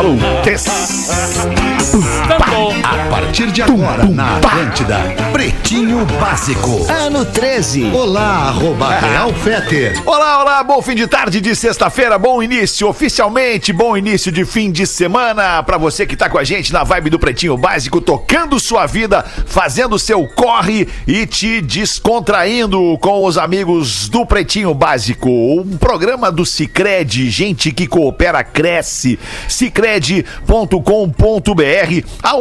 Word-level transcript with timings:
Alô, 0.00 0.16
Tess. 0.42 0.64
Partir 3.30 3.52
de 3.52 3.62
agora, 3.62 4.06
na 4.06 4.38
Atlântida, 4.38 4.98
Pretinho 5.32 6.04
Básico. 6.20 6.84
Ano 6.90 7.24
13. 7.24 7.84
Olá, 7.94 8.48
arroba 8.48 8.90
Real 8.98 9.32
Feter. 9.32 10.02
Olá, 10.04 10.42
olá, 10.42 10.64
bom 10.64 10.82
fim 10.82 10.96
de 10.96 11.06
tarde 11.06 11.40
de 11.40 11.54
sexta-feira, 11.54 12.18
bom 12.18 12.42
início, 12.42 12.88
oficialmente, 12.88 13.72
bom 13.72 13.96
início 13.96 14.32
de 14.32 14.44
fim 14.44 14.72
de 14.72 14.84
semana 14.84 15.62
pra 15.62 15.78
você 15.78 16.04
que 16.04 16.16
tá 16.16 16.28
com 16.28 16.38
a 16.38 16.44
gente 16.44 16.72
na 16.72 16.82
vibe 16.82 17.08
do 17.08 17.20
Pretinho 17.20 17.56
Básico, 17.56 18.00
tocando 18.00 18.58
sua 18.58 18.84
vida, 18.86 19.24
fazendo 19.46 19.96
seu 19.96 20.26
corre 20.26 20.88
e 21.06 21.24
te 21.24 21.60
descontraindo 21.60 22.98
com 23.00 23.24
os 23.24 23.38
amigos 23.38 24.08
do 24.08 24.26
Pretinho 24.26 24.74
Básico. 24.74 25.30
Um 25.30 25.78
programa 25.78 26.32
do 26.32 26.44
Cicred, 26.44 27.30
gente 27.30 27.70
que 27.70 27.86
coopera, 27.86 28.42
cresce. 28.42 29.20
Cicred.com.br 29.48 30.24
há 32.20 32.36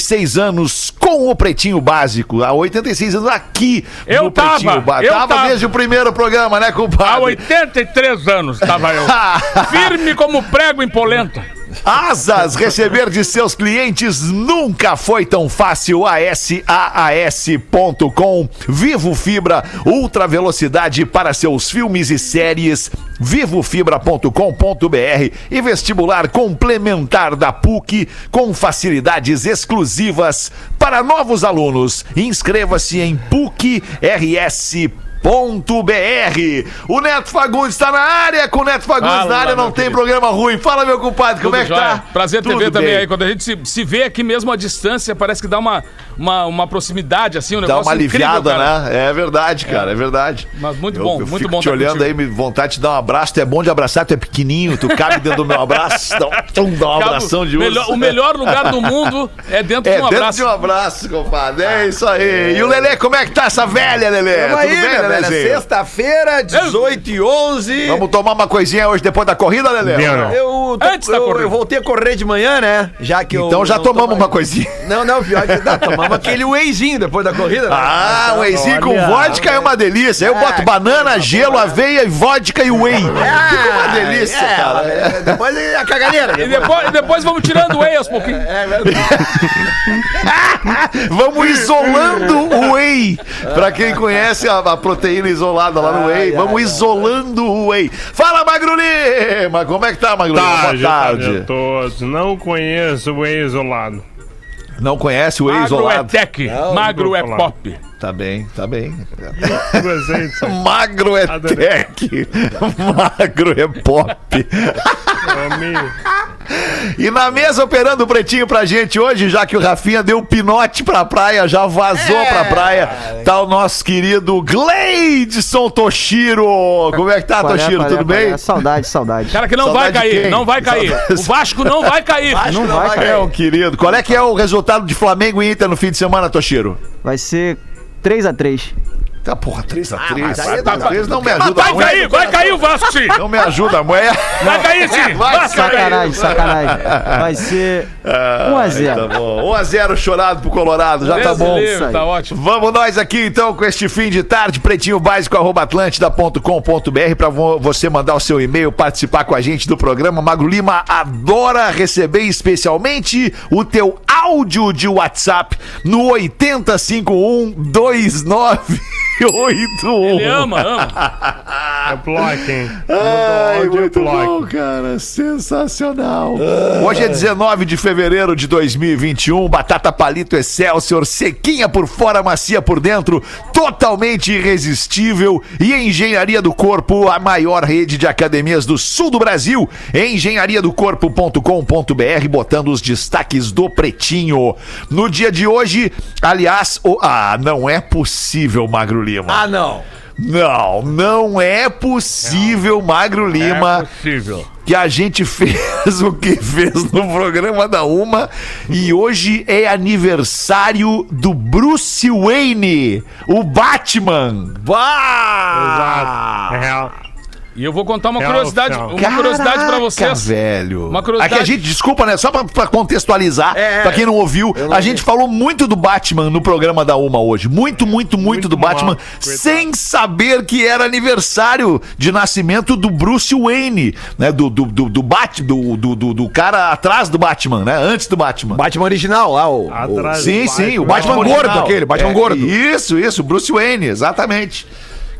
86 0.00 0.38
anos 0.38 0.90
com 0.98 1.28
o 1.28 1.36
Pretinho 1.36 1.80
Básico. 1.80 2.42
Há 2.42 2.52
86 2.52 3.14
anos 3.16 3.28
aqui 3.28 3.84
Eu 4.06 4.24
no 4.24 4.30
tava, 4.30 4.50
Pretinho 4.58 4.80
Básico. 4.80 5.06
eu 5.06 5.12
tava 5.18 5.34
tava. 5.34 5.48
desde 5.48 5.66
o 5.66 5.70
primeiro 5.70 6.12
programa, 6.12 6.58
né, 6.58 6.68
Há 6.68 6.72
compadre? 6.72 7.22
83 7.24 8.26
anos 8.28 8.60
estava 8.60 8.92
eu. 8.94 9.04
Firme 9.70 10.14
como 10.14 10.42
prego 10.44 10.82
em 10.82 10.88
polenta. 10.88 11.44
Asas, 11.84 12.54
receber 12.54 13.10
de 13.10 13.22
seus 13.24 13.54
clientes 13.54 14.22
nunca 14.22 14.96
foi 14.96 15.26
tão 15.26 15.48
fácil. 15.48 16.06
ASAAS.com. 16.06 16.68
Vivo 18.68 19.14
Fibra, 19.14 19.64
ultra 19.86 20.26
velocidade 20.26 21.06
para 21.06 21.32
seus 21.32 21.70
filmes 21.70 22.10
e 22.10 22.18
séries. 22.18 22.90
Vivofibra.com.br 23.18 25.34
e 25.50 25.60
vestibular 25.60 26.28
complementar 26.28 27.36
da 27.36 27.52
PUC 27.52 28.08
com 28.30 28.54
facilidades 28.54 29.44
exclusivas 29.44 30.50
para 30.78 31.02
novos 31.02 31.44
alunos. 31.44 32.06
Inscreva-se 32.16 32.98
em 32.98 33.16
PUCRS.com 33.16 35.09
.br. 35.22 36.68
O 36.88 37.00
Neto 37.00 37.28
Fagundes 37.30 37.74
está 37.74 37.90
na 37.92 37.98
área. 38.00 38.48
Com 38.48 38.60
o 38.60 38.64
Neto 38.64 38.84
Fagundes 38.84 39.14
Fala, 39.14 39.30
na 39.30 39.36
área 39.36 39.56
não 39.56 39.66
tem 39.70 39.84
querido. 39.84 39.96
programa 39.96 40.28
ruim. 40.30 40.58
Fala, 40.58 40.84
meu 40.84 40.98
compadre, 40.98 41.42
como 41.42 41.54
Tudo 41.54 41.56
é 41.56 41.62
que 41.62 41.68
jóia? 41.68 41.80
tá? 41.80 42.04
Prazer 42.12 42.42
te 42.42 42.48
Tudo 42.48 42.58
ver 42.58 42.70
também 42.70 42.90
bem. 42.90 42.98
aí. 42.98 43.06
Quando 43.06 43.22
a 43.22 43.28
gente 43.28 43.44
se, 43.44 43.58
se 43.64 43.84
vê 43.84 44.02
aqui 44.04 44.22
mesmo 44.22 44.50
à 44.50 44.56
distância, 44.56 45.14
parece 45.14 45.40
que 45.42 45.48
dá 45.48 45.58
uma, 45.58 45.84
uma, 46.20 46.44
uma 46.46 46.66
proximidade, 46.66 47.38
assim, 47.38 47.56
um 47.56 47.62
Dá 47.62 47.78
uma 47.80 47.94
incrível, 47.94 48.26
aliviada, 48.26 48.50
cara. 48.50 48.80
né? 48.80 49.08
É 49.08 49.12
verdade, 49.12 49.64
cara, 49.66 49.90
é, 49.92 49.94
verdade. 49.94 50.46
Mas 50.60 50.76
muito 50.76 50.98
Eu- 51.00 51.04
bom, 51.04 51.12
eu 51.20 51.26
muito 51.26 51.38
fico 51.38 51.50
bom 51.50 51.60
te 51.60 51.68
olhando 51.70 51.92
contigo. 51.98 52.04
aí, 52.04 52.14
me 52.14 52.26
vontade 52.26 52.74
de 52.74 52.80
dar 52.80 52.90
um 52.90 52.94
abraço. 52.96 53.32
Tu 53.34 53.40
é 53.40 53.44
bom 53.44 53.62
de 53.62 53.70
abraçar, 53.70 54.04
tu 54.04 54.12
é 54.12 54.16
pequenininho, 54.16 54.76
tu 54.76 54.88
cabe 54.94 55.18
dentro 55.20 55.38
do 55.38 55.44
meu 55.46 55.60
abraço. 55.60 56.14
Dá 56.18 56.62
um, 56.62 56.74
dá 56.74 56.88
um 56.88 56.92
abração 57.00 57.46
de 57.46 57.56
urso. 57.56 57.92
O 57.92 57.96
melhor 57.96 58.36
lugar 58.36 58.70
do 58.70 58.80
mundo 58.82 59.30
é 59.50 59.62
dentro 59.62 59.90
É 59.90 59.96
de 59.96 60.02
um 60.02 60.08
dentro 60.08 60.16
abraço. 60.18 60.38
de 60.38 60.44
um 60.44 60.48
abraço, 60.48 61.08
compadre. 61.08 61.64
É 61.64 61.86
isso 61.88 62.06
aí. 62.06 62.56
E 62.56 62.62
o 62.62 62.66
Lelê, 62.66 62.96
como 62.98 63.16
é 63.16 63.24
que 63.24 63.32
tá 63.32 63.44
essa 63.46 63.66
velha, 63.66 64.10
Lelê? 64.10 64.34
Tamo 64.34 64.56
aí, 64.56 64.68
Tudo 64.76 64.80
bem. 64.88 65.08
Lelezinho? 65.08 65.48
Sexta-feira, 65.54 66.42
18 66.42 67.10
e 67.10 67.20
11. 67.20 67.86
Vamos 67.86 68.10
tomar 68.10 68.32
uma 68.32 68.46
coisinha 68.46 68.88
hoje 68.88 69.02
depois 69.02 69.26
da 69.26 69.34
corrida, 69.34 69.70
Lelê? 69.70 70.06
Não. 70.06 70.30
Eu, 70.32 70.76
tô- 70.78 70.86
Antes 70.86 71.08
da 71.08 71.16
eu, 71.16 71.24
corrida. 71.24 71.42
eu 71.44 71.50
voltei 71.50 71.78
a 71.78 71.82
correr 71.82 72.14
de 72.16 72.24
manhã, 72.24 72.60
né? 72.60 72.90
Já 73.00 73.24
que 73.24 73.36
eu. 73.36 73.46
Então 73.46 73.64
já 73.64 73.76
não 73.76 73.82
tô 73.82 73.94
tomamos 73.94 74.16
uma 74.16 74.28
coisinha. 74.28 74.68
Não, 74.86 75.04
não, 75.04 75.22
pior 75.24 75.42
que 75.46 75.56
não, 75.64 75.78
tomamos 75.78 76.09
aquele 76.14 76.44
wheyzinho 76.44 76.98
depois 76.98 77.24
da 77.24 77.32
corrida. 77.32 77.68
né? 77.68 77.76
Ah, 77.78 78.34
o 78.36 78.40
wheyzinho 78.40 78.80
com 78.80 78.94
vodka 79.06 79.50
é 79.50 79.58
uma 79.58 79.76
delícia. 79.76 80.26
Eu 80.26 80.36
É, 80.36 80.40
boto 80.40 80.62
banana, 80.62 81.18
gelo, 81.18 81.58
aveia, 81.58 82.04
e 82.04 82.08
vodka 82.08 82.62
e 82.62 82.70
whey. 82.70 83.02
Ah, 83.22 83.48
Fica 83.50 83.70
uma 83.70 83.88
delícia, 83.88 84.36
é, 84.36 84.56
cara. 84.56 84.88
é, 84.88 85.20
Depois 85.22 85.56
é 85.56 85.76
a 85.76 85.84
caganeira. 85.84 86.40
E 86.42 86.48
depois, 86.48 86.90
depois 86.90 87.24
vamos 87.24 87.42
tirando 87.42 87.74
o 87.74 87.78
whey 87.80 87.96
aos 87.96 88.08
pouquinhos. 88.08 88.44
É 88.46 88.66
verdade. 88.66 88.96
Vamos 91.10 91.48
isolando 91.48 92.38
o 92.38 92.72
whey. 92.72 93.18
Pra 93.54 93.72
quem 93.72 93.94
conhece 93.94 94.48
a, 94.48 94.58
a 94.58 94.76
proteína 94.76 95.28
isolada 95.28 95.80
lá 95.80 95.92
no 95.92 96.06
whey, 96.06 96.32
vamos 96.32 96.62
isolando 96.62 97.44
o 97.44 97.68
whey. 97.68 97.88
Fala, 97.90 98.44
Magro 98.44 98.74
Lima! 98.76 99.64
Como 99.64 99.84
é 99.86 99.92
que 99.92 99.98
tá, 99.98 100.16
Magro 100.16 100.34
Lima? 100.34 100.46
Tarde, 100.46 100.82
Boa 100.82 100.92
tarde 100.92 101.22
tarde. 101.24 101.38
a 101.38 101.44
todos. 101.44 102.00
Não 102.02 102.36
conheço 102.36 103.12
o 103.12 103.26
isolado. 103.26 104.02
Não 104.80 104.96
conhece 104.96 105.42
o 105.42 105.46
Magro 105.46 105.60
é 105.60 105.64
isolado? 105.66 106.08
tech, 106.10 106.50
magro 106.74 107.14
é 107.14 107.22
pop. 107.22 107.89
Tá 108.00 108.12
bem, 108.14 108.48
tá 108.56 108.66
bem. 108.66 108.94
Magro 110.64 111.16
é 111.18 111.24
Adorei. 111.24 111.56
tech. 111.84 112.28
Magro 112.96 113.60
é 113.60 113.68
pop. 113.82 114.16
Amigo. 115.52 115.90
E 116.98 117.10
na 117.10 117.30
mesa 117.30 117.62
operando 117.62 118.02
o 118.02 118.06
pretinho 118.06 118.46
pra 118.46 118.64
gente 118.64 118.98
hoje, 118.98 119.28
já 119.28 119.44
que 119.44 119.54
o 119.56 119.60
Rafinha 119.60 120.02
deu 120.02 120.22
pinote 120.22 120.82
pra 120.82 121.04
praia, 121.04 121.46
já 121.46 121.66
vazou 121.66 122.16
É. 122.16 122.24
pra 122.24 122.44
praia, 122.46 122.86
tá 123.24 123.40
o 123.42 123.46
nosso 123.46 123.84
querido 123.84 124.42
Gleidson 124.42 125.68
Toshiro. 125.70 126.46
Como 126.96 127.10
é 127.10 127.20
que 127.20 127.28
tá, 127.28 127.42
Qual 127.42 127.54
é, 127.54 127.58
Toshiro? 127.58 127.82
é, 127.82 127.86
Tudo 127.86 128.04
bem? 128.04 128.32
é? 128.32 128.36
Saudade, 128.38 128.86
saudade. 128.88 129.30
Cara 129.30 129.46
que 129.46 129.56
não 129.56 129.66
Saudade 129.66 129.92
vai 129.92 129.92
cair, 129.92 130.22
quem? 130.22 130.30
não 130.30 130.44
vai 130.46 130.62
cair. 130.62 130.88
Saudade- 130.88 131.12
O 131.20 131.22
Vasco 131.22 131.64
não 131.64 131.82
vai 131.82 132.02
cair. 132.02 132.34
Não 132.52 132.66
vai, 132.66 132.98
É, 132.98 133.00
cara. 133.02 133.20
um 133.20 133.28
querido. 133.28 133.76
Qual 133.76 133.94
é 133.94 134.02
que 134.02 134.14
é 134.14 134.22
o 134.22 134.32
resultado 134.34 134.86
de 134.86 134.94
Flamengo 134.94 135.42
e 135.42 135.52
Inter 135.52 135.68
no 135.68 135.76
fim 135.76 135.90
de 135.90 135.98
semana, 135.98 136.30
Toshiro? 136.30 136.78
Vai 137.04 137.16
ser 137.18 137.56
3x3. 138.02 138.99
Tá, 139.22 139.36
porra, 139.36 139.62
3x3. 139.62 140.18
mas 140.18 140.38
aí 140.38 140.62
3x3 140.62 141.06
não 141.06 141.20
me 141.20 141.30
ajuda 141.30 141.62
vai 141.62 141.72
muito. 141.72 141.86
cair, 141.86 142.08
vai 142.08 142.30
cair 142.30 142.52
o 142.52 142.58
Vasco 142.58 142.90
sim. 142.90 143.06
Não 143.18 143.28
me 143.28 143.38
ajuda, 143.38 143.82
mulher. 143.82 144.18
Vai 144.42 144.62
cair 144.62 144.88
sim. 144.88 145.14
Vai 145.14 145.36
vai. 145.36 145.48
Sacanagem, 145.48 146.14
sacanagem. 146.14 146.78
Vai 147.20 147.34
ser 147.34 147.88
1x0. 148.04 148.94
Tá 148.94 149.18
bom. 149.18 149.52
1x0 149.52 149.96
chorado 149.96 150.40
pro 150.40 150.50
Colorado, 150.50 151.06
já 151.06 151.20
tá 151.20 151.34
bom. 151.34 151.58
Tá 151.92 152.04
ótimo. 152.04 152.42
Vamos 152.42 152.72
nós 152.72 152.96
aqui 152.96 153.26
então 153.26 153.52
com 153.54 153.64
este 153.64 153.88
fim 153.88 154.08
de 154.08 154.22
tarde, 154.22 154.60
pretinho 154.60 154.98
básico, 154.98 155.36
arroba 155.36 155.62
atlântida.com.br 155.62 157.14
para 157.16 157.28
você 157.28 157.90
mandar 157.90 158.14
o 158.14 158.20
seu 158.20 158.40
e-mail, 158.40 158.72
participar 158.72 159.24
com 159.24 159.34
a 159.34 159.40
gente 159.40 159.68
do 159.68 159.76
programa. 159.76 160.22
Magro 160.22 160.48
Lima 160.48 160.82
adora 160.88 161.70
receber 161.70 162.22
especialmente 162.22 163.34
o 163.50 163.64
teu 163.64 163.98
áudio 164.08 164.72
de 164.72 164.88
WhatsApp 164.88 165.58
no 165.84 166.16
80512981. 169.26 170.10
Ele 170.10 170.24
ama, 170.24 170.60
ama. 170.60 170.88
É 171.92 171.96
bloco, 171.96 172.50
hein? 172.50 172.70
Ai, 172.88 173.56
Áudio 173.58 173.76
é 173.76 173.80
muito 173.80 174.00
bloco. 174.00 174.40
bom, 174.42 174.46
cara. 174.46 174.98
Sensacional. 174.98 176.36
Hoje 176.84 177.02
é 177.02 177.08
19 177.08 177.64
de 177.64 177.76
fevereiro 177.76 178.34
de 178.36 178.46
2021. 178.46 179.48
Batata 179.48 179.90
palito 179.92 180.36
Excelsior, 180.36 181.04
sequinha 181.06 181.68
por 181.68 181.86
fora, 181.86 182.22
macia 182.22 182.60
por 182.62 182.80
dentro, 182.80 183.22
totalmente 183.52 184.32
irresistível. 184.32 185.42
E 185.58 185.72
Engenharia 185.74 186.40
do 186.42 186.52
Corpo, 186.54 187.08
a 187.08 187.18
maior 187.18 187.64
rede 187.64 187.96
de 187.98 188.06
academias 188.06 188.64
do 188.66 188.78
sul 188.78 189.10
do 189.10 189.18
Brasil. 189.18 189.68
Engenhariadocorpo.com.br, 189.94 192.28
botando 192.28 192.68
os 192.68 192.80
destaques 192.80 193.50
do 193.52 193.68
Pretinho. 193.68 194.54
No 194.90 195.08
dia 195.08 195.30
de 195.32 195.46
hoje, 195.46 195.92
aliás, 196.22 196.78
o- 196.84 196.98
ah, 197.02 197.38
não 197.42 197.68
é 197.68 197.80
possível, 197.80 198.66
Magro 198.68 199.00
Lima. 199.10 199.26
Ah, 199.28 199.46
não. 199.46 199.82
Não, 200.22 200.82
não 200.82 201.40
é 201.40 201.70
possível, 201.70 202.82
Magro 202.82 203.26
Lima, 203.26 203.78
É 203.78 203.86
possível. 203.86 204.46
que 204.66 204.74
a 204.74 204.86
gente 204.86 205.24
fez 205.24 206.02
o 206.02 206.12
que 206.12 206.36
fez 206.36 206.92
no 206.92 207.10
programa 207.10 207.66
da 207.66 207.84
Uma 207.84 208.28
e 208.68 208.92
hoje 208.92 209.44
é 209.48 209.66
aniversário 209.66 211.06
do 211.10 211.32
Bruce 211.32 212.10
Wayne, 212.10 213.02
o 213.26 213.42
Batman. 213.42 214.52
Bah! 214.60 216.50
Exato. 216.50 216.54
É 216.54 216.58
real. 216.58 216.92
E 217.56 217.64
eu 217.64 217.72
vou 217.72 217.84
contar 217.84 218.10
uma 218.10 218.22
curiosidade, 218.22 218.76
uma 218.76 218.88
curiosidade 218.94 219.54
pra 219.54 219.64
Caraca, 219.66 219.80
vocês. 219.80 220.26
velho. 220.26 220.88
Uma 220.88 221.02
curiosidade- 221.02 221.34
Aqui 221.34 221.42
a 221.42 221.44
gente, 221.44 221.62
desculpa, 221.62 222.06
né? 222.06 222.16
Só 222.16 222.30
pra, 222.30 222.44
pra 222.44 222.66
contextualizar, 222.68 223.56
É, 223.56 223.82
pra 223.82 223.90
quem 223.92 224.06
não 224.06 224.14
ouviu, 224.14 224.54
a 224.56 224.62
ouvi. 224.62 224.82
gente 224.82 225.02
falou 225.02 225.26
muito 225.26 225.66
do 225.66 225.74
Batman 225.74 226.30
no 226.30 226.40
programa 226.40 226.84
da 226.84 226.94
Uma 226.96 227.20
hoje. 227.20 227.48
Muito, 227.48 227.84
muito, 227.86 228.16
muito, 228.16 228.20
Muito 228.30 228.48
do 228.48 228.56
mal, 228.56 228.70
Batman, 228.70 228.94
coitado. 228.96 229.36
sem 229.38 229.72
saber 229.74 230.44
que 230.44 230.64
era 230.64 230.84
aniversário 230.84 231.82
de 231.98 232.12
nascimento 232.12 232.76
do 232.76 232.88
Bruce 232.88 233.34
Wayne, 233.34 233.94
né? 234.16 234.30
Do, 234.30 234.48
do, 234.48 234.64
do, 234.66 234.88
do, 234.88 235.02
Bat, 235.02 235.42
do, 235.42 235.76
do, 235.76 235.96
do, 235.96 236.14
do 236.14 236.28
cara 236.28 236.70
atrás 236.70 237.08
do 237.08 237.18
Batman, 237.18 237.64
né? 237.64 237.76
Antes 237.76 238.06
do 238.06 238.16
Batman. 238.16 238.54
Batman 238.56 238.84
original 238.84 239.32
lá, 239.32 239.48
o. 239.48 239.66
o- 239.68 239.74
Atrás 239.74 240.18
Sim, 240.22 240.44
do 240.44 240.50
sim, 240.52 240.78
o 240.78 240.84
Batman 240.84 241.16
Batman 241.16 241.24
gordo, 241.24 241.30
original. 241.46 241.64
aquele, 241.64 241.84
Batman 241.84 242.10
É, 242.10 242.14
gordo. 242.14 242.46
Isso, 242.46 242.96
isso, 242.98 243.22
Bruce 243.24 243.50
Wayne, 243.50 243.86
exatamente. 243.86 244.66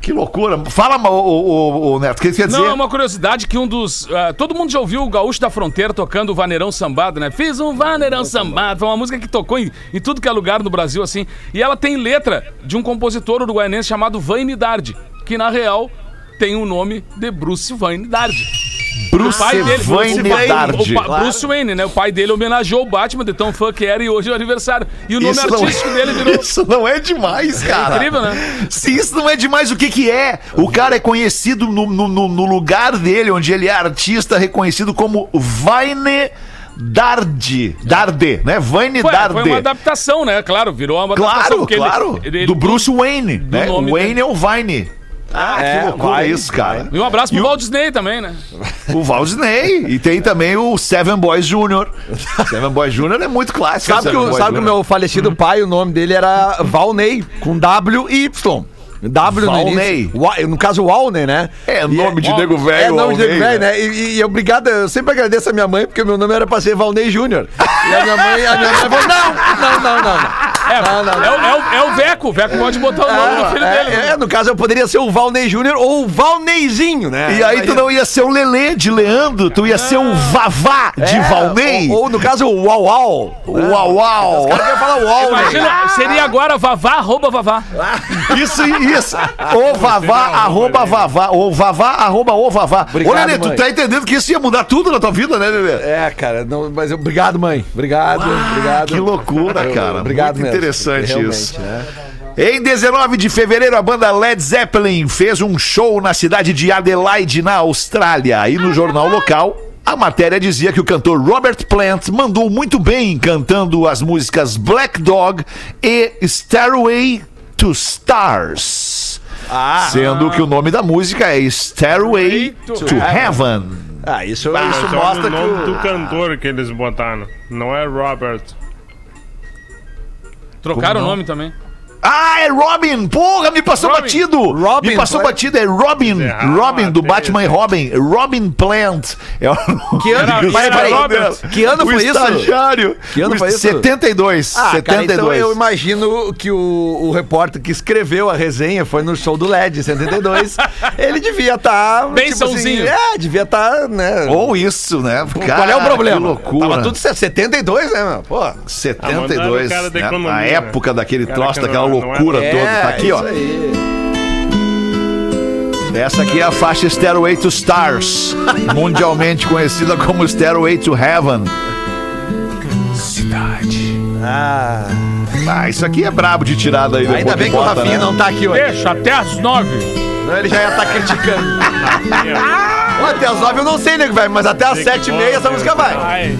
Que 0.00 0.12
loucura. 0.12 0.58
Fala, 0.70 0.96
o, 1.10 1.14
o, 1.14 1.92
o 1.94 2.00
Neto, 2.00 2.18
o 2.18 2.22
que 2.22 2.32
você 2.32 2.42
quer 2.42 2.46
dizer? 2.48 2.58
Não, 2.58 2.66
é 2.66 2.72
uma 2.72 2.88
curiosidade 2.88 3.46
que 3.46 3.58
um 3.58 3.66
dos. 3.66 4.08
ah, 4.12 4.32
todo 4.32 4.54
mundo 4.54 4.70
já 4.70 4.80
ouviu 4.80 5.02
o 5.02 5.10
Gaúcho 5.10 5.40
da 5.40 5.50
Fronteira 5.50 5.92
tocando 5.92 6.30
o 6.30 6.34
Vaneirão 6.34 6.72
Sambado, 6.72 7.20
né? 7.20 7.30
Fiz 7.30 7.60
um 7.60 7.76
Vaneirão 7.76 8.24
Sambado. 8.24 8.80
Foi 8.80 8.88
uma 8.88 8.96
música 8.96 9.18
que 9.18 9.28
tocou 9.28 9.58
em, 9.58 9.70
em 9.92 10.00
tudo 10.00 10.20
que 10.20 10.28
é 10.28 10.32
lugar 10.32 10.62
no 10.62 10.70
Brasil, 10.70 11.02
assim. 11.02 11.26
E 11.52 11.62
ela 11.62 11.76
tem 11.76 11.96
letra 11.96 12.52
de 12.64 12.76
um 12.76 12.82
compositor 12.82 13.42
uruguaianense 13.42 13.88
chamado 13.88 14.18
Vainidade, 14.18 14.96
que 15.26 15.36
na 15.36 15.50
real 15.50 15.90
tem 16.38 16.56
o 16.56 16.64
nome 16.64 17.04
de 17.18 17.30
Bruce 17.30 17.74
Vainidade. 17.74 18.69
Bruce 19.10 19.40
O 19.40 19.44
pai 19.44 19.62
dele, 19.62 19.82
Wayne 19.82 20.20
o 20.20 20.28
pai- 20.28 20.46
Dardi. 20.48 20.94
o 20.96 21.18
Bruce 21.18 21.46
Wayne, 21.46 21.74
né? 21.74 21.84
O 21.84 21.90
pai 21.90 22.12
dele 22.12 22.32
homenageou 22.32 22.82
o 22.82 22.86
Batman 22.86 23.24
de 23.24 23.32
tão 23.32 23.52
fã 23.52 23.72
que 23.72 23.84
era 23.84 24.02
e 24.04 24.08
hoje 24.08 24.28
é 24.28 24.32
o 24.32 24.34
aniversário. 24.34 24.86
E 25.08 25.16
o 25.16 25.20
nome 25.20 25.32
Isso 25.32 25.46
não, 25.48 25.60
artístico 25.62 25.90
dele 25.90 26.12
virou. 26.12 26.34
isso 26.40 26.66
não 26.68 26.86
é 26.88 27.00
demais, 27.00 27.62
cara. 27.62 27.96
incrível, 27.96 28.22
né? 28.22 28.66
Se 28.70 28.94
isso 28.94 29.14
não 29.16 29.28
é 29.28 29.34
demais, 29.36 29.70
o 29.70 29.76
que 29.76 29.88
que 29.90 30.10
é? 30.10 30.38
O 30.54 30.70
cara 30.70 30.96
é 30.96 31.00
conhecido 31.00 31.66
no, 31.66 31.86
no- 31.86 32.08
no- 32.28 32.46
lugar 32.46 32.96
dele, 32.96 33.30
onde 33.30 33.52
ele 33.52 33.66
é 33.68 33.72
artista, 33.72 34.38
reconhecido 34.38 34.94
como 34.94 35.28
Vaine 35.32 36.30
Dardi. 36.76 37.76
Darde, 37.84 38.40
né? 38.44 38.58
Vaine 38.58 39.02
Foi, 39.02 39.12
Darde. 39.12 39.34
foi 39.34 39.42
uma 39.44 39.58
adaptação, 39.58 40.24
né? 40.24 40.42
Claro, 40.42 40.72
virou 40.72 40.96
uma 40.96 41.14
adaptação. 41.14 41.34
Claro, 41.40 41.58
porque 41.58 41.74
ele- 41.74 41.80
claro. 41.82 42.20
ele- 42.24 42.46
do 42.46 42.54
Bruce 42.54 42.90
Wayne, 42.90 43.38
né? 43.38 43.66
nome 43.66 43.90
O 43.90 43.94
Wayne 43.94 44.08
dele. 44.14 44.20
é 44.20 44.24
o 44.24 44.34
Vine. 44.34 44.88
Ah, 45.32 45.62
É, 45.62 45.78
que 45.78 45.86
loucura 45.86 46.08
vai, 46.12 46.28
isso, 46.30 46.52
cara. 46.52 46.88
E 46.92 46.98
um 46.98 47.04
abraço 47.04 47.32
pro 47.32 47.42
Walt 47.42 47.60
Disney 47.60 47.92
também, 47.92 48.20
né? 48.20 48.34
O 48.92 49.02
Walt 49.02 49.26
Disney. 49.28 49.84
E 49.88 49.98
tem 49.98 50.20
também 50.20 50.56
o 50.56 50.76
Seven 50.76 51.16
Boys 51.16 51.46
Jr. 51.46 51.86
Seven 52.48 52.70
Boys 52.70 52.92
Jr. 52.92 53.22
é 53.22 53.28
muito 53.28 53.52
clássico. 53.52 53.92
Sabe 53.92 54.08
que, 54.08 54.08
Seven 54.10 54.20
o, 54.20 54.30
Boys 54.30 54.36
sabe 54.36 54.52
que 54.54 54.58
o 54.60 54.62
meu 54.62 54.82
falecido 54.82 55.34
pai, 55.34 55.62
o 55.62 55.66
nome 55.66 55.92
dele 55.92 56.14
era 56.14 56.58
Valnei, 56.62 57.24
com 57.40 57.56
W 57.58 58.08
e 58.10 58.24
Y. 58.24 58.64
W 59.02 59.46
no 59.46 59.52
Valnei. 59.52 60.00
início. 60.02 60.20
Wa- 60.20 60.36
No 60.48 60.58
caso, 60.58 60.84
Walney, 60.84 61.26
né? 61.26 61.48
É 61.66 61.84
E 61.84 61.88
nome 61.88 62.20
de 62.20 62.28
Wal- 62.28 62.38
nego 62.38 62.58
velho. 62.58 62.84
É 62.84 62.88
nome 62.90 63.14
de 63.16 63.22
Walney, 63.22 63.38
velho, 63.38 63.60
né? 63.60 63.80
E, 63.80 64.16
e 64.18 64.24
obrigado, 64.24 64.68
eu 64.68 64.88
sempre 64.88 65.12
agradeço 65.12 65.48
a 65.50 65.52
minha 65.52 65.66
mãe, 65.68 65.86
porque 65.86 66.04
meu 66.04 66.18
nome 66.18 66.34
era 66.34 66.46
pra 66.46 66.60
ser 66.60 66.74
Valnei 66.74 67.10
Júnior. 67.10 67.48
E 67.58 67.94
a 67.94 68.02
minha 68.02 68.16
mãe, 68.16 68.46
a 68.46 68.56
minha 68.56 68.70
mãe 68.72 68.90
falou: 68.90 69.08
não, 69.08 69.34
não, 69.34 69.80
não, 69.80 70.02
não. 70.02 70.02
não. 70.02 70.50
É, 70.70 70.82
Não, 70.82 71.02
não, 71.02 71.18
não. 71.18 71.24
é 71.24 71.30
o- 71.30 71.34
é 71.34 71.54
o, 71.54 71.74
é 71.74 71.90
o 71.90 71.94
Veco. 71.96 72.28
O 72.28 72.32
Veco 72.32 72.56
pode 72.56 72.78
botar 72.78 73.04
o 73.06 73.12
nome 73.12 73.42
do 73.42 73.50
filho 73.50 73.64
é, 73.64 73.84
dele. 73.84 73.96
né? 73.96 74.08
é, 74.10 74.16
no 74.16 74.28
caso, 74.28 74.50
eu 74.50 74.54
poderia 74.56 74.86
ser 74.86 74.98
o 74.98 75.10
Valnei 75.10 75.48
Júnior 75.48 75.74
ou 75.76 76.04
o 76.04 76.06
Valneizinho, 76.08 77.10
né? 77.10 77.34
E 77.38 77.42
aí 77.42 77.62
tu 77.62 77.74
não 77.74 77.90
ia 77.90 78.04
ser 78.04 78.22
o 78.22 78.28
Lelê 78.28 78.76
de 78.76 78.88
Leandro, 78.90 79.50
tu 79.50 79.66
ia 79.66 79.76
ser 79.78 79.96
o 79.98 80.14
Vavá 80.14 80.92
de 80.96 81.16
É, 81.16 81.20
Valnei. 81.22 81.90
Ou, 81.90 82.02
ou, 82.04 82.08
no 82.08 82.20
caso, 82.20 82.46
o 82.46 82.64
Uau 82.66 82.82
Uau. 82.84 83.42
Uau, 83.48 83.94
uau. 83.94 84.40
Os 84.48 84.56
caras 84.56 84.78
falar 84.78 84.96
Uau, 85.02 85.32
né? 85.32 85.38
Imagina, 85.40 85.88
seria 85.88 86.22
agora 86.24 86.56
Vavá, 86.56 86.92
arroba 86.98 87.30
Vavá. 87.30 87.64
Isso, 88.36 88.62
isso. 88.92 89.16
O 89.54 89.78
Vavá, 89.78 90.26
arroba 90.28 90.84
Vavá. 90.84 91.30
O 91.30 91.50
Vavá, 91.52 91.90
arroba 91.92 92.32
o 92.34 92.50
Vavá. 92.50 92.86
Obrigado, 92.88 93.12
Ô, 93.14 93.18
Lelê, 93.18 93.38
tu 93.38 93.48
mãe. 93.48 93.56
tá 93.56 93.70
entendendo 93.70 94.04
que 94.04 94.14
isso 94.14 94.30
ia 94.32 94.38
mudar 94.38 94.64
tudo 94.64 94.90
na 94.90 94.98
tua 95.00 95.10
vida, 95.12 95.38
né, 95.38 95.48
Lelê? 95.48 95.72
É, 95.82 96.10
cara, 96.16 96.44
não, 96.44 96.70
mas 96.70 96.90
eu- 96.90 96.96
obrigado, 96.98 97.38
mãe. 97.38 97.64
Obrigado, 97.74 98.22
obrigado. 98.50 98.88
Que 98.88 99.00
loucura, 99.00 99.64
Eu- 99.64 99.74
cara. 99.74 100.00
Obrigado 100.00 100.34
Muito 100.36 100.42
mesmo. 100.44 100.56
interessante 100.58 101.06
Realmente, 101.08 101.32
isso. 101.32 101.60
né? 101.60 101.84
Em 102.36 102.62
19 102.62 103.16
de 103.16 103.28
fevereiro, 103.28 103.76
a 103.76 103.82
banda 103.82 104.10
Led 104.12 104.40
Zeppelin 104.42 105.06
fez 105.08 105.40
um 105.40 105.58
show 105.58 106.00
na 106.00 106.14
cidade 106.14 106.52
de 106.52 106.70
Adelaide, 106.72 107.42
na 107.42 107.54
Austrália. 107.56 108.48
E 108.48 108.56
no 108.56 108.72
jornal 108.72 109.08
local, 109.08 109.56
a 109.84 109.96
matéria 109.96 110.38
dizia 110.38 110.72
que 110.72 110.80
o 110.80 110.84
cantor 110.84 111.20
Robert 111.20 111.66
Plant 111.66 112.08
mandou 112.08 112.48
muito 112.48 112.78
bem 112.78 113.18
cantando 113.18 113.86
as 113.86 114.00
músicas 114.00 114.56
Black 114.56 115.02
Dog 115.02 115.44
e 115.82 116.12
Stairway 116.22 117.20
to 117.60 117.72
Stars. 117.72 119.20
Sendo 119.90 120.30
que 120.30 120.40
o 120.40 120.46
nome 120.46 120.70
da 120.70 120.82
música 120.82 121.26
é 121.26 121.40
Stairway 121.50 122.52
to, 122.66 122.74
Heaven. 122.96 123.64
Ah, 124.02 124.24
isso, 124.24 124.48
isso 124.48 124.52
Mas 124.52 124.76
olha 124.84 124.88
mostra 124.94 125.26
o 125.26 125.30
nome 125.30 125.58
que. 125.58 125.64
do 125.66 125.72
o- 125.74 125.78
cantor 125.82 126.38
que 126.38 126.48
eles 126.48 126.70
botaram. 126.70 127.26
Não 127.50 127.74
é 127.76 127.84
Robert. 127.86 128.40
Trocaram 130.62 131.02
o 131.02 131.04
nome 131.04 131.24
também. 131.24 131.52
Ah, 132.02 132.40
é 132.40 132.48
Robin! 132.48 133.06
Porra, 133.08 133.50
me 133.50 133.60
passou 133.62 133.90
Robin. 133.90 134.02
batido! 134.02 134.52
Robin, 134.52 134.88
me 134.88 134.96
passou 134.96 135.20
foi? 135.20 135.30
batido, 135.30 135.58
é 135.58 135.64
Robin! 135.64 136.20
errado, 136.20 136.56
Robin, 136.56 136.90
do 136.90 137.00
é 137.00 137.02
Batman 137.02 137.44
e 137.44 137.46
Robin. 137.46 137.90
Robin 137.94 138.50
Plant. 138.50 139.14
É 139.40 139.50
o 139.50 139.56
Que 140.02 140.12
ano, 140.12 140.56
Era- 140.58 140.88
Robert. 140.88 141.34
que 141.50 141.64
ano 141.64 141.82
o 141.82 141.86
foi 141.86 141.96
isso? 141.96 142.18
estagiário. 142.18 142.96
Que 143.12 143.20
ano 143.20 143.34
O 143.34 143.38
foi 143.38 143.48
isso? 143.48 143.58
72. 143.58 144.56
Ah, 144.56 144.60
cara, 144.60 144.70
72. 144.76 145.18
então 145.18 145.34
eu 145.34 145.52
imagino 145.52 146.32
que 146.32 146.50
o, 146.50 146.56
o 147.02 147.10
repórter 147.10 147.60
que 147.60 147.70
escreveu 147.70 148.30
a 148.30 148.34
resenha 148.34 148.84
foi 148.84 149.02
no 149.02 149.14
show 149.14 149.36
do 149.36 149.46
LED 149.46 149.80
em 149.80 149.82
72. 149.82 150.56
ele 150.96 151.20
devia 151.20 151.56
estar. 151.56 152.08
Bem 152.08 152.32
sãozinho. 152.32 152.86
é, 152.86 153.18
devia 153.18 153.42
estar, 153.42 153.88
né? 153.88 154.26
Ou 154.30 154.56
isso, 154.56 155.00
né? 155.00 155.26
Qual 155.34 155.68
é 155.68 155.76
o 155.76 155.82
problema? 155.82 156.16
Que 156.20 156.22
loucura. 156.26 156.68
Tava 156.68 156.82
tudo 156.82 156.96
certo. 156.96 157.16
72, 157.18 157.92
né, 157.92 158.04
meu? 158.04 158.22
Pô. 158.22 158.40
72. 158.66 159.00
Ah, 159.00 159.20
mandaram 159.20 159.52
o 159.52 159.68
cara 159.68 159.90
da 159.90 160.00
né? 160.00 160.18
Na 160.18 160.36
né? 160.36 160.52
época 160.52 160.94
daquele 160.94 161.26
cara 161.26 161.38
troço, 161.38 161.60
que 161.60 161.66
daquela 161.66 161.89
loucura 161.90 162.42
era- 162.44 162.58
toda. 162.58 162.70
Tá 162.82 162.88
aqui, 162.88 163.12
ó. 163.12 163.24
É, 163.26 163.30
aí. 163.30 163.70
Essa 165.94 166.22
aqui 166.22 166.40
é 166.40 166.44
a 166.44 166.50
faixa 166.52 166.88
Stairway 166.88 167.36
to 167.36 167.48
Stars, 167.48 168.34
mundialmente 168.74 169.46
conhecida 169.46 169.96
como 169.96 170.26
Stairway 170.26 170.78
to 170.78 170.94
Heaven. 170.96 171.44
Cidade. 172.94 173.98
Ah, 174.22 174.86
Ah, 175.48 175.68
isso 175.68 175.84
aqui 175.84 176.04
é 176.04 176.10
brabo 176.10 176.44
de 176.44 176.54
tirada 176.56 176.98
aí. 176.98 177.06
ainda 177.06 177.36
bem 177.36 177.50
que 177.50 177.56
o 177.56 177.60
Rafinha 177.60 177.98
né? 177.98 178.04
não 178.04 178.16
tá 178.16 178.28
aqui 178.28 178.46
hoje. 178.46 178.62
Deixa 178.62 178.90
até 178.90 179.10
as 179.12 179.36
nove. 179.38 179.68
Senão 179.80 180.36
ele 180.38 180.48
já 180.48 180.60
ia 180.62 180.68
estar 180.68 180.86
criticando. 180.86 181.46
Ó, 183.02 183.06
até 183.06 183.26
as 183.26 183.40
9 183.40 183.58
eu 183.60 183.64
não 183.64 183.78
sei, 183.78 183.96
nego, 183.96 184.12
velho, 184.12 184.30
mas 184.30 184.44
até 184.46 184.66
as 184.66 184.78
7 184.80 185.08
e 185.10 185.12
meia 185.12 185.36
essa 185.36 185.50
música 185.50 185.74
vai. 185.74 185.94
Ai. 185.96 186.38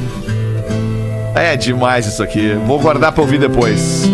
É 1.34 1.56
demais 1.56 2.06
isso 2.06 2.22
aqui. 2.22 2.52
Vou 2.66 2.78
guardar 2.78 3.12
pra 3.12 3.22
ouvir 3.22 3.38
depois. 3.38 4.04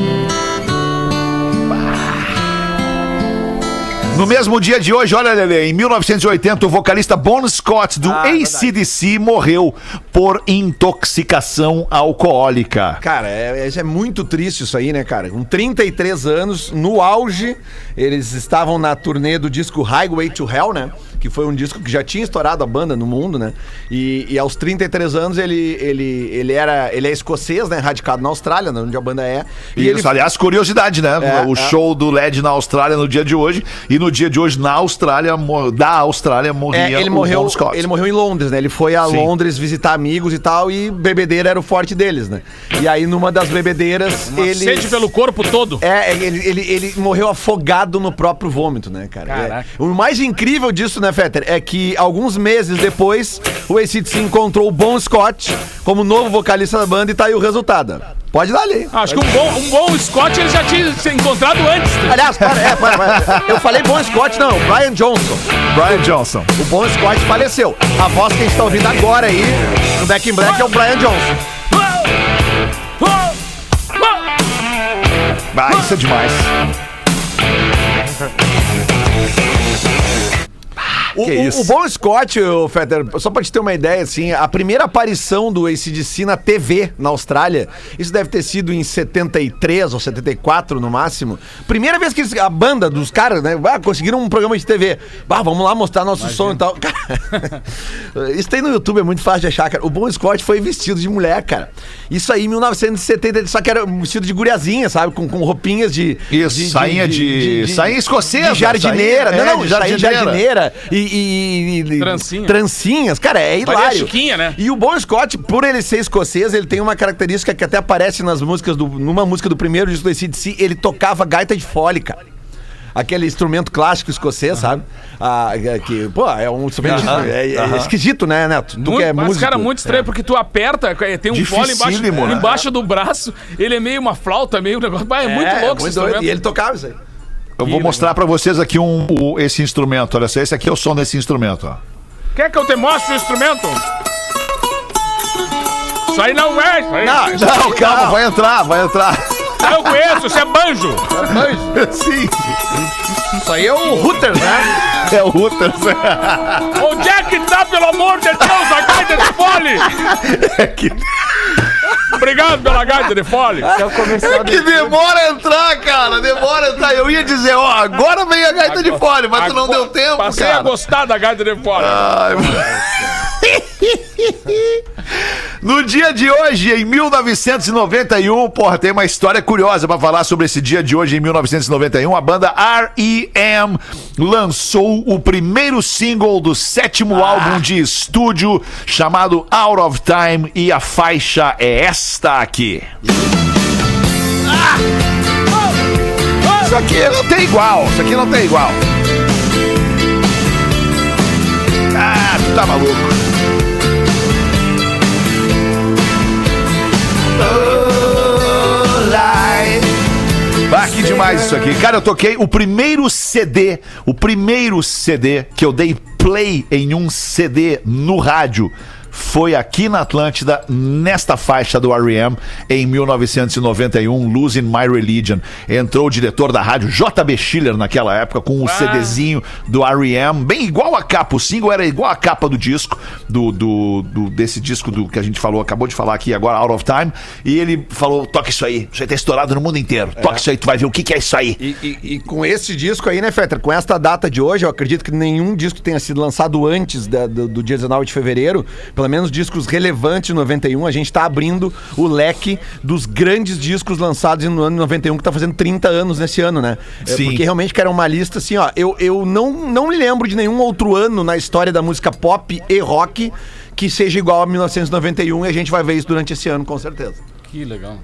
No 4.17 4.27
mesmo 4.27 4.59
dia 4.59 4.81
de 4.81 4.95
hoje, 4.95 5.15
olha, 5.15 5.35
Lele, 5.35 5.69
em 5.69 5.75
1980, 5.75 6.65
o 6.65 6.71
vocalista 6.71 7.15
Bon 7.19 7.47
Scott 7.47 8.01
do 8.01 8.11
Ah, 8.11 8.23
ACDC 8.23 9.19
morreu 9.19 9.75
por 10.11 10.43
intoxicação 10.47 11.87
alcoólica. 11.91 12.97
Cara, 13.03 13.29
é, 13.29 13.69
é- 13.69 13.79
é 13.79 13.83
muito 13.83 14.25
triste 14.25 14.63
isso 14.65 14.75
aí, 14.75 14.91
né, 14.91 15.05
cara? 15.05 15.29
Com 15.29 15.45
33 15.45 16.25
anos, 16.25 16.71
no 16.73 17.03
auge, 17.03 17.59
eles 17.95 18.33
estavam 18.33 18.79
na 18.79 18.97
turnê 18.97 19.39
do 19.39 19.51
disco 19.51 19.83
Highway 19.83 20.31
to 20.31 20.49
Hell, 20.51 20.73
né? 20.73 20.91
Que 21.21 21.29
foi 21.29 21.47
um 21.47 21.55
disco 21.55 21.81
que 21.81 21.91
já 21.91 22.03
tinha 22.03 22.25
estourado 22.25 22.63
a 22.65 22.67
banda 22.67 22.97
no 22.97 23.05
mundo, 23.07 23.39
né? 23.39 23.53
E, 23.91 24.27
e 24.31 24.39
aos 24.39 24.57
33 24.57 25.15
anos 25.15 25.37
ele, 25.37 25.77
ele, 25.81 26.31
ele 26.33 26.53
era. 26.53 26.95
Ele 26.95 27.09
é 27.09 27.11
escocês, 27.11 27.69
né? 27.69 27.79
Radicado 27.79 28.23
na 28.23 28.29
Austrália, 28.29 28.71
né, 28.73 28.81
onde 28.81 28.97
a 28.97 29.01
banda 29.01 29.23
é. 29.23 29.45
E 29.77 29.89
ele 29.89 29.99
Isso, 29.99 30.09
aliás, 30.09 30.37
curiosidade, 30.37 31.03
né? 31.03 31.19
É, 31.23 31.47
o 31.47 31.53
é. 31.53 31.57
show 31.57 31.95
do 31.95 32.11
LED 32.11 32.41
na 32.43 32.51
Austrália 32.51 32.97
no 32.97 33.09
dia 33.09 33.25
de 33.25 33.35
hoje. 33.35 33.65
E 33.91 33.99
no 33.99 34.06
dia 34.11 34.29
de 34.31 34.39
hoje, 34.39 34.59
na 34.59 34.73
Austrália, 34.73 35.33
da 35.75 35.91
Austrália, 35.91 36.53
morria 36.53 36.97
É, 36.97 37.01
ele 37.01 37.11
o 37.11 37.13
morreu, 37.13 37.43
Bon 37.43 37.49
Scott. 37.49 37.77
ele 37.77 37.87
morreu 37.87 38.07
em 38.07 38.13
Londres, 38.13 38.51
né? 38.51 38.59
Ele 38.59 38.69
foi 38.69 38.95
a 38.97 39.07
Sim. 39.07 39.17
Londres 39.17 39.59
visitar 39.59 39.93
amigos 39.95 40.33
e 40.33 40.39
tal, 40.39 40.71
e 40.71 40.91
bebedeira 40.91 41.51
era 41.51 41.59
o 41.59 41.63
forte 41.63 41.95
deles, 41.95 42.29
né? 42.29 42.43
E 42.81 42.89
aí, 42.89 43.07
numa 43.07 43.31
das 43.31 43.49
bebedeiras, 43.49 44.33
ele. 44.37 44.55
Sede 44.55 44.89
pelo 44.89 45.09
corpo 45.11 45.43
todo. 45.49 45.79
É, 45.83 46.13
ele, 46.13 46.47
ele, 46.47 46.61
ele 46.61 46.95
morreu 46.97 47.29
afogado 47.29 47.99
no 48.01 48.11
próprio 48.13 48.51
vômito, 48.51 48.91
né, 48.91 49.09
cara? 49.11 49.27
Caraca. 49.27 49.67
É. 49.79 49.83
O 49.83 49.87
mais 49.87 50.21
incrível 50.21 50.73
disso, 50.73 51.01
né, 51.01 51.13
Fetter, 51.13 51.45
é 51.47 51.61
que 51.61 51.97
alguns 51.97 52.37
meses 52.37 52.79
depois, 52.79 53.41
o 53.69 53.79
ACDC 53.79 54.19
encontrou 54.19 54.69
o 54.69 54.71
Bon 54.71 54.99
Scott 54.99 55.57
como 55.85 56.03
novo 56.05 56.31
vocalista 56.31 56.79
da 56.79 56.87
banda 56.87 57.13
e 57.13 57.15
tá 57.15 57.27
aí 57.27 57.35
o 57.35 57.39
resultado. 57.39 58.03
Pode 58.37 58.53
dar 58.53 58.65
ali. 58.65 58.87
Acho 58.93 59.15
que 59.15 59.25
um 59.25 59.33
bom, 59.33 59.49
um 59.49 59.71
bom 59.71 59.99
Scott 59.99 60.39
ele 60.39 60.51
já 60.51 60.63
tinha 60.65 60.93
se 60.93 61.09
encontrado 61.09 61.59
antes. 61.67 61.91
Aliás, 62.13 62.37
para, 62.37 62.61
é, 62.61 62.77
para, 62.77 62.99
para. 62.99 63.43
Eu 63.49 63.59
falei 63.59 63.83
Bon 63.83 64.05
Scott, 64.05 64.39
não, 64.39 64.51
Brian 64.69 64.93
Johnson. 64.93 65.39
Brian 65.75 66.03
Johnson. 66.03 66.45
O 66.61 66.65
Bon 66.67 66.87
Scott 66.87 67.19
faleceu. 67.21 67.75
A 67.99 68.09
voz 68.09 68.35
que 68.35 68.43
a 68.43 68.47
gente 68.47 68.55
tá 68.55 68.65
ouvindo 68.65 68.87
agora 68.87 69.29
aí, 69.29 69.43
no 70.01 70.07
Back 70.07 70.29
in 70.29 70.35
Black, 70.35 70.61
é 70.61 70.65
o 70.67 70.69
Brian 70.69 70.99
Johnson. 70.99 71.37
Ah, 75.57 75.71
isso 75.81 75.95
é 75.95 75.97
demais. 75.97 76.33
O, 81.17 81.25
Que 81.25 81.31
o- 81.31 81.43
isso? 81.49 81.61
o 81.63 81.65
Bon 81.65 81.89
Scott, 81.89 82.41
o 82.41 82.69
Fetter, 82.69 83.05
só 83.19 83.31
pra 83.31 83.43
te 83.43 83.51
ter 83.51 83.59
uma 83.59 83.73
ideia, 83.75 84.03
assim, 84.03 84.33
a 84.33 84.47
primeira 84.47 84.85
aparição 84.85 85.53
do 85.53 85.67
ACDC 85.67 86.25
na 86.25 86.37
TV 86.37 86.93
na 86.99 87.09
Austrália, 87.09 87.69
isso 87.99 88.13
deve 88.13 88.29
ter 88.29 88.43
sido 88.43 88.73
em 88.73 88.83
73 88.83 89.95
ou 89.95 90.01
74 90.01 90.81
no 90.81 90.91
máximo. 90.91 91.39
Primeira 91.67 91.99
vez 91.99 92.13
que 92.13 92.21
eles- 92.21 92.35
a 92.37 92.49
banda 92.51 92.91
dos 92.91 93.11
caras, 93.11 93.43
né, 93.43 93.59
ah, 93.65 93.79
conseguiram 93.81 94.21
um 94.23 94.29
programa 94.29 94.57
de 94.59 94.67
TV. 94.67 94.99
Ah, 95.29 95.43
vamos 95.43 95.65
lá 95.65 95.75
mostrar 95.75 96.05
nosso 96.05 96.29
som 96.29 96.53
e 96.53 96.57
tal. 96.57 96.77
Cara, 96.77 97.63
isso 98.37 98.49
tem 98.49 98.61
no 98.63 98.69
YouTube, 98.69 99.01
é 99.01 99.03
muito 99.03 99.23
fácil 99.23 99.43
de 99.43 99.47
achar, 99.49 99.71
cara. 99.71 99.85
O 99.85 99.91
Bon 99.91 100.11
Scott 100.11 100.43
foi 100.45 100.61
vestido 100.61 101.01
de 101.01 101.09
mulher, 101.09 101.43
cara. 101.43 101.71
Isso 102.11 102.33
aí 102.33 102.45
em 102.45 102.49
1970, 102.49 103.47
só 103.47 103.61
que 103.61 103.71
era 103.71 103.85
vestido 103.87 104.27
de 104.27 104.33
guriazinha, 104.33 104.89
sabe? 104.89 105.13
Com, 105.13 105.29
com 105.29 105.39
roupinhas 105.39 105.93
de. 105.93 106.17
Isso, 106.31 106.71
sainha 106.71 107.07
de- 107.09 107.67
sainha 107.75 107.99
escocesa, 107.99 108.53
De 108.53 108.61
jardineira. 108.61 109.31
sainha- 109.31 109.45
não, 109.45 109.51
é, 109.53 109.57
não, 109.57 109.63
de 109.65 109.69
sainha 109.69 109.97
de 109.97 110.03
jardineira. 110.03 110.61
jardineira 110.61 110.75
e, 110.91 111.06
e- 111.07 111.81
e- 111.81 111.99
Trancinha. 111.99 112.47
trancinhas. 112.47 113.19
Cara, 113.19 113.41
é 113.41 113.59
Maria 113.59 113.73
hilário. 113.73 113.99
Chiquinha, 113.99 114.37
né? 114.37 114.55
E 114.59 114.71
o 114.71 114.77
Bon 114.77 114.99
Scott, 114.99 115.39
por 115.39 115.65
ele 115.65 115.83
ser 115.83 115.99
escocês, 115.99 116.55
ele 116.55 116.67
tem 116.67 116.81
uma 116.81 116.97
característica 116.97 117.55
que 117.55 117.65
até 117.65 117.77
aparece 117.77 118.23
nas 118.23 118.41
músicas 118.43 118.77
do, 118.77 118.87
numa 118.89 119.25
música 119.27 119.49
do 119.49 119.57
primeiro 119.57 119.91
disco 119.91 120.05
do 120.05 120.11
ACDC, 120.11 120.57
ele 120.59 120.75
tocava 120.75 121.25
gaita 121.25 121.57
de 121.57 121.65
fole, 121.65 122.01
cara. 122.01 122.25
aquele 122.95 123.27
instrumento 123.27 123.71
clássico 123.71 124.11
escocês, 124.11 124.59
sabe? 124.59 124.83
Ah, 125.21 125.51
é 125.55 125.79
que, 125.79 126.09
pô, 126.15 126.31
é 126.31 126.49
um 126.51 126.67
instrumento 126.67 127.03
é, 127.27 127.55
é 127.55 127.77
esquisito, 127.77 128.27
né, 128.27 128.49
Neto? 128.49 128.77
Tu 128.83 128.91
Muito, 128.91 128.97
que 128.97 129.03
é 129.05 129.13
músico. 129.13 129.39
cara, 129.45 129.59
muito 129.59 129.79
estranho, 129.79 130.03
porque 130.03 130.23
tu 130.23 130.35
aperta, 130.35 130.97
é, 131.03 131.19
tem 131.19 131.31
um 131.31 131.45
fole 131.45 131.73
embaixo, 131.73 132.01
né? 132.03 132.33
embaixo 132.33 132.71
do 132.71 132.83
braço, 132.83 133.35
ele 133.59 133.75
é 133.77 133.81
meio 133.81 134.01
uma 134.01 134.15
flauta, 134.15 134.63
meio 134.63 134.79
um 134.79 134.81
negócio. 134.81 135.05
Bah, 135.05 135.23
é, 135.23 135.29
muito 135.29 135.51
louco 135.61 135.77
esse 135.77 135.83
muito 135.83 135.95
doido. 135.95 136.07
instrumento. 136.07 136.25
E 136.25 136.31
ele 136.31 136.41
tocava 136.41 136.75
isso 136.75 136.87
aí. 136.87 136.95
Eu 137.59 137.67
vou 137.67 137.81
mostrar 137.81 138.15
pra 138.15 138.25
vocês 138.27 138.59
aqui 138.61 138.79
um, 138.79 139.07
o- 139.11 139.41
esse 139.41 139.63
instrumento. 139.63 140.15
Olha 140.17 140.29
só, 140.29 140.41
esse 140.41 140.55
aqui 140.55 140.69
é 140.69 140.73
o 140.73 140.77
som 140.77 140.95
desse 140.95 141.17
instrumento, 141.17 141.67
ó. 141.67 141.77
Quer 142.35 142.51
que 142.51 142.59
eu 142.59 142.67
te 142.67 142.77
mostre 142.77 143.15
o 143.15 143.17
instrumento? 143.17 143.67
Isso 146.11 146.21
aí 146.23 146.35
não 146.35 146.61
é, 146.61 146.81
isso 146.81 146.95
aí. 146.95 147.07
Não, 147.07 147.71
calma, 147.73 148.07
vai 148.11 148.25
entrar, 148.27 148.63
vai 148.63 148.85
entrar. 148.85 149.19
Eu 149.73 149.83
conheço, 149.83 150.27
isso 150.27 150.39
é 150.39 150.45
banjo. 150.45 150.95
Sim, 151.93 152.29
Isso 153.39 153.53
aí 153.53 153.67
é 153.67 153.73
o 153.73 154.07
Hooters, 154.07 154.39
né? 154.39 155.09
é 155.13 155.23
o 155.23 155.29
Ruters. 155.31 155.75
Onde 156.91 157.09
é 157.09 157.23
que 157.25 157.41
tá, 157.41 157.65
pelo 157.65 157.87
amor 157.89 158.19
de 158.21 158.29
Deus, 158.29 158.73
a 158.73 158.81
gaita 158.83 159.17
de 159.17 159.33
fole? 159.35 159.77
É 160.59 160.67
que, 160.69 160.91
Obrigado 162.13 162.63
pela 162.63 162.85
gaita 162.85 163.15
de 163.15 163.25
fole. 163.25 163.63
É 163.65 164.37
é 164.37 164.45
que 164.45 164.61
demora 164.61 165.19
a 165.19 165.29
entrar, 165.31 165.77
cara. 165.81 166.21
Demora 166.21 166.67
a 166.67 166.71
entrar. 166.71 166.95
Eu 166.95 167.11
ia 167.11 167.25
dizer, 167.25 167.55
ó, 167.55 167.67
agora 167.67 168.25
vem 168.27 168.45
a 168.45 168.53
gaita 168.53 168.83
de 168.83 168.97
fole, 168.99 169.29
mas 169.29 169.47
tu 169.49 169.55
não 169.55 169.69
deu 169.69 169.89
tempo, 169.89 170.19
Passei 170.19 170.47
cara. 170.47 170.61
a 170.61 170.63
gostar 170.63 171.05
da 171.07 171.19
gaita 171.19 171.45
de 171.45 171.57
fole. 171.57 171.85
Ai, 171.85 172.35
No 175.63 175.83
dia 175.83 176.13
de 176.13 176.31
hoje, 176.31 176.73
em 176.73 176.85
1991, 176.85 178.51
porra, 178.51 178.79
tem 178.79 178.93
uma 178.93 179.05
história 179.05 179.43
curiosa 179.43 179.87
pra 179.87 179.99
falar 179.99 180.25
sobre 180.25 180.47
esse 180.47 180.61
dia 180.61 180.83
de 180.83 180.95
hoje, 180.95 181.17
em 181.17 181.21
1991. 181.21 182.15
A 182.15 182.21
banda 182.21 182.55
R.E.M. 182.57 183.79
lançou 184.19 185.03
o 185.07 185.19
primeiro 185.19 185.83
single 185.83 186.41
do 186.41 186.55
sétimo 186.55 187.17
álbum 187.23 187.61
de 187.61 187.79
estúdio, 187.79 188.63
chamado 188.87 189.47
Out 189.51 189.81
of 189.81 190.01
Time, 190.01 190.51
e 190.55 190.71
a 190.71 190.81
faixa 190.81 191.55
é 191.59 191.85
esta 191.85 192.41
aqui. 192.41 192.83
Ah! 194.49 195.17
Isso 196.67 196.75
aqui 196.75 197.09
não 197.09 197.25
tem 197.29 197.45
igual, 197.45 197.87
isso 197.87 198.03
aqui 198.03 198.17
não 198.17 198.27
tem 198.29 198.45
igual. 198.45 198.71
Ah, 201.97 202.37
tá 202.55 202.67
maluco. 202.67 203.16
Demais 211.07 211.47
isso 211.47 211.55
aqui. 211.55 211.75
Cara, 211.81 211.99
eu 211.99 212.03
toquei 212.03 212.37
o 212.37 212.49
primeiro 212.49 213.09
CD, 213.09 213.79
o 214.05 214.13
primeiro 214.13 214.83
CD 214.83 215.45
que 215.55 215.65
eu 215.65 215.73
dei 215.73 215.97
play 216.19 216.67
em 216.71 216.95
um 216.95 217.09
CD 217.09 217.81
no 217.85 218.19
rádio. 218.19 218.71
Foi 219.17 219.55
aqui 219.55 219.89
na 219.89 220.01
Atlântida, 220.01 220.63
nesta 220.69 221.37
faixa 221.39 221.81
do 221.81 221.91
R.E.M., 221.93 222.37
em 222.69 222.85
1991, 222.87 224.29
Losing 224.33 224.63
My 224.63 224.87
Religion. 224.91 225.39
Entrou 225.69 226.07
o 226.07 226.11
diretor 226.11 226.53
da 226.53 226.61
rádio, 226.61 226.89
J.B. 226.91 227.37
Schiller, 227.37 227.77
naquela 227.77 228.15
época, 228.15 228.41
com 228.43 228.63
o 228.63 228.69
CDzinho 228.69 229.43
do 229.67 229.85
R.E.M., 229.85 230.45
bem 230.45 230.65
igual 230.65 230.95
a 230.95 231.03
capa. 231.03 231.37
O 231.37 231.41
single 231.41 231.73
era 231.73 231.87
igual 231.87 232.11
a 232.11 232.17
capa 232.17 232.49
do 232.49 232.59
disco, 232.59 232.99
do, 233.29 233.51
do, 233.51 234.03
do- 234.03 234.31
desse 234.31 234.61
disco 234.61 234.91
do 234.91 235.09
que 235.09 235.19
a 235.19 235.23
gente 235.23 235.41
falou, 235.41 235.61
acabou 235.61 235.89
de 235.89 235.95
falar 235.95 236.15
aqui 236.15 236.35
agora, 236.35 236.59
Out 236.59 236.75
of 236.75 236.85
Time. 236.85 237.13
E 237.45 237.59
ele 237.59 237.87
falou: 237.89 238.27
toca 238.27 238.51
isso 238.51 238.65
aí, 238.67 238.89
isso 238.93 239.03
aí 239.03 239.07
tá 239.09 239.15
estourado 239.15 239.55
no 239.55 239.61
mundo 239.61 239.79
inteiro. 239.79 240.13
Toca 240.21 240.37
isso 240.37 240.51
aí, 240.51 240.57
tu 240.59 240.67
vai 240.67 240.77
ver 240.77 240.85
o 240.87 240.91
que, 240.91 241.03
que 241.03 241.15
é 241.15 241.19
isso 241.19 241.37
aí. 241.37 241.57
E, 241.59 241.77
e- 241.83 241.99
e 242.15 242.19
com 242.21 242.45
esse 242.45 242.77
disco 242.77 243.09
aí, 243.09 243.21
né, 243.21 243.31
Fetter? 243.31 243.59
Com 243.61 243.73
esta 243.73 243.99
data 243.99 244.31
de 244.31 244.41
hoje, 244.43 244.65
eu 244.67 244.71
acredito 244.71 245.03
que 245.05 245.11
nenhum 245.11 245.57
disco 245.57 245.81
tenha 245.81 245.99
sido 245.99 246.21
lançado 246.21 246.67
antes 246.67 247.07
da- 247.07 247.27
do, 247.27 247.49
do 247.49 247.63
dia 247.63 247.77
19 247.77 248.05
de 248.07 248.13
fevereiro. 248.13 248.65
Pelo 248.95 249.06
menos 249.09 249.31
discos 249.31 249.67
relevantes 249.67 250.29
de 250.29 250.35
91. 250.35 250.87
A 250.87 250.91
gente 250.91 251.13
tá 251.13 251.25
abrindo 251.25 251.73
o 251.97 252.07
leque 252.07 252.59
dos 252.83 253.07
grandes 253.07 253.59
discos 253.59 253.99
lançados 253.99 254.45
no 254.47 254.63
ano 254.63 254.77
91, 254.77 255.17
que 255.17 255.23
tá 255.23 255.33
fazendo 255.33 255.55
30 255.55 255.89
anos 255.89 256.19
nesse 256.19 256.41
ano, 256.41 256.61
né? 256.61 256.79
É, 257.07 257.11
Sim. 257.11 257.27
Porque 257.27 257.43
realmente 257.43 257.73
que 257.73 257.81
era 257.81 257.91
uma 257.91 258.07
lista 258.07 258.39
assim, 258.39 258.57
ó. 258.57 258.71
Eu, 258.77 258.97
eu 258.99 259.27
não, 259.27 259.69
não 259.69 259.89
me 259.89 259.97
lembro 259.97 260.29
de 260.29 260.37
nenhum 260.37 260.59
outro 260.59 260.97
ano 260.97 261.23
na 261.23 261.37
história 261.37 261.73
da 261.73 261.83
música 261.83 262.11
pop 262.11 262.63
e 262.69 262.79
rock 262.79 263.33
que 263.75 263.91
seja 263.91 264.19
igual 264.19 264.43
a 264.43 264.47
1991 264.47 265.45
e 265.45 265.49
a 265.49 265.53
gente 265.53 265.71
vai 265.71 265.83
ver 265.83 265.95
isso 265.95 266.09
durante 266.09 266.33
esse 266.33 266.49
ano, 266.49 266.65
com 266.65 266.79
certeza. 266.79 267.23
Que 267.51 267.65
legal. 267.65 267.99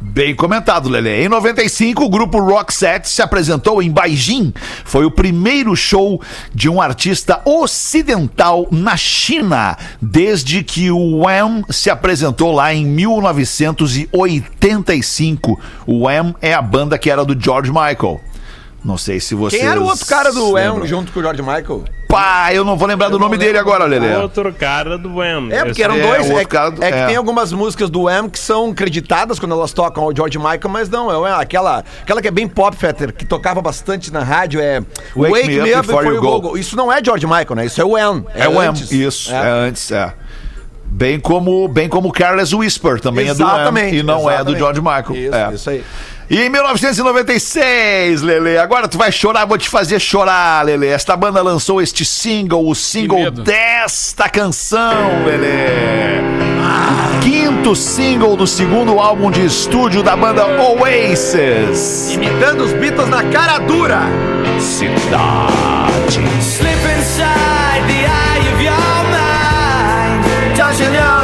Bem 0.00 0.34
comentado, 0.34 0.88
Lele. 0.88 1.24
Em 1.24 1.28
95, 1.28 2.04
o 2.04 2.08
grupo 2.08 2.38
Roxette 2.38 3.08
se 3.08 3.20
apresentou 3.22 3.82
em 3.82 3.90
Beijing. 3.90 4.54
Foi 4.84 5.04
o 5.04 5.10
primeiro 5.10 5.74
show 5.74 6.22
de 6.54 6.68
um 6.68 6.80
artista 6.80 7.40
ocidental 7.44 8.68
na 8.70 8.96
China, 8.96 9.76
desde 10.00 10.62
que 10.62 10.88
o 10.90 11.18
Wham 11.18 11.64
se 11.70 11.90
apresentou 11.90 12.52
lá 12.52 12.72
em 12.74 12.86
1985. 12.86 15.60
O 15.86 16.06
Wham 16.06 16.34
é 16.40 16.54
a 16.54 16.62
banda 16.62 16.96
que 16.98 17.10
era 17.10 17.24
do 17.24 17.36
George 17.38 17.70
Michael. 17.70 18.20
Não 18.84 18.96
sei 18.96 19.18
se 19.18 19.34
vocês. 19.34 19.60
Quem 19.60 19.70
era 19.70 19.80
o 19.80 19.84
outro 19.84 20.06
cara 20.06 20.32
do. 20.32 20.52
Wham 20.52 20.86
junto 20.86 21.12
com 21.12 21.20
o 21.20 21.22
George 21.22 21.42
Michael? 21.42 21.84
Pá, 22.08 22.52
eu 22.52 22.64
não 22.64 22.76
vou 22.76 22.86
lembrar 22.86 23.08
do 23.08 23.18
nome 23.18 23.36
dele 23.36 23.58
agora, 23.58 23.84
Lele. 23.84 24.14
Outro 24.16 24.52
cara 24.52 24.96
do 24.96 25.16
Wham. 25.16 25.48
É, 25.50 25.64
porque 25.64 25.82
eram 25.82 25.96
é, 25.96 26.00
dois. 26.00 26.30
É, 26.30 26.44
cara 26.44 26.70
do- 26.70 26.82
é 26.82 26.92
que 26.92 26.98
é. 26.98 27.06
tem 27.06 27.16
algumas 27.16 27.52
músicas 27.52 27.90
do 27.90 28.02
Wham 28.02 28.28
que 28.28 28.38
são 28.38 28.72
creditadas 28.72 29.38
quando 29.38 29.52
elas 29.52 29.72
tocam 29.72 30.04
ao 30.04 30.14
George 30.14 30.38
Michael, 30.38 30.68
mas 30.68 30.88
não, 30.88 31.10
é 31.10 31.16
Wham. 31.18 31.40
aquela, 31.40 31.84
aquela 32.02 32.22
que 32.22 32.28
é 32.28 32.30
bem 32.30 32.46
pop, 32.46 32.76
Fetter, 32.76 33.12
que 33.12 33.24
tocava 33.24 33.60
bastante 33.60 34.12
na 34.12 34.22
rádio, 34.22 34.60
é 34.60 34.80
Wake 35.16 35.48
Me 35.48 35.74
Up 35.74 35.86
Before 35.86 36.06
You 36.06 36.20
Go. 36.20 36.56
Isso 36.56 36.76
não 36.76 36.92
é 36.92 37.02
George 37.02 37.26
Michael, 37.26 37.56
né? 37.56 37.66
Isso 37.66 37.80
é 37.80 37.84
o 37.84 37.90
Wham. 37.90 38.24
É 38.34 38.48
o 38.48 38.56
Wham, 38.56 38.72
isso, 38.90 39.32
é. 39.32 39.34
É. 39.34 39.48
antes, 39.48 39.90
é. 39.90 40.12
Bem 40.88 41.18
como, 41.18 41.66
bem 41.66 41.88
como 41.88 42.12
Careless 42.12 42.54
Whisper 42.54 43.00
também 43.00 43.28
é 43.28 43.34
do 43.34 43.42
Wham 43.42 43.54
Exatamente, 43.54 43.96
e 43.96 44.02
não 44.02 44.30
é 44.30 44.44
do 44.44 44.52
exatamente. 44.52 44.58
George 44.58 44.80
Michael. 44.80 45.16
Isso, 45.16 45.34
é. 45.34 45.54
isso 45.54 45.70
aí. 45.70 45.84
E 46.28 46.42
em 46.42 46.48
1996, 46.48 48.22
Lele, 48.22 48.58
agora 48.58 48.88
tu 48.88 48.98
vai 48.98 49.12
chorar, 49.12 49.44
vou 49.44 49.56
te 49.56 49.68
fazer 49.68 50.00
chorar, 50.00 50.64
Lele. 50.66 50.88
Esta 50.88 51.16
banda 51.16 51.40
lançou 51.40 51.80
este 51.80 52.04
single, 52.04 52.68
o 52.68 52.74
single 52.74 53.30
desta 53.30 54.28
canção, 54.28 55.24
Lele. 55.24 56.20
Quinto 57.22 57.76
single 57.76 58.36
do 58.36 58.46
segundo 58.46 58.98
álbum 58.98 59.30
de 59.30 59.44
estúdio 59.44 60.02
da 60.02 60.16
banda 60.16 60.44
Oasis. 60.46 62.12
Imitando 62.12 62.64
os 62.64 62.72
Beatles 62.72 63.08
na 63.08 63.22
cara 63.24 63.58
dura. 63.58 64.00
Cidade. 64.60 66.20
Slip 66.40 66.84
inside 66.98 67.86
the 67.86 68.04
eye 68.04 68.52
of 68.52 68.62
your 68.62 68.74
mind. 69.12 70.56
Don't 70.56 70.80
you 70.82 71.15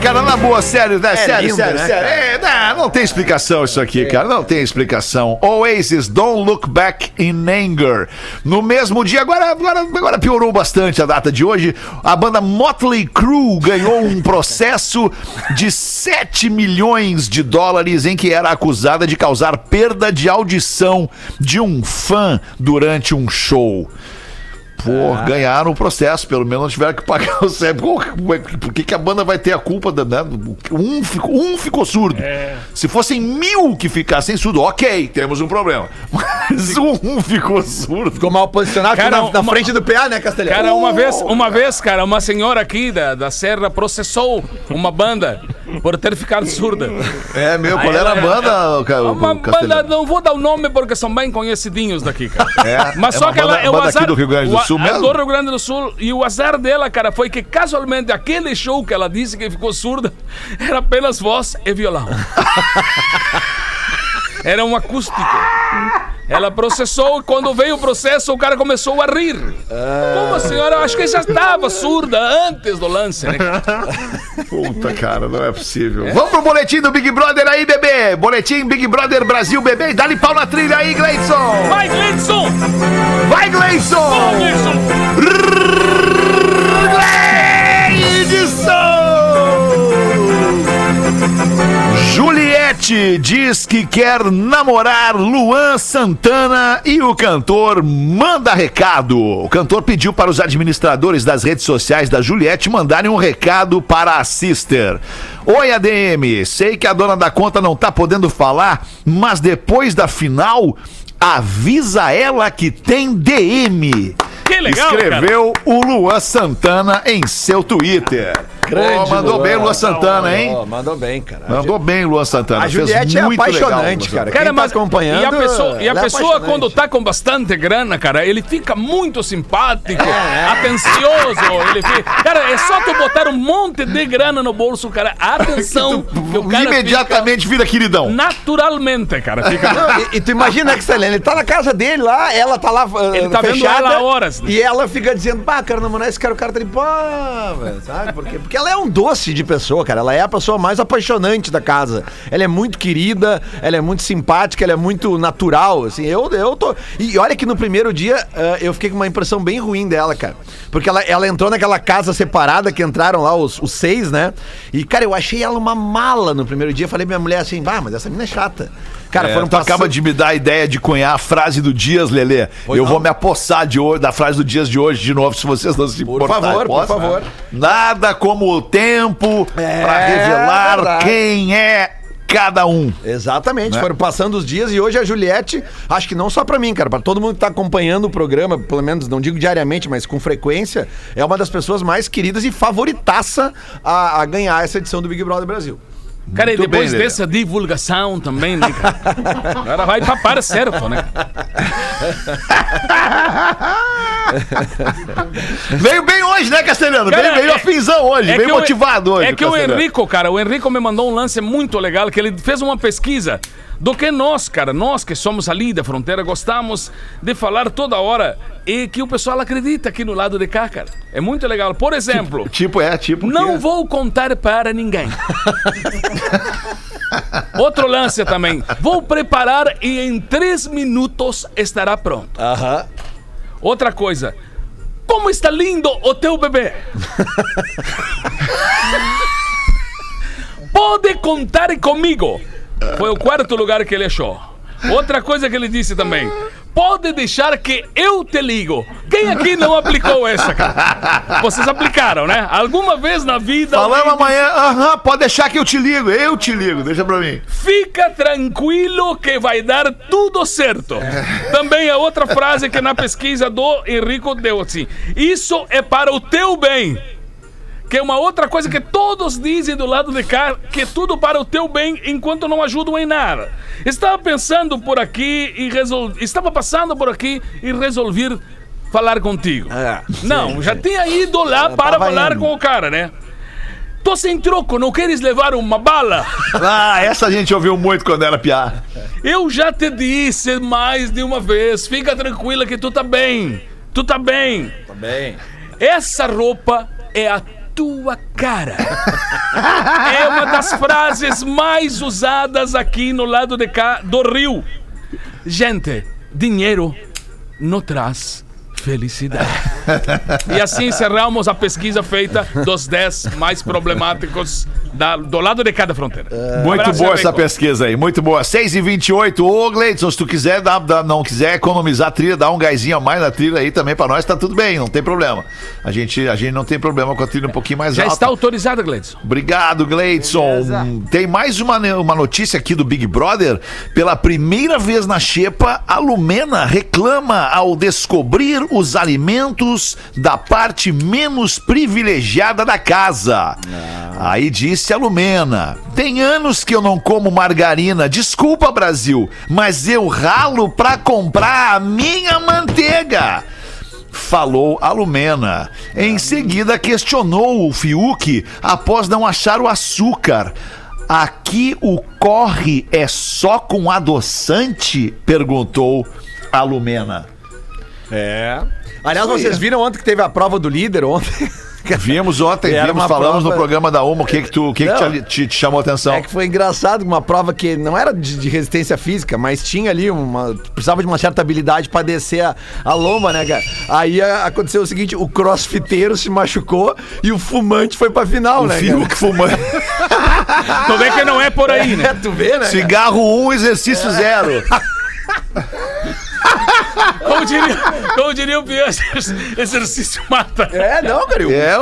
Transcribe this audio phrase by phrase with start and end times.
[0.00, 1.14] cara, na boa, sério, né?
[1.14, 2.08] sério, lindo, sério, né, sério.
[2.08, 4.26] É, não, não tem explicação isso aqui, cara.
[4.26, 5.38] Não tem explicação.
[5.42, 8.08] Oasis, Don't Look Back in Anger.
[8.44, 11.74] No mesmo dia, agora, agora, agora piorou bastante a data de hoje.
[12.02, 15.10] A banda Motley Crue ganhou um processo
[15.54, 21.60] de 7 milhões de dólares em que era acusada de causar perda de audição de
[21.60, 23.88] um fã durante um show.
[24.84, 27.80] Pô, ganharam o processo, pelo menos não tiveram que pagar o CEP.
[27.80, 28.00] Pô,
[28.60, 29.90] Por que, que a banda vai ter a culpa?
[29.92, 30.22] Da, né?
[30.70, 32.22] um, ficou, um ficou surdo.
[32.74, 35.88] Se fossem mil que ficassem surdo, ok, temos um problema.
[36.50, 38.10] Mas um ficou surdo.
[38.10, 40.56] Ficou mal posicionado Cara, na, na uma- frente do PA, né, Castelhano?
[40.56, 45.40] Cara, uma vez, uma vez, cara, uma senhora aqui da, da Serra processou uma banda
[45.82, 46.88] por ter ficado surda.
[47.34, 50.96] É, meu, qual era a banda, ca- Uma banda, não vou dar o nome porque
[50.96, 52.50] são bem conhecidinhos daqui, cara.
[52.66, 54.06] É, Mas é só que ela banda- é o banda aqui azar.
[54.08, 55.00] do Rio Grande do o Sul é mesmo?
[55.00, 55.94] do Rio Grande do Sul.
[55.98, 59.72] E o azar dela, cara, foi que casualmente aquele show que ela disse que ficou
[59.72, 60.12] surda
[60.58, 62.08] era apenas voz e violão.
[64.42, 65.20] Era um acústico.
[66.30, 69.34] Ela processou e quando veio o processo, o cara começou a rir.
[69.34, 73.36] Como a senhora, eu acho que já estava surda antes do lance, né?
[74.48, 76.14] Puta, cara, não é possível.
[76.14, 78.14] Vamos pro boletim do Big Brother aí, bebê.
[78.14, 79.92] Boletim Big Brother Brasil, bebê.
[79.92, 81.68] Dá-lhe pau na trilha aí, Gleidson.
[81.68, 82.50] Vai, Gleidson!
[83.28, 84.08] Vai, Gleidson.
[84.08, 85.79] Vai, Gleidson!
[92.90, 99.16] Juliette diz que quer namorar Luan Santana e o cantor manda recado.
[99.16, 104.16] O cantor pediu para os administradores das redes sociais da Juliette mandarem um recado para
[104.16, 104.98] a sister.
[105.46, 110.08] Oi, ADM, sei que a dona da conta não tá podendo falar, mas depois da
[110.08, 110.76] final,
[111.20, 114.16] avisa ela que tem DM.
[114.44, 118.32] Que legal, Escreveu o Luan Santana em seu Twitter.
[118.78, 120.54] Ó, mandou bem o Luan Santana, hein?
[120.54, 121.44] Ó, mandou bem, cara.
[121.48, 122.64] Mandou bem, Luan Santana.
[122.64, 124.30] A Juliette é muito legal, apaixonante, Luan cara.
[124.30, 126.88] Cara, Quem tá mas acompanhando, e a pessoa, e a ela é pessoa quando tá
[126.88, 130.02] com bastante grana, cara, ele fica muito simpático,
[130.50, 132.22] atencioso, ele fica...
[132.22, 136.48] Cara, é só tu botar um monte de grana no bolso, cara, atenção que o
[136.48, 138.10] cara Imediatamente vira fica queridão.
[138.10, 139.72] naturalmente, cara, fica...
[139.72, 142.86] Não, e, e tu imagina que ele tá na casa dele lá, ela tá lá
[142.86, 144.50] uh, Ele tá vendo fechada, ela há horas, né?
[144.50, 146.80] E ela fica dizendo, pá, quero namorar esse cara, o cara tá ali, pô,
[147.62, 148.12] velho, sabe?
[148.12, 150.00] Porque, porque ela é um doce de pessoa, cara.
[150.00, 152.04] Ela é a pessoa mais apaixonante da casa.
[152.30, 156.04] Ela é muito querida, ela é muito simpática, ela é muito natural, assim.
[156.04, 156.74] Eu, eu tô.
[156.98, 160.14] E olha que no primeiro dia eh, eu fiquei com uma impressão bem ruim dela,
[160.14, 160.36] cara.
[160.70, 164.32] Porque ela, ela entrou naquela casa separada que entraram lá os, os seis, né?
[164.72, 166.86] E, cara, eu achei ela uma mala no primeiro dia.
[166.86, 168.70] Falei pra minha mulher assim, ah, mas essa menina é chata.
[169.10, 171.60] Cara, É, foram tu acaba passando- de me dar a ideia de cunhar a frase
[171.60, 172.46] do Dias, Lelê.
[172.64, 172.90] Pois eu não.
[172.92, 175.76] vou me apossar de hoje, da frase do Dias de hoje de novo, se vocês
[175.76, 176.58] não se Por importarem.
[176.58, 177.22] favor, por favor.
[177.50, 181.04] Nada como o tempo É, pra revelar verdade.
[181.04, 182.92] quem é cada um.
[183.04, 183.80] Exatamente, Né?
[183.80, 186.88] foram passando os dias e hoje a Juliette, acho que não só pra mim, cara,
[186.88, 190.20] pra todo mundo que tá acompanhando o programa, pelo menos não digo diariamente, mas com
[190.20, 193.52] frequência, é uma das pessoas mais queridas e favoritaça
[193.82, 195.78] a, a ganhar essa edição do Big Brother Brasil.
[196.34, 198.96] Cara, e Muito depois bem, dessa divulgação também, né, cara?
[199.60, 201.04] Agora vai pra par certo, né?
[205.70, 207.10] Veio bem hoje, né, Castelhano?
[207.10, 209.28] Cara, veio veio é- afinzão hoje, veio que o- motivado hoje.
[209.28, 209.56] É que o.
[209.56, 213.40] Henrico, cara, o Henrico me mandou um lance muito legal, que ele fez uma pesquisa
[213.80, 218.38] do que nós, cara, nós que somos ali da fronteira, gostamos de falar toda hora
[218.66, 220.88] e que o pessoal acredita aqui no lado de cá, cara.
[221.12, 221.74] É muito legal.
[221.74, 223.26] Por exemplo, Tipo, é, tipo.
[223.26, 225.08] não que- vou contar para ninguém.
[227.58, 228.62] Outro lance também.
[228.80, 232.38] Vou preparar e em três minutos estará pronto.
[232.40, 232.86] Aham.
[233.62, 234.34] Outra coisa.
[235.06, 236.72] Como está lindo o teu bebê?
[240.72, 242.40] Pode contar comigo.
[242.98, 244.40] Foi o quarto lugar que ele achou.
[244.90, 246.30] Outra coisa que ele disse também.
[246.74, 248.86] Pode deixar que eu te ligo.
[249.10, 251.40] Quem aqui não aplicou essa, cara?
[251.42, 252.46] Vocês aplicaram, né?
[252.48, 253.76] Alguma vez na vida.
[253.76, 257.18] Falamos alguém amanhã, aham, pode deixar que eu te ligo, eu te ligo, deixa pra
[257.18, 257.42] mim.
[257.46, 260.96] Fica tranquilo que vai dar tudo certo.
[261.50, 266.20] Também a outra frase que na pesquisa do Henrico deu assim: Isso é para o
[266.20, 266.96] teu bem.
[267.90, 271.18] Que é uma outra coisa que todos dizem do lado de cá, que é tudo
[271.18, 273.52] para o teu bem enquanto não ajudam em nada.
[273.84, 276.12] Estava pensando por aqui e resol...
[276.20, 278.38] estava passando por aqui e resolvi
[278.92, 279.72] falar contigo.
[279.72, 282.40] É, não, já tinha ido lá para tava falar indo.
[282.40, 283.10] com o cara, né?
[284.04, 286.24] Tô sem troco, não queres levar uma bala?
[286.62, 288.84] Ah, essa a gente ouviu muito quando era piá.
[289.24, 293.62] Eu já te disse mais de uma vez, fica tranquila que tu tá bem.
[293.92, 294.72] Tu tá bem.
[294.86, 295.36] Tá bem.
[295.80, 297.42] Essa roupa é a
[297.80, 298.76] tua cara.
[300.14, 304.62] é uma das frases mais usadas aqui no lado de cá do Rio.
[305.46, 306.94] Gente, dinheiro
[307.58, 308.44] não traz
[308.76, 309.48] felicidade.
[310.56, 315.94] E assim encerramos a pesquisa feita dos 10 mais problemáticos da- do lado de cada
[315.94, 316.28] fronteira.
[316.64, 317.36] Muito Abraço, boa essa Henrico.
[317.42, 318.42] pesquisa aí, muito boa.
[318.42, 322.36] 6 e 28 Ô, Gleidson, se tu quiser, dá, dá- não quiser economizar a trilha,
[322.36, 324.88] dá um gásinho a mais na trilha aí também pra nós, tá tudo bem, não
[324.88, 325.44] tem problema.
[325.84, 328.14] A gente, a gente não tem problema com a trilha um pouquinho mais Já alta.
[328.14, 329.16] está autorizado, Gleidson.
[329.22, 331.02] Obrigado, Gleidson.
[331.10, 333.60] Tem mais uma, uma notícia aqui do Big Brother.
[333.94, 339.79] Pela primeira vez na Xepa, a Lumena reclama ao descobrir os alimentos
[340.16, 343.56] da parte menos privilegiada da casa.
[344.18, 348.08] Aí disse a Lumena: Tem anos que eu não como margarina.
[348.08, 353.44] Desculpa, Brasil, mas eu ralo pra comprar a minha manteiga
[354.12, 355.70] falou a Lumena.
[355.96, 360.52] Em seguida, questionou o Fiuk após não achar o açúcar.
[361.08, 365.12] Aqui o corre é só com adoçante?
[365.26, 366.06] Perguntou
[366.52, 367.26] a Lumena.
[368.12, 368.62] É.
[369.04, 371.50] Aliás, vocês viram ontem que teve a prova do líder ontem?
[371.98, 374.74] Vimos ontem, Era vimos, falamos prova- no programa da Uma, o que que tu, o
[374.74, 375.10] que que Não.
[375.10, 376.12] te, te- te chamou a atenção?
[376.14, 379.90] É que foi engraçado, uma prova que não era de, de resistência física, mas tinha
[379.90, 380.54] ali uma.
[380.74, 383.62] Precisava de uma certa habilidade pra descer a, a lomba, né, cara?
[383.88, 388.64] Aí a- aconteceu o seguinte: o crossfiteiro se machucou e o fumante foi pra final,
[388.64, 388.76] O né?
[388.78, 389.56] Fiuk fumando.
[390.86, 392.04] Tu vê que não é por aí, né?
[392.10, 392.66] É, tu vê, né?
[392.66, 394.62] Cigarro 1, um, exercício zero.
[397.24, 397.76] Como diria,
[398.16, 398.86] como diria o Pian,
[399.56, 400.68] exercício mata.
[400.72, 401.46] É, não, cara.
[401.46, 401.78] O, É,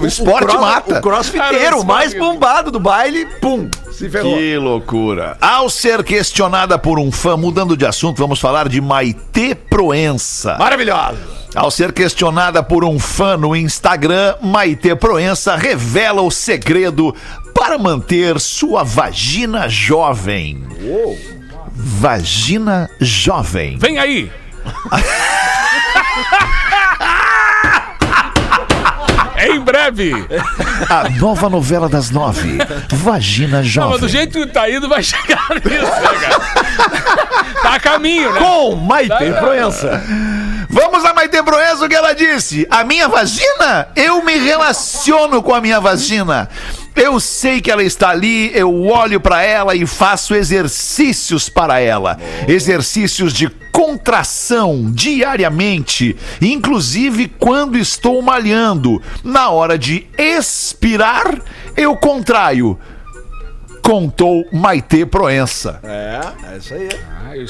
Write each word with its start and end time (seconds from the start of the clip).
o 0.00 0.06
esporte 0.06 0.46
cross- 0.46 0.60
mata. 0.60 0.98
O 0.98 1.02
crossfiteiro, 1.02 1.80
o 1.80 1.84
mais 1.84 2.14
bombado 2.14 2.70
do 2.70 2.78
baile, 2.80 3.26
pum, 3.40 3.68
se 3.90 4.08
ferrou. 4.08 4.36
Que 4.36 4.56
loucura. 4.56 5.36
Ao 5.40 5.68
ser 5.68 6.02
questionada 6.04 6.78
por 6.78 6.98
um 6.98 7.10
fã, 7.10 7.36
mudando 7.36 7.76
de 7.76 7.86
assunto, 7.86 8.18
vamos 8.18 8.40
falar 8.40 8.68
de 8.68 8.80
Maitê 8.80 9.54
Proença. 9.54 10.56
Maravilhoso. 10.58 11.18
Ao 11.54 11.70
ser 11.70 11.92
questionada 11.92 12.62
por 12.62 12.82
um 12.84 12.98
fã 12.98 13.36
no 13.36 13.54
Instagram, 13.54 14.36
Maitê 14.40 14.94
Proença 14.96 15.54
revela 15.54 16.22
o 16.22 16.30
segredo 16.30 17.14
para 17.54 17.76
manter 17.78 18.40
sua 18.40 18.82
vagina 18.82 19.68
jovem. 19.68 20.62
Vagina 21.74 22.90
jovem. 23.00 23.78
Vem 23.78 23.98
aí. 23.98 24.30
em 29.44 29.60
breve. 29.60 30.12
A 30.88 31.08
nova 31.18 31.48
novela 31.48 31.88
das 31.88 32.10
nove. 32.10 32.58
Vagina 32.90 33.58
Não, 33.58 33.64
jovem. 33.64 33.90
mas 33.92 34.00
do 34.00 34.08
jeito 34.08 34.38
que 34.38 34.46
tá 34.46 34.70
indo, 34.70 34.88
vai 34.88 35.02
chegar 35.02 35.48
nisso, 35.64 36.00
né, 36.00 36.18
cara? 36.20 37.62
Tá 37.62 37.74
a 37.74 37.80
caminho, 37.80 38.32
né? 38.32 38.40
Com 38.40 38.76
Maite 38.76 39.08
vai. 39.08 39.32
Proença. 39.32 40.02
Vamos 40.68 41.04
a 41.04 41.12
Maite 41.14 41.42
Proença, 41.42 41.84
o 41.84 41.88
que 41.88 41.94
ela 41.94 42.12
disse. 42.14 42.66
A 42.70 42.84
minha 42.84 43.08
vagina, 43.08 43.88
eu 43.96 44.22
me 44.24 44.36
relaciono 44.38 45.42
com 45.42 45.54
a 45.54 45.60
minha 45.60 45.80
vagina. 45.80 46.48
Eu 46.94 47.18
sei 47.18 47.60
que 47.60 47.70
ela 47.70 47.82
está 47.82 48.10
ali, 48.10 48.50
eu 48.54 48.84
olho 48.84 49.20
para 49.20 49.42
ela 49.42 49.74
e 49.74 49.86
faço 49.86 50.34
exercícios 50.34 51.48
para 51.48 51.80
ela. 51.80 52.18
Exercícios 52.46 53.32
de 53.32 53.48
contração 53.72 54.92
diariamente, 54.92 56.14
inclusive 56.40 57.32
quando 57.38 57.78
estou 57.78 58.20
malhando. 58.20 59.00
Na 59.24 59.48
hora 59.48 59.78
de 59.78 60.06
expirar, 60.18 61.40
eu 61.74 61.96
contraio. 61.96 62.78
Contou 63.82 64.46
Maite 64.52 65.04
Proença. 65.04 65.80
É, 65.82 66.20
é 66.54 66.56
isso 66.58 66.74
aí. 66.74 66.88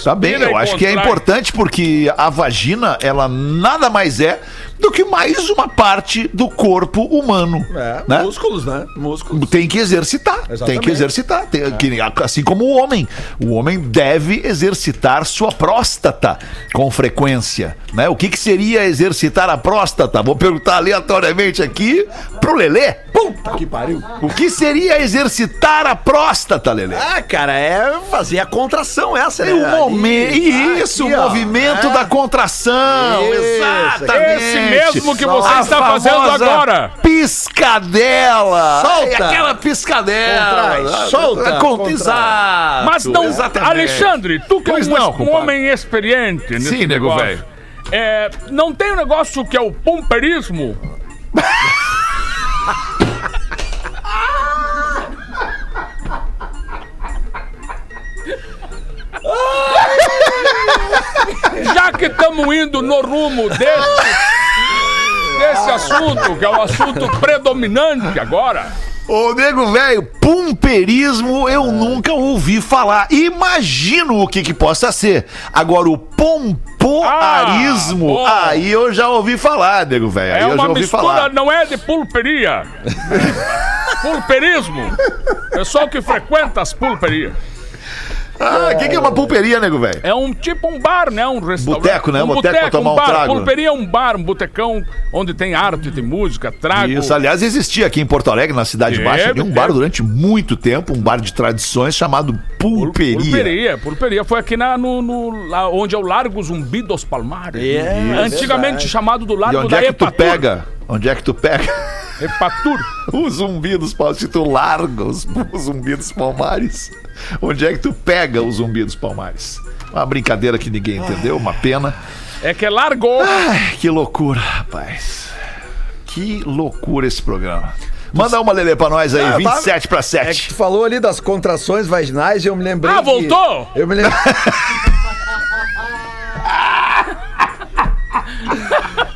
Tá 0.03 0.15
bem, 0.15 0.35
eu 0.35 0.51
e 0.51 0.55
acho 0.55 0.77
que 0.77 0.87
é 0.87 0.93
importante 0.93 1.53
porque 1.53 2.13
a 2.17 2.31
vagina, 2.31 2.97
ela 3.03 3.29
nada 3.29 3.91
mais 3.91 4.21
é 4.21 4.41
do 4.79 4.91
que 4.91 5.05
mais 5.05 5.51
uma 5.51 5.69
parte 5.69 6.29
do 6.33 6.49
corpo 6.49 7.03
humano. 7.03 7.65
É, 7.75 8.03
né? 8.07 8.23
músculos, 8.23 8.65
né? 8.65 8.87
Músculos. 8.97 9.49
Tem 9.51 9.67
que 9.67 9.79
exercitar, 9.79 10.43
tem 10.43 10.55
Exatamente. 10.55 10.83
que 10.85 10.91
exercitar. 10.91 11.47
Tem 11.47 11.71
que- 11.77 12.01
assim 12.23 12.43
como 12.43 12.65
o 12.65 12.81
homem. 12.83 13.07
O 13.41 13.53
homem 13.55 13.79
deve 13.79 14.41
exercitar 14.45 15.25
sua 15.25 15.53
próstata 15.53 16.39
com 16.73 16.91
frequência. 16.91 17.77
Né? 17.93 18.09
O 18.09 18.17
que, 18.17 18.29
que 18.29 18.39
seria 18.39 18.85
exercitar 18.85 19.51
a 19.51 19.57
próstata? 19.59 20.23
Vou 20.23 20.37
perguntar 20.37 20.77
aleatoriamente 20.77 21.63
aqui 21.63 22.07
pro 22.41 22.55
Lelê. 22.55 22.93
Puta 23.31 23.57
que 23.57 23.67
pariu. 23.67 24.03
O 24.21 24.29
que 24.29 24.51
seria 24.51 25.01
exercitar 25.01 25.87
a 25.87 25.95
próstata, 25.95 26.73
Lelê? 26.73 26.97
Ah, 26.97 27.23
cara, 27.23 27.53
é 27.53 27.95
fazer 28.11 28.41
a 28.41 28.47
contração 28.47 29.17
essa, 29.17 29.45
né? 29.45 29.51
É 29.53 29.55
o 29.55 29.69
momento. 29.69 30.35
Isso, 30.35 31.05
aqui, 31.05 31.15
o 31.15 31.19
ó. 31.19 31.23
movimento 31.29 31.87
É. 31.87 31.93
da 31.93 32.05
contração. 32.05 33.23
Isso, 33.33 33.43
Exatamente. 33.43 34.43
Esse 34.43 34.59
mesmo 34.61 35.17
que 35.17 35.25
você 35.27 35.49
A 35.55 35.61
está 35.61 35.79
fazendo 35.79 36.31
agora. 36.31 36.93
Piscadela. 37.03 38.83
Solta. 38.83 39.11
É 39.11 39.15
aquela 39.15 39.55
piscadela. 39.55 40.77
Contrai, 40.77 41.09
solta, 41.11 41.53
contrai. 41.59 41.93
Exato. 41.93 42.87
Mas 42.87 43.05
não, 43.05 43.25
Exatamente. 43.25 43.71
Alexandre, 43.71 44.41
tu 44.49 44.61
que 44.61 44.71
é 44.71 44.75
Pois 44.75 44.89
um, 44.89 44.93
não, 44.93 45.11
um 45.19 45.31
homem 45.33 45.67
experiente 45.69 46.53
nesse 46.53 46.69
Sim, 46.69 46.87
nego 46.87 47.07
negócio, 47.07 47.27
velho. 47.27 47.45
É, 47.91 48.31
não 48.51 48.73
tem 48.73 48.93
um 48.93 48.97
negócio 48.97 49.45
que 49.47 49.57
é 49.57 49.61
o 49.61 49.71
pomperismo? 49.73 50.77
Já 61.75 61.93
que 61.93 62.07
estamos 62.07 62.55
indo 62.55 62.81
no 62.83 63.01
rumo 63.03 63.49
desse, 63.49 63.65
desse 65.39 65.71
assunto, 65.71 66.37
que 66.37 66.45
é 66.45 66.49
o 66.49 66.61
assunto 66.63 67.09
predominante 67.21 68.19
agora. 68.19 68.71
Ô, 69.09 69.35
nego 69.35 69.73
velho, 69.73 70.05
pumperismo 70.21 71.49
eu 71.49 71.65
nunca 71.65 72.13
ouvi 72.13 72.61
falar. 72.61 73.09
Imagino 73.11 74.21
o 74.23 74.29
que 74.29 74.43
que 74.43 74.55
possa 74.55 74.93
ser. 74.93 75.27
Agora, 75.53 75.89
o 75.91 75.99
pompoarismo, 75.99 77.05
Ah, 78.25 78.51
aí 78.51 78.71
eu 78.71 78.93
já 78.95 79.09
ouvi 79.09 79.37
falar, 79.37 79.85
nego 79.87 80.09
velho. 80.09 80.35
Aí 80.35 80.41
É 80.43 80.45
eu 80.45 80.51
já 80.51 80.55
uma 80.55 80.69
ouvi 80.69 80.81
mistura, 80.83 81.03
falar. 81.03 81.33
não 81.33 81.51
é 81.51 81.65
de 81.67 81.77
pulperia. 81.79 82.63
Pulperismo. 84.03 84.97
Pessoal 85.51 85.89
que 85.89 86.01
frequenta 86.01 86.61
as 86.63 86.73
pulperias. 86.73 87.33
Ah, 88.45 88.71
o 88.75 88.79
que, 88.79 88.89
que 88.89 88.97
é 88.97 88.99
uma 88.99 89.13
pulperia, 89.13 89.61
nego 89.61 89.79
velho? 89.79 90.01
É 90.03 90.13
um 90.15 90.33
tipo 90.35 90.69
um 90.69 90.79
bar, 90.81 91.11
né? 91.11 91.27
Um 91.29 91.39
restaurante. 91.39 91.83
Boteco, 91.83 92.11
né? 92.13 92.23
Um 92.23 92.27
Boteco 92.27 92.59
pra 92.59 92.71
tomar 92.71 92.93
um 92.93 92.97
bar. 92.97 93.07
trago. 93.07 93.35
Pulperia 93.35 93.69
é 93.69 93.73
um 93.73 93.87
bar, 93.87 94.17
um 94.17 94.23
botecão 94.23 94.83
onde 95.13 95.33
tem 95.35 95.55
arte, 95.55 95.91
tem 95.91 96.03
música, 96.03 96.51
trago. 96.53 96.93
Isso, 96.93 97.15
aliás, 97.15 97.43
existia 97.43 97.87
aqui 97.87 98.01
em 98.01 98.07
Porto 98.07 98.31
Alegre, 98.31 98.55
na 98.57 98.65
Cidade 98.65 98.97
Teve, 98.97 99.09
Baixa, 99.09 99.33
um 99.43 99.51
bar 99.51 99.63
teve. 99.67 99.75
durante 99.75 100.03
muito 100.03 100.57
tempo, 100.57 100.93
um 100.93 101.01
bar 101.01 101.21
de 101.21 101.33
tradições 101.33 101.95
chamado 101.95 102.39
Pulperia. 102.59 103.17
Pulperia, 103.19 103.79
pulperia. 103.79 104.25
Foi 104.25 104.41
aqui 104.41 104.57
na, 104.57 104.77
no, 104.77 105.01
no- 105.01 105.49
lá 105.49 105.69
onde 105.69 105.95
é 105.95 105.99
o 105.99 106.03
Largo 106.03 106.43
Zumbi 106.43 106.83
dos 106.83 107.05
Palmares. 107.05 107.63
É, 107.63 108.23
Antigamente 108.25 108.63
verdade. 108.73 108.89
chamado 108.89 109.25
do 109.25 109.35
E 109.35 109.37
Largo 109.37 109.59
onde 109.61 109.69
da 109.69 109.79
é 109.79 109.83
que 109.87 109.93
tu 109.93 110.05
Epatur. 110.05 110.17
pega? 110.17 110.65
Onde 110.89 111.09
é 111.09 111.15
que 111.15 111.23
tu 111.23 111.33
pega 111.33 111.73
Epatur. 112.25 112.79
o 113.13 113.29
zumbi 113.31 113.77
dos 113.77 113.93
palmares? 113.95 114.21
Se 114.21 114.29
tu 114.29 114.45
larga 114.49 115.05
os, 115.05 115.27
o 115.53 115.59
zumbi 115.59 115.97
dos 115.97 116.13
palmares, 116.13 116.91
onde 117.41 117.67
é 117.67 117.73
que 117.73 117.79
tu 117.79 117.93
pega 117.93 118.43
o 118.43 118.51
zumbi 118.51 118.85
dos 118.85 118.95
palmares? 118.95 119.59
Uma 119.93 120.07
brincadeira 120.07 120.57
que 120.59 120.71
ninguém 120.71 120.97
entendeu, 120.99 121.37
uma 121.37 121.53
pena. 121.55 121.95
É 122.43 122.53
que 122.55 122.65
é 122.67 122.71
largo. 122.71 123.07
Ai, 123.23 123.77
que 123.79 123.89
loucura, 123.91 124.41
rapaz. 124.41 125.29
Que 126.07 126.43
loucura 126.45 127.07
esse 127.07 127.23
programa. 127.23 127.73
Manda 128.13 128.39
uma 128.41 128.53
Lelê 128.53 128.77
pra 128.77 128.91
nós 128.91 129.15
aí, 129.15 129.23
Ah, 129.23 129.33
tava- 129.43 129.57
27 129.57 129.89
pra 129.89 129.99
É 129.99 130.03
que 130.03 130.07
7. 130.09 130.49
tu 130.49 130.55
falou 130.55 130.85
ali 130.85 131.01
das 131.01 131.19
contrações 131.19 131.87
vaginais 131.87 132.45
e 132.45 132.49
eu 132.49 132.55
me 132.55 132.63
lembrei. 132.63 132.93
Ah, 132.95 132.99
que- 132.99 133.05
voltou? 133.05 133.71
Eu 133.75 133.87
me 133.87 133.95
lembrei. 133.95 134.13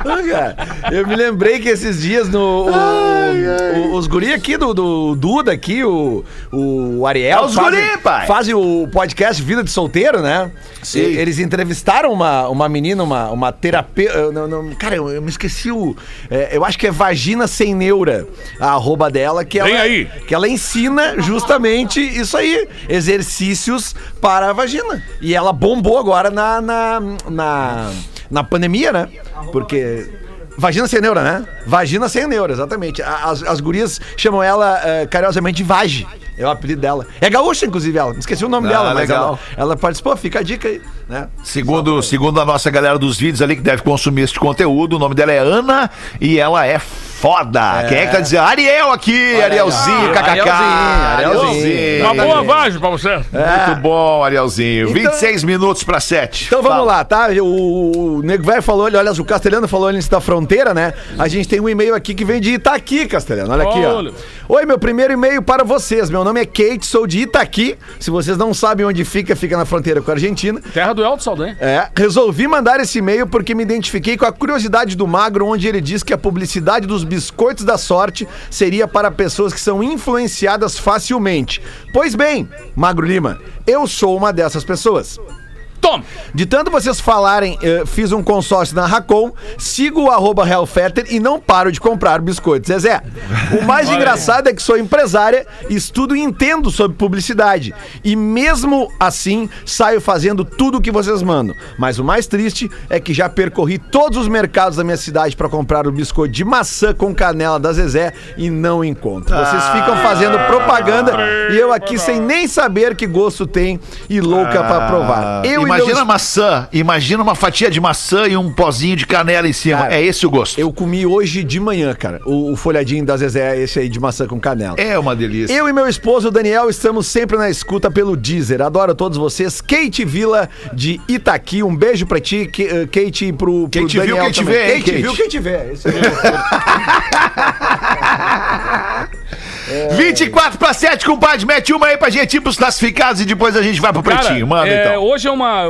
cara, 0.06 0.56
eu 0.92 1.06
me 1.06 1.14
lembrei 1.16 1.58
que 1.60 1.68
esses 1.68 2.00
dias 2.02 2.28
no. 2.28 2.66
o- 2.68 3.90
o- 3.92 3.94
os 3.94 4.06
guri 4.06 4.32
aqui 4.32 4.56
do, 4.56 4.72
do 4.72 5.14
Duda 5.16 5.52
aqui, 5.52 5.82
o, 5.84 6.24
o 6.52 7.06
Ariel. 7.06 7.38
É 7.40 7.44
os 7.44 7.54
guri, 7.56 7.98
pai. 8.02 8.26
Fazem 8.26 8.54
o 8.54 8.88
podcast 8.92 9.42
Vida 9.42 9.62
de 9.62 9.70
Solteiro, 9.70 10.20
né? 10.22 10.50
Sim. 10.82 11.00
E- 11.00 11.16
Eles 11.18 11.38
entrevistaram 11.38 12.12
uma, 12.12 12.48
uma 12.48 12.68
menina, 12.68 13.02
uma, 13.02 13.30
uma 13.30 13.52
terapeuta. 13.52 14.16
eu 14.16 14.32
não- 14.32 14.46
não- 14.48 14.74
Cara, 14.74 14.96
eu, 14.96 15.08
eu 15.10 15.22
me 15.22 15.28
esqueci 15.28 15.70
o. 15.70 15.96
é, 16.30 16.50
eu 16.56 16.64
acho 16.64 16.78
que 16.78 16.86
é 16.86 16.90
Vagina 16.90 17.46
Sem 17.46 17.74
Neura, 17.74 18.26
a 18.60 18.72
arroba 18.72 19.10
dela, 19.10 19.44
que 19.44 19.60
Vem 19.62 19.72
ela, 19.74 19.82
aí. 19.82 20.06
que 20.26 20.34
ela 20.34 20.48
ensina 20.48 21.20
justamente 21.20 22.00
isso 22.00 22.36
aí: 22.36 22.68
exercícios 22.88 23.94
para 24.20 24.50
a 24.50 24.52
vagina. 24.52 25.02
E 25.20 25.34
ela 25.34 25.52
bombou 25.52 25.98
agora 25.98 26.30
na, 26.30 26.60
na, 26.60 27.00
na, 27.28 27.90
na 28.30 28.42
pandemia, 28.44 28.92
né? 28.92 29.08
Porque. 29.52 30.10
Vagina 30.58 30.88
sem 30.88 31.02
neura, 31.02 31.22
né? 31.22 31.44
Vagina 31.66 32.08
sem 32.08 32.26
neura, 32.26 32.50
exatamente. 32.52 33.02
As, 33.02 33.42
as 33.42 33.60
gurias 33.60 34.00
chamam 34.16 34.42
ela 34.42 34.80
eh, 34.82 35.06
carinhosamente 35.06 35.58
de 35.58 35.62
Vage. 35.64 36.06
É 36.38 36.46
o 36.46 36.50
apelido 36.50 36.80
dela. 36.80 37.06
É 37.20 37.28
gaúcha, 37.28 37.66
inclusive, 37.66 37.98
ela. 37.98 38.14
Esqueci 38.18 38.42
o 38.44 38.48
nome 38.48 38.66
Ah, 38.68 38.70
dela, 38.70 38.94
mas 38.94 39.08
legal. 39.08 39.38
ela, 39.54 39.64
ela 39.64 39.76
participou. 39.76 40.16
Fica 40.16 40.38
a 40.38 40.42
dica 40.42 40.66
aí, 40.68 40.80
né? 41.08 41.28
Segundo, 41.44 42.02
segundo 42.02 42.40
a 42.40 42.44
nossa 42.46 42.70
galera 42.70 42.98
dos 42.98 43.18
vídeos 43.18 43.42
ali 43.42 43.54
que 43.56 43.62
deve 43.62 43.82
consumir 43.82 44.22
este 44.22 44.38
conteúdo, 44.40 44.96
o 44.96 44.98
nome 44.98 45.14
dela 45.14 45.32
é 45.32 45.38
Ana 45.38 45.90
e 46.20 46.38
ela 46.38 46.66
é 46.66 46.78
foda. 46.78 47.84
Quem 47.88 47.98
é 47.98 48.06
que 48.06 48.12
tá 48.12 48.20
dizendo? 48.20 48.42
Ariel 48.42 48.92
aqui, 48.92 49.40
Arielzinho, 49.42 50.12
kkk. 50.12 50.28
Arielzinho, 50.30 50.50
Arielzinho. 51.16 51.62
Uma 52.12 52.24
boa 52.24 52.42
vagem 52.42 52.78
pra 52.80 52.90
você. 52.90 53.16
Muito 53.16 53.80
bom, 53.82 54.24
Arielzinho. 54.24 54.88
Então- 54.90 55.12
26 55.12 55.44
minutos 55.44 55.82
pra 55.82 56.00
7. 56.00 56.46
Então 56.46 56.62
vamos 56.62 56.86
lá, 56.86 57.04
tá? 57.04 57.28
O, 57.42 58.16
o 58.18 58.22
Nego 58.22 58.44
Velho 58.44 58.62
falou, 58.62 58.84
olha, 58.86 59.12
o 59.12 59.24
Castelhano 59.24 59.66
falou 59.68 59.88
antes 59.88 60.08
da 60.08 60.20
fronteira, 60.20 60.72
né? 60.74 60.94
A 61.18 61.28
gente 61.28 61.48
tem 61.48 61.60
um 61.60 61.68
e-mail 61.68 61.94
aqui 61.94 62.14
que 62.14 62.24
vem 62.24 62.40
de 62.40 62.52
Itaqui, 62.54 63.06
Castelhano. 63.06 63.52
Olha 63.52 63.64
aqui, 63.68 63.78
Olha. 63.84 64.12
ó. 64.48 64.54
Oi, 64.54 64.64
meu 64.66 64.78
primeiro 64.78 65.12
e-mail 65.12 65.42
para 65.42 65.64
vocês. 65.64 66.08
Meu 66.10 66.22
nome 66.24 66.40
é 66.40 66.46
Kate, 66.46 66.86
sou 66.86 67.06
de 67.06 67.20
Itaqui. 67.20 67.76
Se 67.98 68.10
vocês 68.10 68.36
não 68.36 68.52
sabem 68.54 68.86
onde 68.86 69.04
fica, 69.04 69.34
fica 69.34 69.56
na 69.56 69.64
fronteira 69.64 70.00
com 70.00 70.10
a 70.10 70.14
Argentina. 70.14 70.60
Terra 70.72 70.92
do 70.92 71.02
Elton 71.04 71.20
Saldanha. 71.20 71.56
É, 71.60 71.88
resolvi 71.96 72.46
mandar 72.46 72.78
esse 72.80 72.98
e-mail 72.98 73.26
porque 73.26 73.54
me 73.54 73.62
identifiquei 73.62 74.16
com 74.16 74.24
a 74.26 74.32
curiosidade 74.32 74.96
do 74.96 75.06
Magro, 75.06 75.46
onde 75.46 75.66
ele 75.66 75.80
diz 75.80 76.02
que 76.02 76.12
a 76.12 76.18
publicidade 76.18 76.86
dos 76.86 77.04
biscoitos 77.04 77.64
da 77.64 77.76
sorte 77.76 78.26
seria 78.50 78.86
para 78.86 79.10
pessoas 79.10 79.52
que 79.52 79.60
são 79.60 79.82
influenciadas 79.82 80.78
facilmente. 80.78 81.60
Pois 81.96 82.14
bem, 82.14 82.46
Magro 82.74 83.06
Lima, 83.06 83.40
eu 83.66 83.86
sou 83.86 84.14
uma 84.14 84.30
dessas 84.30 84.62
pessoas. 84.62 85.18
Toma! 85.86 86.02
De 86.34 86.44
tanto 86.44 86.68
vocês 86.68 87.00
falarem, 87.00 87.56
eh, 87.62 87.84
fiz 87.86 88.10
um 88.10 88.20
consórcio 88.20 88.74
na 88.74 88.84
Racon, 88.86 89.32
sigo 89.56 90.02
o 90.02 90.10
arroba 90.10 90.46
Hellfetter 90.46 91.06
e 91.08 91.20
não 91.20 91.40
paro 91.40 91.70
de 91.70 91.80
comprar 91.80 92.20
biscoitos. 92.20 92.66
Zezé, 92.66 93.00
o 93.58 93.64
mais 93.64 93.88
engraçado 93.90 94.48
é 94.48 94.52
que 94.52 94.60
sou 94.60 94.76
empresária, 94.76 95.46
estudo 95.70 96.16
e 96.16 96.20
entendo 96.20 96.72
sobre 96.72 96.96
publicidade. 96.96 97.72
E 98.04 98.16
mesmo 98.16 98.92
assim, 98.98 99.48
saio 99.64 100.00
fazendo 100.00 100.44
tudo 100.44 100.78
o 100.78 100.80
que 100.80 100.90
vocês 100.90 101.22
mandam. 101.22 101.54
Mas 101.78 102.00
o 102.00 102.04
mais 102.04 102.26
triste 102.26 102.68
é 102.90 102.98
que 102.98 103.14
já 103.14 103.28
percorri 103.28 103.78
todos 103.78 104.18
os 104.18 104.28
mercados 104.28 104.76
da 104.76 104.84
minha 104.84 104.96
cidade 104.96 105.36
para 105.36 105.48
comprar 105.48 105.86
o 105.86 105.92
biscoito 105.92 106.34
de 106.34 106.44
maçã 106.44 106.92
com 106.92 107.14
canela 107.14 107.60
da 107.60 107.72
Zezé 107.72 108.12
e 108.36 108.50
não 108.50 108.84
encontro. 108.84 109.34
Vocês 109.34 109.64
ficam 109.68 109.96
fazendo 109.98 110.36
propaganda 110.46 111.12
e 111.50 111.56
eu 111.56 111.72
aqui 111.72 111.96
sem 111.96 112.20
nem 112.20 112.48
saber 112.48 112.96
que 112.96 113.06
gosto 113.06 113.46
tem 113.46 113.78
e 114.10 114.20
louca 114.20 114.64
pra 114.64 114.86
provar. 114.88 115.46
Eu 115.46 115.66
e 115.66 115.75
imagina 115.76 115.94
meus- 115.96 116.06
maçã, 116.06 116.68
imagina 116.72 117.22
uma 117.22 117.34
fatia 117.34 117.70
de 117.70 117.80
maçã 117.80 118.26
e 118.26 118.36
um 118.36 118.52
pozinho 118.52 118.96
de 118.96 119.06
canela 119.06 119.48
em 119.48 119.52
cima. 119.52 119.78
Cara, 119.78 119.94
é 119.94 120.02
esse 120.04 120.26
o 120.26 120.30
gosto. 120.30 120.58
Eu 120.60 120.72
comi 120.72 121.04
hoje 121.06 121.42
de 121.44 121.58
manhã, 121.60 121.94
cara. 121.94 122.20
O, 122.24 122.52
o 122.52 122.56
folhadinho 122.56 123.04
da 123.04 123.16
Zezé, 123.16 123.58
esse 123.60 123.78
aí 123.78 123.88
de 123.88 123.98
maçã 124.00 124.26
com 124.26 124.38
canela. 124.40 124.74
É 124.78 124.98
uma 124.98 125.14
delícia. 125.16 125.52
Eu 125.54 125.68
e 125.68 125.72
meu 125.72 125.86
esposo, 125.88 126.28
o 126.28 126.30
Daniel, 126.30 126.68
estamos 126.70 127.06
sempre 127.06 127.36
na 127.36 127.48
escuta 127.50 127.90
pelo 127.90 128.16
Deezer. 128.16 128.62
Adoro 128.62 128.94
todos 128.94 129.18
vocês. 129.18 129.60
Kate 129.60 130.04
Vila, 130.04 130.48
de 130.72 131.00
Itaqui. 131.08 131.62
Um 131.62 131.74
beijo 131.76 132.06
pra 132.06 132.20
ti, 132.20 132.50
eh, 132.58 132.86
Kate, 132.90 133.26
e 133.26 133.32
pro, 133.32 133.62
pro 133.62 133.68
Quem 133.70 133.86
te 133.86 133.98
viu, 133.98 134.06
Daniel 134.16 134.24
quem 134.24 134.32
te 134.32 134.40
também. 134.40 134.54
vê, 134.54 134.74
hein, 134.74 134.80
Kate, 134.80 134.90
Kate? 134.90 135.02
viu, 135.02 135.14
quem 135.28 135.40
vê. 135.40 135.72
Esse 135.72 135.88
aí. 139.66 139.96
24 139.96 140.58
pra 140.58 140.72
7, 140.72 141.04
compadre. 141.04 141.46
Mete 141.46 141.72
uma 141.72 141.86
aí 141.86 141.96
pra 141.96 142.10
gente 142.10 142.36
ir 142.36 142.40
pros 142.40 142.56
classificados 142.56 143.20
e 143.20 143.24
depois 143.24 143.56
a 143.56 143.62
gente 143.62 143.80
vai 143.80 143.92
pro 143.92 144.02
pretinho. 144.02 144.46
Manda 144.46 144.68
é, 144.68 144.88
então. 144.88 145.04
Hoje 145.04 145.28
é 145.28 145.30
uma. 145.30 145.64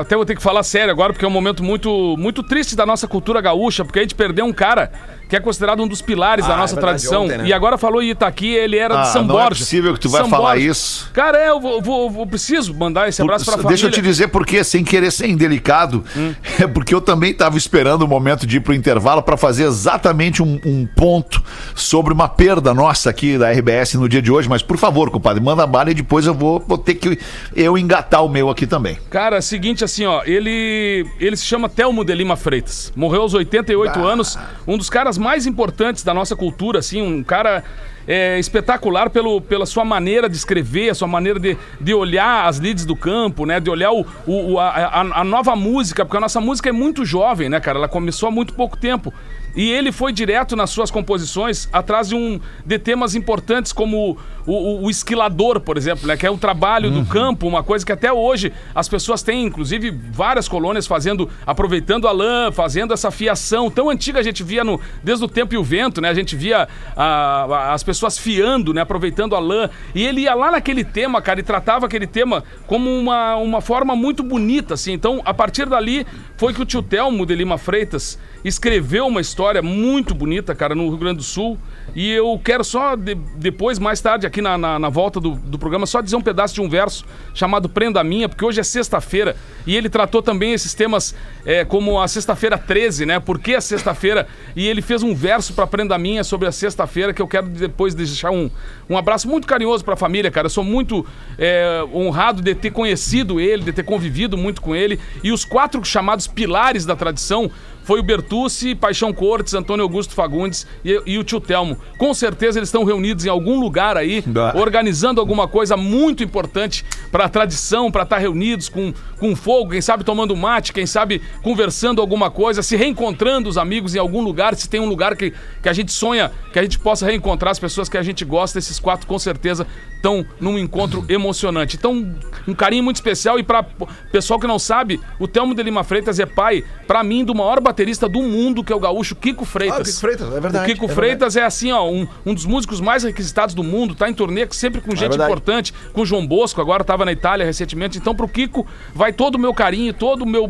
até 0.00 0.16
vou 0.16 0.24
ter 0.24 0.36
que 0.36 0.42
falar 0.42 0.62
sério 0.62 0.90
agora, 0.90 1.12
porque 1.12 1.24
é 1.24 1.28
um 1.28 1.32
momento 1.32 1.62
muito, 1.62 2.16
muito 2.18 2.42
triste 2.42 2.76
da 2.76 2.86
nossa 2.86 3.06
cultura 3.08 3.40
gaúcha, 3.40 3.84
porque 3.84 3.98
a 3.98 4.02
gente 4.02 4.14
perdeu 4.14 4.44
um 4.44 4.52
cara 4.52 4.90
que 5.30 5.36
é 5.36 5.40
considerado 5.40 5.80
um 5.82 5.88
dos 5.88 6.02
pilares 6.02 6.44
da 6.46 6.54
Ah, 6.54 6.56
nossa 6.58 6.74
é 6.74 6.76
verdade, 6.76 6.98
tradição. 6.98 7.24
ontem, 7.24 7.38
né? 7.38 7.46
E 7.46 7.52
agora 7.52 7.78
falou 7.78 8.02
em 8.02 8.10
Itaqui, 8.10 8.48
ele 8.52 8.76
era 8.76 8.98
Ah, 8.98 9.02
de 9.04 9.08
São 9.12 9.22
não 9.24 9.38
é 9.38 9.42
Borja. 9.44 9.60
possível 9.60 9.94
que 9.94 10.00
tu 10.00 10.08
vai 10.10 10.20
São 10.22 10.28
falar 10.28 10.50
Borja. 10.54 10.66
isso. 10.70 11.10
Cara, 11.12 11.38
é, 11.38 11.48
eu 11.50 11.60
vou, 11.60 11.80
vou- 11.80 12.10
vou- 12.10 12.26
preciso 12.26 12.74
mandar 12.74 13.08
esse 13.08 13.22
abraço 13.22 13.44
pra 13.44 13.52
família. 13.54 13.68
Deixa 13.70 13.86
eu 13.86 13.90
te 13.90 14.02
dizer 14.02 14.28
por 14.28 14.44
quê, 14.44 14.62
sem 14.64 14.82
querer 14.84 15.10
ser 15.10 15.28
indelicado. 15.28 16.04
Hum. 16.16 16.34
É 16.60 16.66
porque 16.66 16.94
eu 16.94 17.00
também 17.00 17.32
tava 17.32 17.56
esperando 17.56 18.02
o 18.02 18.08
momento 18.08 18.46
de 18.46 18.58
ir 18.58 18.60
pro 18.60 18.74
intervalo 18.74 19.22
pra 19.22 19.36
fazer 19.36 19.64
exatamente 19.64 20.42
um, 20.42 20.60
um 20.66 20.84
ponto 20.86 21.42
sobre 21.74 22.12
uma 22.12 22.28
perda 22.28 22.74
nossa 22.74 23.08
aqui 23.08 23.38
da 23.38 23.50
RBS 23.50 23.94
no 23.94 24.08
dia 24.08 24.20
de 24.20 24.30
hoje. 24.30 24.48
Mas 24.48 24.62
por 24.62 24.76
favor, 24.76 25.10
compadre, 25.10 25.42
manda 25.42 25.66
bala 25.66 25.90
e 25.90 25.94
depois 25.94 26.26
eu 26.26 26.34
vou, 26.34 26.62
vou 26.66 26.76
ter 26.76 26.94
que 26.96 27.18
eu 27.56 27.78
engatar 27.78 28.24
o 28.24 28.28
meu 28.28 28.50
aqui 28.50 28.66
também. 28.66 28.98
Cara, 29.08 29.36
é 29.36 29.38
o 29.38 29.42
seguinte, 29.42 29.84
assim, 29.84 30.04
ó, 30.06 30.22
ele, 30.24 31.06
ele 31.18 31.36
se 31.36 31.44
chama 31.44 31.68
Telmo 31.68 32.04
de 32.04 32.14
Lima 32.14 32.36
Freitas. 32.36 32.92
Morreu 32.96 33.22
aos 33.22 33.32
88 33.34 34.04
anos, 34.04 34.38
um 34.66 34.76
dos 34.76 34.90
caras 34.90 35.16
mais 35.20 35.46
importantes 35.46 36.02
da 36.02 36.12
nossa 36.12 36.34
cultura, 36.34 36.78
assim, 36.80 37.00
um 37.02 37.22
cara 37.22 37.62
é, 38.08 38.38
espetacular 38.38 39.10
pelo, 39.10 39.40
pela 39.40 39.66
sua 39.66 39.84
maneira 39.84 40.28
de 40.28 40.36
escrever, 40.36 40.90
a 40.90 40.94
sua 40.94 41.06
maneira 41.06 41.38
de, 41.38 41.56
de 41.80 41.94
olhar 41.94 42.46
as 42.48 42.58
leads 42.58 42.84
do 42.84 42.96
campo, 42.96 43.46
né? 43.46 43.60
De 43.60 43.70
olhar 43.70 43.92
o, 43.92 44.04
o- 44.26 44.58
a, 44.58 44.68
a- 44.70 45.20
a 45.20 45.24
nova 45.24 45.54
música, 45.54 46.04
porque 46.04 46.16
a 46.16 46.20
nossa 46.20 46.40
música 46.40 46.68
é 46.68 46.72
muito 46.72 47.04
jovem, 47.04 47.48
né, 47.48 47.60
cara? 47.60 47.78
Ela 47.78 47.88
começou 47.88 48.28
há 48.28 48.32
muito 48.32 48.54
pouco 48.54 48.76
tempo. 48.76 49.12
E 49.54 49.70
ele 49.70 49.90
foi 49.92 50.12
direto 50.12 50.54
nas 50.54 50.70
suas 50.70 50.90
composições 50.90 51.68
atrás 51.72 52.08
de, 52.08 52.14
um, 52.14 52.38
de 52.64 52.78
temas 52.78 53.14
importantes 53.14 53.72
como 53.72 54.16
o, 54.46 54.52
o- 54.52 54.84
o 54.86 54.90
esquilador, 54.90 55.60
por 55.60 55.76
exemplo, 55.76 56.06
né? 56.06 56.16
Que 56.16 56.26
é 56.26 56.30
o 56.30 56.38
trabalho 56.38 56.90
do 56.90 57.04
campo, 57.06 57.46
uma 57.46 57.62
coisa 57.62 57.84
que 57.84 57.92
até 57.92 58.12
hoje 58.12 58.52
as 58.74 58.88
pessoas 58.88 59.22
têm, 59.22 59.44
inclusive 59.44 59.90
várias 59.90 60.48
colônias 60.48 60.86
fazendo, 60.86 61.28
aproveitando 61.46 62.06
a 62.06 62.12
lã, 62.12 62.52
fazendo 62.52 62.92
essa 62.94 63.10
fiação 63.10 63.70
tão 63.70 63.90
antiga 63.90 64.20
a 64.20 64.22
gente 64.22 64.42
via 64.42 64.62
no, 64.62 64.80
desde 65.02 65.24
o 65.24 65.28
tempo 65.28 65.54
e 65.54 65.56
o 65.58 65.64
vento, 65.64 66.00
né? 66.00 66.08
A 66.08 66.14
gente 66.14 66.36
via 66.36 66.68
ah, 66.96 67.46
a- 67.50 67.72
as 67.74 67.82
pessoas 67.82 68.18
fiando, 68.18 68.72
né? 68.72 68.80
Aproveitando 68.82 69.34
a 69.34 69.38
lã. 69.40 69.68
E 69.94 70.04
ele 70.06 70.22
ia 70.22 70.34
lá 70.34 70.50
naquele 70.52 70.84
tema, 70.84 71.20
cara, 71.20 71.40
e 71.40 71.42
tratava 71.42 71.86
aquele 71.86 72.06
tema 72.06 72.44
como 72.66 72.88
uma, 72.90 73.36
uma 73.36 73.60
forma 73.60 73.96
muito 73.96 74.22
bonita, 74.22 74.74
assim. 74.74 74.92
Então, 74.92 75.20
a 75.24 75.34
partir 75.34 75.66
dali, 75.66 76.06
foi 76.36 76.54
que 76.54 76.62
o 76.62 76.64
tio 76.64 76.82
Telmo 76.82 77.26
de 77.26 77.34
Lima 77.34 77.58
Freitas 77.58 78.18
escreveu 78.44 79.06
uma 79.06 79.20
história 79.20 79.39
muito 79.62 80.14
bonita, 80.14 80.54
cara, 80.54 80.74
no 80.74 80.88
Rio 80.88 80.98
Grande 80.98 81.16
do 81.18 81.22
Sul. 81.22 81.58
E 81.94 82.10
eu 82.12 82.40
quero 82.44 82.62
só, 82.62 82.94
de- 82.94 83.14
depois, 83.36 83.78
mais 83.78 84.00
tarde, 84.00 84.26
aqui 84.26 84.40
na, 84.40 84.56
na, 84.56 84.78
na 84.78 84.88
volta 84.88 85.18
do, 85.18 85.30
do 85.32 85.58
programa, 85.58 85.86
só 85.86 86.00
dizer 86.00 86.14
um 86.16 86.20
pedaço 86.20 86.54
de 86.54 86.60
um 86.60 86.68
verso 86.68 87.04
chamado 87.34 87.68
Prenda 87.68 88.02
Minha, 88.04 88.28
porque 88.28 88.44
hoje 88.44 88.60
é 88.60 88.62
sexta-feira 88.62 89.34
e 89.66 89.74
ele 89.76 89.88
tratou 89.88 90.22
também 90.22 90.52
esses 90.52 90.72
temas 90.74 91.14
é, 91.44 91.64
como 91.64 92.00
a 92.00 92.06
sexta-feira 92.06 92.56
13, 92.56 93.06
né? 93.06 93.18
Por 93.18 93.38
que 93.38 93.54
a 93.54 93.60
sexta-feira? 93.60 94.28
E 94.54 94.66
ele 94.68 94.82
fez 94.82 95.02
um 95.02 95.14
verso 95.14 95.52
pra 95.52 95.66
Prenda 95.66 95.98
Minha 95.98 96.22
sobre 96.22 96.46
a 96.46 96.52
sexta-feira 96.52 97.12
que 97.12 97.20
eu 97.22 97.26
quero 97.26 97.48
depois 97.48 97.94
deixar 97.94 98.30
um, 98.30 98.48
um 98.88 98.96
abraço 98.96 99.28
muito 99.28 99.46
carinhoso 99.48 99.84
pra 99.84 99.96
família, 99.96 100.30
cara. 100.30 100.46
Eu 100.46 100.50
sou 100.50 100.62
muito 100.64 101.04
é, 101.38 101.82
honrado 101.92 102.40
de 102.42 102.54
ter 102.54 102.70
conhecido 102.70 103.40
ele, 103.40 103.64
de 103.64 103.72
ter 103.72 103.82
convivido 103.84 104.36
muito 104.36 104.60
com 104.60 104.74
ele. 104.76 105.00
E 105.24 105.32
os 105.32 105.44
quatro 105.44 105.84
chamados 105.84 106.26
pilares 106.28 106.84
da 106.86 106.94
tradição 106.94 107.50
foi 107.82 108.00
o 108.00 108.02
Bertucci, 108.02 108.74
Paixão 108.74 109.12
Cortes, 109.12 109.54
Antônio 109.54 109.82
Augusto 109.82 110.14
Fagundes 110.14 110.66
e, 110.84 111.00
e 111.06 111.18
o 111.18 111.24
tio 111.24 111.40
Telmo. 111.40 111.76
Com 111.98 112.12
certeza 112.14 112.58
eles 112.58 112.68
estão 112.68 112.84
reunidos 112.84 113.24
em 113.24 113.28
algum 113.28 113.58
lugar 113.58 113.96
aí, 113.96 114.22
organizando 114.54 115.20
alguma 115.20 115.48
coisa 115.48 115.76
muito 115.76 116.22
importante 116.22 116.84
para 117.10 117.24
a 117.24 117.28
tradição, 117.28 117.90
para 117.90 118.02
estar 118.02 118.18
reunidos 118.18 118.68
com, 118.68 118.92
com 119.18 119.34
fogo, 119.34 119.70
quem 119.70 119.80
sabe 119.80 120.04
tomando 120.04 120.36
mate, 120.36 120.72
quem 120.72 120.86
sabe 120.86 121.20
conversando 121.42 122.00
alguma 122.00 122.30
coisa, 122.30 122.62
se 122.62 122.76
reencontrando 122.76 123.48
os 123.48 123.58
amigos 123.58 123.94
em 123.94 123.98
algum 123.98 124.22
lugar, 124.22 124.54
se 124.54 124.68
tem 124.68 124.80
um 124.80 124.88
lugar 124.88 125.16
que, 125.16 125.32
que 125.62 125.68
a 125.68 125.72
gente 125.72 125.92
sonha, 125.92 126.30
que 126.52 126.58
a 126.58 126.62
gente 126.62 126.78
possa 126.78 127.06
reencontrar 127.06 127.50
as 127.50 127.58
pessoas 127.58 127.88
que 127.88 127.98
a 127.98 128.02
gente 128.02 128.24
gosta, 128.24 128.58
esses 128.58 128.78
quatro 128.78 129.06
com 129.06 129.18
certeza 129.18 129.66
estão 129.96 130.24
num 130.40 130.58
encontro 130.58 131.04
emocionante. 131.08 131.76
Então, 131.76 132.14
um 132.46 132.54
carinho 132.54 132.82
muito 132.82 132.96
especial 132.96 133.38
e 133.38 133.42
para 133.42 133.62
pessoal 134.10 134.40
que 134.40 134.46
não 134.46 134.58
sabe, 134.58 135.00
o 135.18 135.28
Telmo 135.28 135.54
de 135.54 135.62
Lima 135.62 135.84
Freitas 135.84 136.18
é 136.18 136.26
pai, 136.26 136.64
para 136.86 137.04
mim, 137.04 137.24
do 137.24 137.34
maior 137.34 137.60
baterista 137.80 138.08
do 138.08 138.22
mundo, 138.22 138.62
que 138.62 138.72
é 138.72 138.76
o 138.76 138.80
gaúcho 138.80 139.16
Kiko 139.16 139.44
Freitas. 139.44 139.78
Ah, 139.78 139.80
o 139.80 139.84
Kiko 139.84 140.00
Freitas, 140.00 140.28
é 140.28 140.40
verdade, 140.40 140.64
O 140.64 140.74
Kiko 140.74 140.84
é 140.84 140.94
Freitas 140.94 141.36
é 141.36 141.42
assim, 141.42 141.72
ó, 141.72 141.88
um, 141.90 142.06
um 142.26 142.34
dos 142.34 142.44
músicos 142.44 142.78
mais 142.78 143.04
requisitados 143.04 143.54
do 143.54 143.64
mundo, 143.64 143.94
tá 143.94 144.08
em 144.08 144.12
turnê 144.12 144.46
sempre 144.50 144.80
com 144.82 144.90
gente 144.90 145.08
verdade. 145.08 145.30
importante, 145.30 145.74
com 145.92 146.02
o 146.02 146.06
João 146.06 146.26
Bosco, 146.26 146.60
agora 146.60 146.84
tava 146.84 147.06
na 147.06 147.12
Itália 147.12 147.46
recentemente. 147.46 147.96
Então, 147.96 148.14
pro 148.14 148.28
Kiko, 148.28 148.66
vai 148.94 149.12
todo 149.12 149.36
o 149.36 149.38
meu 149.38 149.54
carinho, 149.54 149.94
todo 149.94 150.22
o 150.22 150.26
meu, 150.26 150.46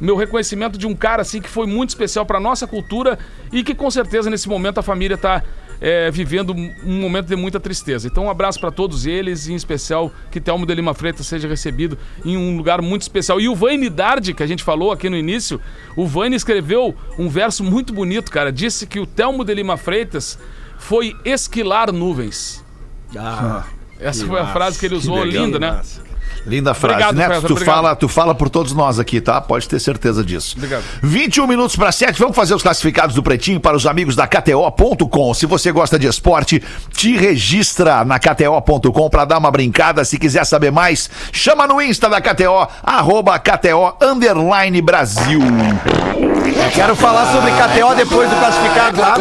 meu 0.00 0.16
reconhecimento 0.16 0.78
de 0.78 0.86
um 0.86 0.94
cara 0.94 1.20
assim 1.20 1.40
que 1.40 1.50
foi 1.50 1.66
muito 1.66 1.90
especial 1.90 2.24
pra 2.24 2.40
nossa 2.40 2.66
cultura 2.66 3.18
e 3.52 3.62
que 3.62 3.74
com 3.74 3.90
certeza 3.90 4.30
nesse 4.30 4.48
momento 4.48 4.78
a 4.78 4.82
família 4.82 5.18
tá 5.18 5.42
é, 5.80 6.10
vivendo 6.10 6.52
um 6.52 7.00
momento 7.00 7.26
de 7.26 7.36
muita 7.36 7.58
tristeza. 7.58 8.06
Então, 8.06 8.24
um 8.24 8.30
abraço 8.30 8.60
pra 8.60 8.70
todos 8.70 9.06
eles, 9.06 9.48
em 9.48 9.54
especial 9.54 10.12
que 10.30 10.40
Telmo 10.40 10.66
de 10.66 10.74
Lima 10.74 10.92
Freitas 10.94 11.26
seja 11.26 11.48
recebido 11.48 11.96
em 12.24 12.36
um 12.36 12.56
lugar 12.56 12.82
muito 12.82 13.02
especial. 13.02 13.40
E 13.40 13.48
o 13.48 13.54
Vane 13.54 13.88
Dardi, 13.88 14.34
que 14.34 14.42
a 14.42 14.46
gente 14.46 14.62
falou 14.62 14.92
aqui 14.92 15.08
no 15.08 15.16
início, 15.16 15.60
o 15.96 16.06
Vane 16.06 16.36
escreveu 16.36 16.94
um 17.18 17.28
verso 17.28 17.64
muito 17.64 17.92
bonito, 17.92 18.30
cara. 18.30 18.52
Disse 18.52 18.86
que 18.86 19.00
o 19.00 19.06
Telmo 19.06 19.44
de 19.44 19.54
Lima 19.54 19.76
Freitas 19.76 20.38
foi 20.78 21.14
esquilar 21.24 21.92
nuvens. 21.92 22.64
Essa 23.98 24.26
foi 24.26 24.40
a 24.40 24.46
frase 24.46 24.78
que 24.78 24.86
ele 24.86 24.94
usou, 24.94 25.24
linda, 25.24 25.58
né? 25.58 25.82
Linda 26.46 26.74
frase, 26.74 27.04
Obrigado, 27.04 27.16
né? 27.16 27.34
César, 27.34 27.46
tu, 27.46 27.52
obrigado. 27.52 27.74
fala, 27.74 27.96
tu 27.96 28.08
fala 28.08 28.34
por 28.34 28.48
todos 28.48 28.72
nós 28.72 28.98
aqui, 28.98 29.20
tá? 29.20 29.40
Pode 29.40 29.68
ter 29.68 29.78
certeza 29.78 30.24
disso. 30.24 30.54
Obrigado. 30.56 30.82
21 31.02 31.46
minutos 31.46 31.76
para 31.76 31.92
7. 31.92 32.18
Vamos 32.18 32.36
fazer 32.36 32.54
os 32.54 32.62
classificados 32.62 33.14
do 33.14 33.22
Pretinho 33.22 33.60
para 33.60 33.76
os 33.76 33.86
amigos 33.86 34.16
da 34.16 34.26
KTO.com. 34.26 35.34
Se 35.34 35.46
você 35.46 35.70
gosta 35.70 35.98
de 35.98 36.06
esporte, 36.06 36.62
te 36.92 37.16
registra 37.16 38.04
na 38.04 38.18
KTO.com 38.18 39.10
para 39.10 39.24
dar 39.24 39.38
uma 39.38 39.50
brincada. 39.50 40.04
Se 40.04 40.18
quiser 40.18 40.44
saber 40.44 40.70
mais, 40.70 41.10
chama 41.32 41.66
no 41.66 41.80
Insta 41.80 42.08
da 42.08 42.20
KTO, 42.20 42.68
arroba 42.82 43.38
KTO 43.38 43.96
underline 44.00 44.80
Brasil. 44.80 45.40
Quero 46.74 46.94
falar 46.94 47.32
sobre 47.32 47.50
KTO 47.52 47.94
depois 47.96 48.28
do 48.28 48.36
classificado 48.36 49.00
lá. 49.00 49.14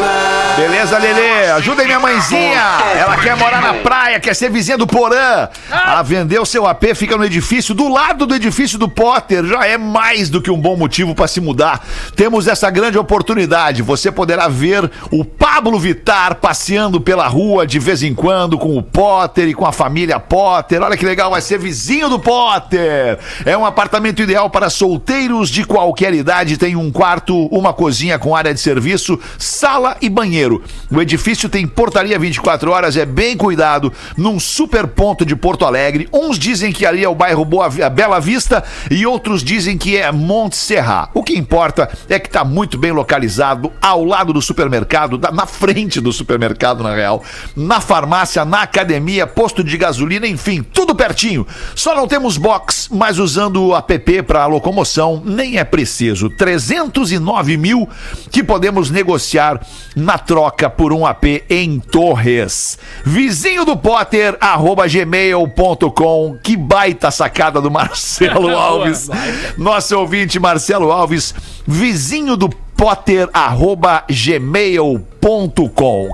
Beleza, 0.55 0.97
Lelê? 0.97 1.51
Ajudem 1.51 1.85
minha 1.85 1.99
mãezinha. 1.99 2.61
Ela 2.95 3.17
quer 3.17 3.35
morar 3.35 3.61
na 3.61 3.75
praia, 3.75 4.19
quer 4.19 4.35
ser 4.35 4.49
vizinha 4.49 4.77
do 4.77 4.85
Porã. 4.85 5.47
A 5.71 6.01
vender 6.03 6.39
o 6.39 6.45
seu 6.45 6.67
AP 6.67 6.83
fica 6.95 7.08
no 7.17 7.25
edifício, 7.25 7.73
do 7.73 7.87
lado 7.87 8.25
do 8.25 8.35
edifício 8.35 8.77
do 8.77 8.89
Potter. 8.89 9.45
Já 9.45 9.65
é 9.65 9.77
mais 9.77 10.29
do 10.29 10.41
que 10.41 10.51
um 10.51 10.59
bom 10.59 10.75
motivo 10.75 11.13
para 11.15 11.27
se 11.27 11.41
mudar. 11.41 11.85
Temos 12.15 12.47
essa 12.47 12.69
grande 12.69 12.97
oportunidade. 12.97 13.81
Você 13.81 14.11
poderá 14.11 14.47
ver 14.47 14.89
o 15.11 15.23
Pablo 15.23 15.79
Vitar 15.79 16.35
passeando 16.35 16.99
pela 17.01 17.27
rua 17.27 17.65
de 17.65 17.79
vez 17.79 18.03
em 18.03 18.13
quando 18.13 18.57
com 18.57 18.77
o 18.77 18.83
Potter 18.83 19.47
e 19.47 19.53
com 19.53 19.65
a 19.65 19.71
família 19.71 20.19
Potter. 20.19 20.81
Olha 20.81 20.97
que 20.97 21.05
legal, 21.05 21.31
vai 21.31 21.41
ser 21.41 21.57
vizinho 21.57 22.09
do 22.09 22.19
Potter. 22.19 23.17
É 23.45 23.57
um 23.57 23.65
apartamento 23.65 24.21
ideal 24.21 24.49
para 24.49 24.69
solteiros 24.69 25.49
de 25.49 25.63
qualquer 25.63 26.13
idade. 26.13 26.57
Tem 26.57 26.75
um 26.75 26.91
quarto, 26.91 27.47
uma 27.47 27.73
cozinha 27.73 28.19
com 28.19 28.35
área 28.35 28.53
de 28.53 28.59
serviço, 28.59 29.19
sala 29.37 29.97
e 30.01 30.09
banheiro. 30.09 30.63
O 30.91 31.01
edifício 31.01 31.49
tem 31.49 31.67
portaria 31.67 32.17
24 32.17 32.71
horas, 32.71 32.97
é 32.97 33.05
bem 33.05 33.37
cuidado, 33.37 33.91
num 34.17 34.39
super 34.39 34.87
ponto 34.87 35.25
de 35.25 35.35
Porto 35.35 35.65
Alegre. 35.65 36.07
Uns 36.11 36.37
dizem 36.37 36.71
que 36.71 36.85
ali 36.89 37.03
é 37.03 37.09
o 37.09 37.15
bairro 37.15 37.45
Boa, 37.45 37.69
Vi- 37.69 37.87
Bela 37.89 38.19
Vista 38.19 38.63
e 38.91 39.05
outros 39.05 39.43
dizem 39.43 39.77
que 39.77 39.95
é 39.97 40.11
Monte 40.11 40.57
Serra. 40.57 41.09
O 41.13 41.23
que 41.23 41.37
importa 41.37 41.89
é 42.09 42.19
que 42.19 42.27
está 42.27 42.43
muito 42.43 42.77
bem 42.77 42.91
localizado, 42.91 43.71
ao 43.81 44.03
lado 44.03 44.33
do 44.33 44.41
supermercado, 44.41 45.17
na 45.31 45.45
frente 45.45 46.01
do 46.01 46.11
supermercado, 46.11 46.83
na 46.83 46.93
real, 46.93 47.23
na 47.55 47.79
farmácia, 47.79 48.43
na 48.43 48.61
academia, 48.63 49.25
posto 49.25 49.63
de 49.63 49.77
gasolina, 49.77 50.27
enfim, 50.27 50.61
tudo 50.63 50.93
pertinho. 50.95 51.45
Só 51.75 51.95
não 51.95 52.07
temos 52.07 52.37
box, 52.37 52.89
mas 52.91 53.19
usando 53.19 53.63
o 53.67 53.75
app 53.75 54.23
para 54.23 54.45
locomoção, 54.47 55.21
nem 55.23 55.57
é 55.57 55.63
preciso. 55.63 56.29
309 56.29 57.57
mil 57.57 57.87
que 58.31 58.43
podemos 58.43 58.89
negociar 58.89 59.61
na 59.95 60.17
troca 60.17 60.69
por 60.69 60.91
um 60.93 61.05
AP 61.05 61.43
em 61.49 61.79
Torres. 61.79 62.77
Vizinho 63.05 63.65
do 63.65 63.77
Potter, 63.77 64.37
arroba 64.41 64.87
gmail.com. 64.87 66.37
Que 66.41 66.55
baita 66.79 67.11
sacada 67.11 67.59
do 67.59 67.69
Marcelo 67.69 68.47
Alves. 68.55 69.09
Nosso 69.57 69.99
ouvinte 69.99 70.39
Marcelo 70.39 70.93
Alves, 70.93 71.35
vizinho 71.67 72.37
do 72.37 72.49
Potter, 72.49 73.29
arroba 73.33 74.05
gmail.com. 74.09 75.18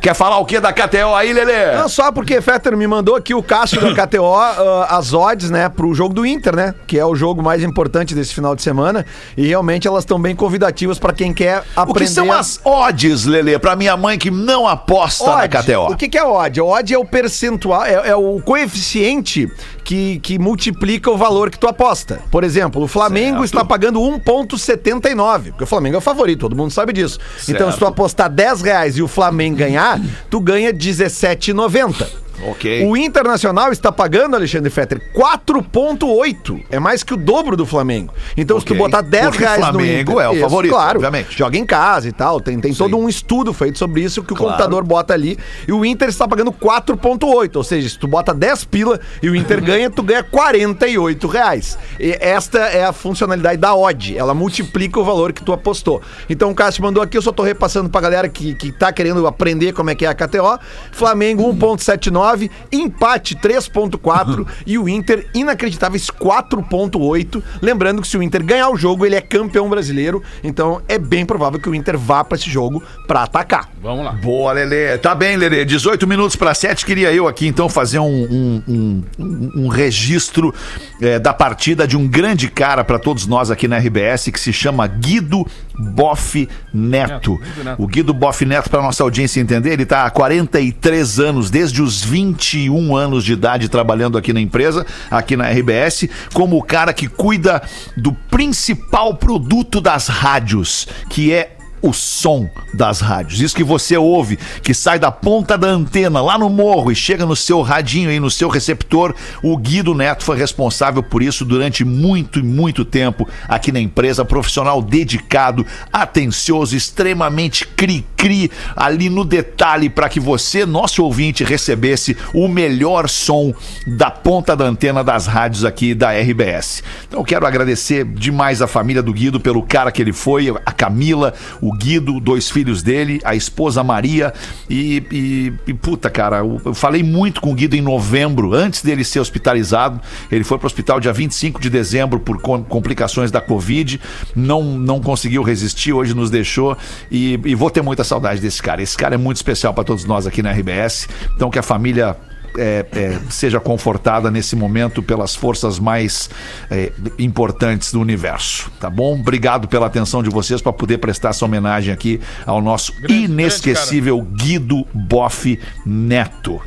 Quer 0.01 0.13
falar 0.15 0.39
o 0.39 0.45
que 0.45 0.59
da 0.59 0.73
KTO 0.73 1.13
aí, 1.15 1.31
Lelê? 1.31 1.75
Não, 1.75 1.87
só 1.87 2.11
porque 2.11 2.41
Fetter 2.41 2.75
me 2.75 2.87
mandou 2.87 3.15
aqui 3.15 3.33
o 3.33 3.41
Cássio 3.43 3.79
da 3.81 3.93
KTO, 4.07 4.25
ah, 4.35 4.87
as 4.89 5.13
odds, 5.13 5.49
né, 5.49 5.69
pro 5.69 5.93
jogo 5.93 6.13
do 6.13 6.25
Inter, 6.25 6.55
né? 6.55 6.73
Que 6.87 6.97
é 6.99 7.05
o 7.05 7.15
jogo 7.15 7.41
mais 7.41 7.63
importante 7.63 8.13
desse 8.15 8.33
final 8.33 8.55
de 8.55 8.61
semana. 8.61 9.05
E 9.37 9.45
realmente 9.47 9.87
elas 9.87 10.03
estão 10.03 10.19
bem 10.19 10.35
convidativas 10.35 10.97
pra 10.99 11.13
quem 11.13 11.33
quer 11.33 11.63
O 11.75 11.81
aprender. 11.81 11.99
que 11.99 12.07
são 12.07 12.31
as 12.31 12.59
odds, 12.65 13.25
Lelê, 13.25 13.59
pra 13.59 13.75
minha 13.75 13.95
mãe 13.95 14.17
que 14.17 14.31
não 14.31 14.67
aposta 14.67 15.25
na 15.25 15.43
Odd. 15.43 15.57
KTO? 15.57 15.91
O 15.91 15.95
que, 15.95 16.09
que 16.09 16.17
é 16.17 16.23
odd? 16.23 16.61
O 16.61 16.67
odd 16.67 16.93
é 16.93 16.97
o 16.97 17.05
percentual, 17.05 17.85
é, 17.85 18.09
é 18.09 18.15
o 18.15 18.39
coeficiente 18.41 19.47
que, 19.83 20.19
que 20.19 20.39
multiplica 20.39 21.11
o 21.11 21.17
valor 21.17 21.49
que 21.51 21.59
tu 21.59 21.67
aposta. 21.67 22.19
Por 22.31 22.43
exemplo, 22.43 22.81
o 22.83 22.87
Flamengo 22.87 23.37
Certo. 23.39 23.45
está 23.45 23.65
pagando 23.65 23.99
1,79, 23.99 25.49
porque 25.51 25.63
o 25.63 25.67
Flamengo 25.67 25.95
é 25.95 25.99
o 25.99 26.01
favorito, 26.01 26.39
todo 26.41 26.55
mundo 26.55 26.71
sabe 26.71 26.91
disso. 26.91 27.19
Então, 27.47 27.71
se 27.71 27.77
tu 27.77 27.79
Certo. 27.85 27.91
apostar 27.93 28.29
10 28.29 28.61
reais 28.61 28.94
e 28.97 29.01
o 29.01 29.07
Flamengo 29.07 29.57
ganhar, 29.57 29.99
tu 30.29 30.39
ganha 30.39 30.73
17,90. 30.73 32.24
Ok. 32.43 32.85
O 32.85 32.97
Internacional 32.97 33.71
está 33.71 33.91
pagando, 33.91 34.35
Alexandre 34.35 34.69
Fetter, 34.69 34.99
4,8. 35.13 36.63
É 36.69 36.79
mais 36.79 37.03
que 37.03 37.13
o 37.13 37.17
dobro 37.17 37.55
do 37.55 37.65
Flamengo. 37.65 38.13
Então, 38.35 38.59
se 38.59 38.65
tu 38.65 38.75
botar 38.75 39.01
10 39.01 39.25
Porque 39.27 39.39
reais 39.43 39.59
Flamengo 39.61 40.11
no 40.13 40.21
Inter. 40.21 40.25
é 40.25 40.29
o 40.29 40.41
favorito, 40.41 40.71
claro. 40.71 40.97
obviamente. 40.97 41.37
Joga 41.37 41.57
em 41.57 41.65
casa 41.65 42.07
e 42.07 42.11
tal. 42.11 42.39
Tem, 42.41 42.59
tem 42.59 42.73
todo 42.73 42.97
um 42.97 43.07
estudo 43.07 43.53
feito 43.53 43.77
sobre 43.77 44.01
isso 44.01 44.21
que 44.23 44.33
o 44.33 44.35
Claro. 44.35 44.51
computador 44.53 44.83
bota 44.83 45.13
ali. 45.13 45.37
E 45.67 45.71
o 45.71 45.85
Inter 45.85 46.09
está 46.09 46.27
pagando 46.27 46.51
4,8. 46.51 47.55
Ou 47.55 47.63
seja, 47.63 47.87
se 47.89 47.97
tu 47.97 48.07
bota 48.07 48.33
10 48.33 48.65
pila 48.65 48.99
e 49.23 49.29
o 49.29 49.35
Inter 49.35 49.63
ganha, 49.63 49.89
tu 49.89 50.03
ganha 50.03 50.23
48 50.23 51.27
reais. 51.27 51.77
E 51.99 52.17
esta 52.19 52.59
é 52.59 52.83
a 52.85 52.91
funcionalidade 52.93 53.57
da 53.57 53.73
odd. 53.75 54.17
Ela 54.17 54.33
multiplica 54.33 54.99
o 54.99 55.03
valor 55.03 55.31
que 55.33 55.43
tu 55.43 55.53
apostou. 55.53 56.01
Então 56.29 56.51
o 56.51 56.55
Cássio 56.55 56.83
mandou 56.83 57.01
aqui, 57.01 57.17
eu 57.17 57.21
só 57.21 57.31
tô 57.31 57.43
repassando 57.43 57.89
pra 57.89 58.01
galera 58.01 58.27
que, 58.27 58.53
que 58.55 58.71
tá 58.71 58.91
querendo 58.91 59.25
aprender 59.25 59.71
como 59.73 59.89
é 59.89 59.95
que 59.95 60.05
é 60.05 60.09
a 60.09 60.13
KTO. 60.13 60.59
Flamengo 60.91 61.43
1,79, 61.53 62.24
empate 62.71 63.35
3,4 63.35 64.45
e 64.65 64.77
o 64.77 64.87
Inter 64.89 65.27
inacreditáveis 65.33 66.09
4,8. 66.09 67.41
Lembrando 67.61 68.01
que 68.01 68.07
se 68.07 68.17
o 68.17 68.23
Inter 68.23 68.43
ganhar 68.43 68.69
o 68.69 68.77
jogo, 68.77 69.05
ele 69.05 69.15
é 69.15 69.21
campeão 69.21 69.69
brasileiro. 69.69 70.21
Então 70.43 70.81
é 70.87 70.97
bem 70.97 71.25
provável 71.25 71.59
que 71.59 71.69
o 71.69 71.75
Inter 71.75 71.97
vá 71.97 72.23
pra 72.23 72.37
esse 72.37 72.49
jogo 72.49 72.81
pra 73.07 73.23
atacar. 73.23 73.69
Vamos 73.81 74.03
lá. 74.05 74.11
Boa, 74.13 74.51
Lelê. 74.53 74.97
Tá 74.97 75.13
bem, 75.13 75.37
Lelê. 75.37 75.63
18 75.65 76.07
minutos 76.07 76.35
para 76.35 76.53
7. 76.53 76.85
Queria 76.85 77.11
eu 77.13 77.27
aqui, 77.27 77.47
então, 77.47 77.69
fazer 77.69 77.99
um, 77.99 78.05
um, 78.05 78.63
um- 78.67 79.51
um- 79.55 79.67
registro 79.67 80.53
eh, 81.01 81.19
da 81.19 81.33
partida 81.33 81.87
de 81.87 81.97
um 81.97 82.07
grande 82.07 82.47
cara 82.49 82.83
para 82.83 82.97
todos 82.97 83.27
nós 83.27 83.51
aqui 83.51 83.67
na 83.67 83.77
RBS, 83.77 84.31
que 84.31 84.39
se 84.39 84.51
chama 84.53 84.87
Guido 84.87 85.45
Boff 85.77 86.47
Neto. 86.73 87.37
Guido 87.37 87.63
Neto. 87.63 87.83
O 87.83 87.87
Guido 87.87 88.13
Boff 88.13 88.45
Neto, 88.45 88.69
para 88.69 88.81
nossa 88.81 89.03
audiência 89.03 89.39
entender, 89.39 89.73
ele 89.73 89.85
tá 89.85 90.05
há 90.05 90.09
43 90.09 91.19
anos, 91.19 91.49
desde 91.49 91.81
os 91.81 92.03
21 92.03 92.95
anos 92.95 93.23
de 93.23 93.33
idade, 93.33 93.69
trabalhando 93.69 94.17
aqui 94.17 94.33
na 94.33 94.41
empresa, 94.41 94.85
aqui 95.09 95.35
na 95.35 95.49
RBS, 95.49 96.09
como 96.33 96.57
o 96.57 96.63
cara 96.63 96.93
que 96.93 97.07
cuida 97.07 97.61
do 97.97 98.13
principal 98.13 99.15
produto 99.15 99.81
das 99.81 100.07
rádios, 100.07 100.87
que 101.09 101.33
é 101.33 101.54
o 101.85 101.93
som 101.93 102.49
das 102.73 102.99
rádios. 102.99 103.39
Isso 103.39 103.55
que 103.55 103.63
você 103.63 103.95
ouve, 103.95 104.39
que 104.63 104.73
sai 104.73 104.97
da 104.97 105.11
ponta 105.11 105.55
da 105.55 105.67
antena 105.67 106.19
lá 106.19 106.35
no 106.35 106.49
morro 106.49 106.91
e 106.91 106.95
chega 106.95 107.25
no 107.25 107.35
seu 107.35 107.61
radinho 107.61 108.09
aí, 108.09 108.19
no 108.19 108.31
seu 108.31 108.49
receptor, 108.49 109.13
o 109.43 109.55
Guido 109.55 109.93
Neto 109.93 110.23
foi 110.23 110.35
responsável 110.35 111.03
por 111.03 111.21
isso 111.21 111.45
durante 111.45 111.85
muito 111.85 112.39
e 112.39 112.43
muito 112.43 112.83
tempo 112.83 113.27
aqui 113.47 113.71
na 113.71 113.79
empresa, 113.79 114.25
profissional 114.25 114.81
dedicado, 114.81 115.63
atencioso, 115.93 116.75
extremamente 116.75 117.67
cri-cri 117.67 118.49
ali 118.75 119.07
no 119.07 119.23
detalhe 119.23 119.87
para 119.87 120.09
que 120.09 120.19
você, 120.19 120.65
nosso 120.65 121.03
ouvinte, 121.03 121.43
recebesse 121.43 122.17
o 122.33 122.47
melhor 122.47 123.07
som 123.07 123.53
da 123.85 124.09
ponta 124.09 124.55
da 124.55 124.65
antena 124.65 125.03
das 125.03 125.27
rádios 125.27 125.63
aqui 125.63 125.93
da 125.93 126.11
RBS. 126.11 126.81
Então 127.07 127.19
eu 127.19 127.23
quero 127.23 127.45
agradecer 127.45 128.03
demais 128.05 128.61
a 128.61 128.67
família 128.67 129.03
do 129.03 129.13
Guido 129.13 129.39
pelo 129.39 129.61
cara 129.61 129.91
que 129.91 130.01
ele 130.01 130.13
foi, 130.13 130.49
a 130.65 130.71
Camila, 130.71 131.33
o 131.61 131.74
Guido, 131.77 132.19
dois 132.19 132.49
filhos 132.49 132.81
dele, 132.81 133.19
a 133.23 133.35
esposa 133.35 133.83
Maria 133.83 134.33
e, 134.69 135.03
e- 135.11 135.53
e, 135.67 135.73
puta, 135.73 136.09
cara, 136.09 136.37
eu, 136.37 136.73
falei 136.73 137.03
muito 137.03 137.41
com 137.41 137.51
o 137.51 137.53
Guido 137.53 137.75
em 137.75 137.81
novembro, 137.81 138.53
antes 138.53 138.81
dele 138.81 139.03
ser 139.03 139.19
hospitalizado. 139.19 139.99
Ele 140.31 140.43
foi 140.43 140.57
para 140.57 140.65
o 140.65 140.67
hospital 140.67 140.99
dia 140.99 141.13
25 141.13 141.59
de 141.59 141.69
dezembro 141.69 142.19
por 142.19 142.41
com- 142.41 142.63
complicações 142.63 143.31
da 143.31 143.41
Covid, 143.41 143.99
não, 144.35 144.63
não 144.63 144.99
conseguiu 145.01 145.43
resistir, 145.43 145.93
hoje 145.93 146.13
nos 146.13 146.29
deixou 146.29 146.77
e, 147.11 147.39
e 147.45 147.55
vou 147.55 147.69
ter 147.69 147.81
muita 147.81 148.03
saudade 148.03 148.39
desse 148.41 148.61
cara. 148.61 148.81
Esse 148.81 148.97
cara 148.97 149.15
é 149.15 149.17
muito 149.17 149.37
especial 149.37 149.73
para 149.73 149.83
todos 149.83 150.05
nós 150.05 150.25
aqui 150.27 150.41
na 150.41 150.51
RBS, 150.51 151.07
então 151.35 151.49
que 151.49 151.59
a 151.59 151.63
família 151.63 152.15
é, 152.57 152.85
é, 152.93 153.19
seja 153.29 153.59
confortada 153.59 154.29
nesse 154.31 154.55
momento 154.55 155.01
pelas 155.01 155.35
forças 155.35 155.79
mais 155.79 156.29
é, 156.69 156.91
importantes 157.19 157.91
do 157.91 157.99
universo, 157.99 158.71
tá 158.79 158.89
bom? 158.89 159.19
Obrigado 159.19 159.67
pela 159.67 159.87
atenção 159.87 160.21
de 160.21 160.29
vocês 160.29 160.61
para 160.61 160.73
poder 160.73 160.97
prestar 160.97 161.29
essa 161.29 161.45
homenagem 161.45 161.93
aqui 161.93 162.19
ao 162.45 162.61
nosso 162.61 162.93
Grande, 162.93 163.25
inesquecível 163.25 164.21
Guido 164.21 164.85
Boff 164.93 165.59
Neto. 165.85 166.61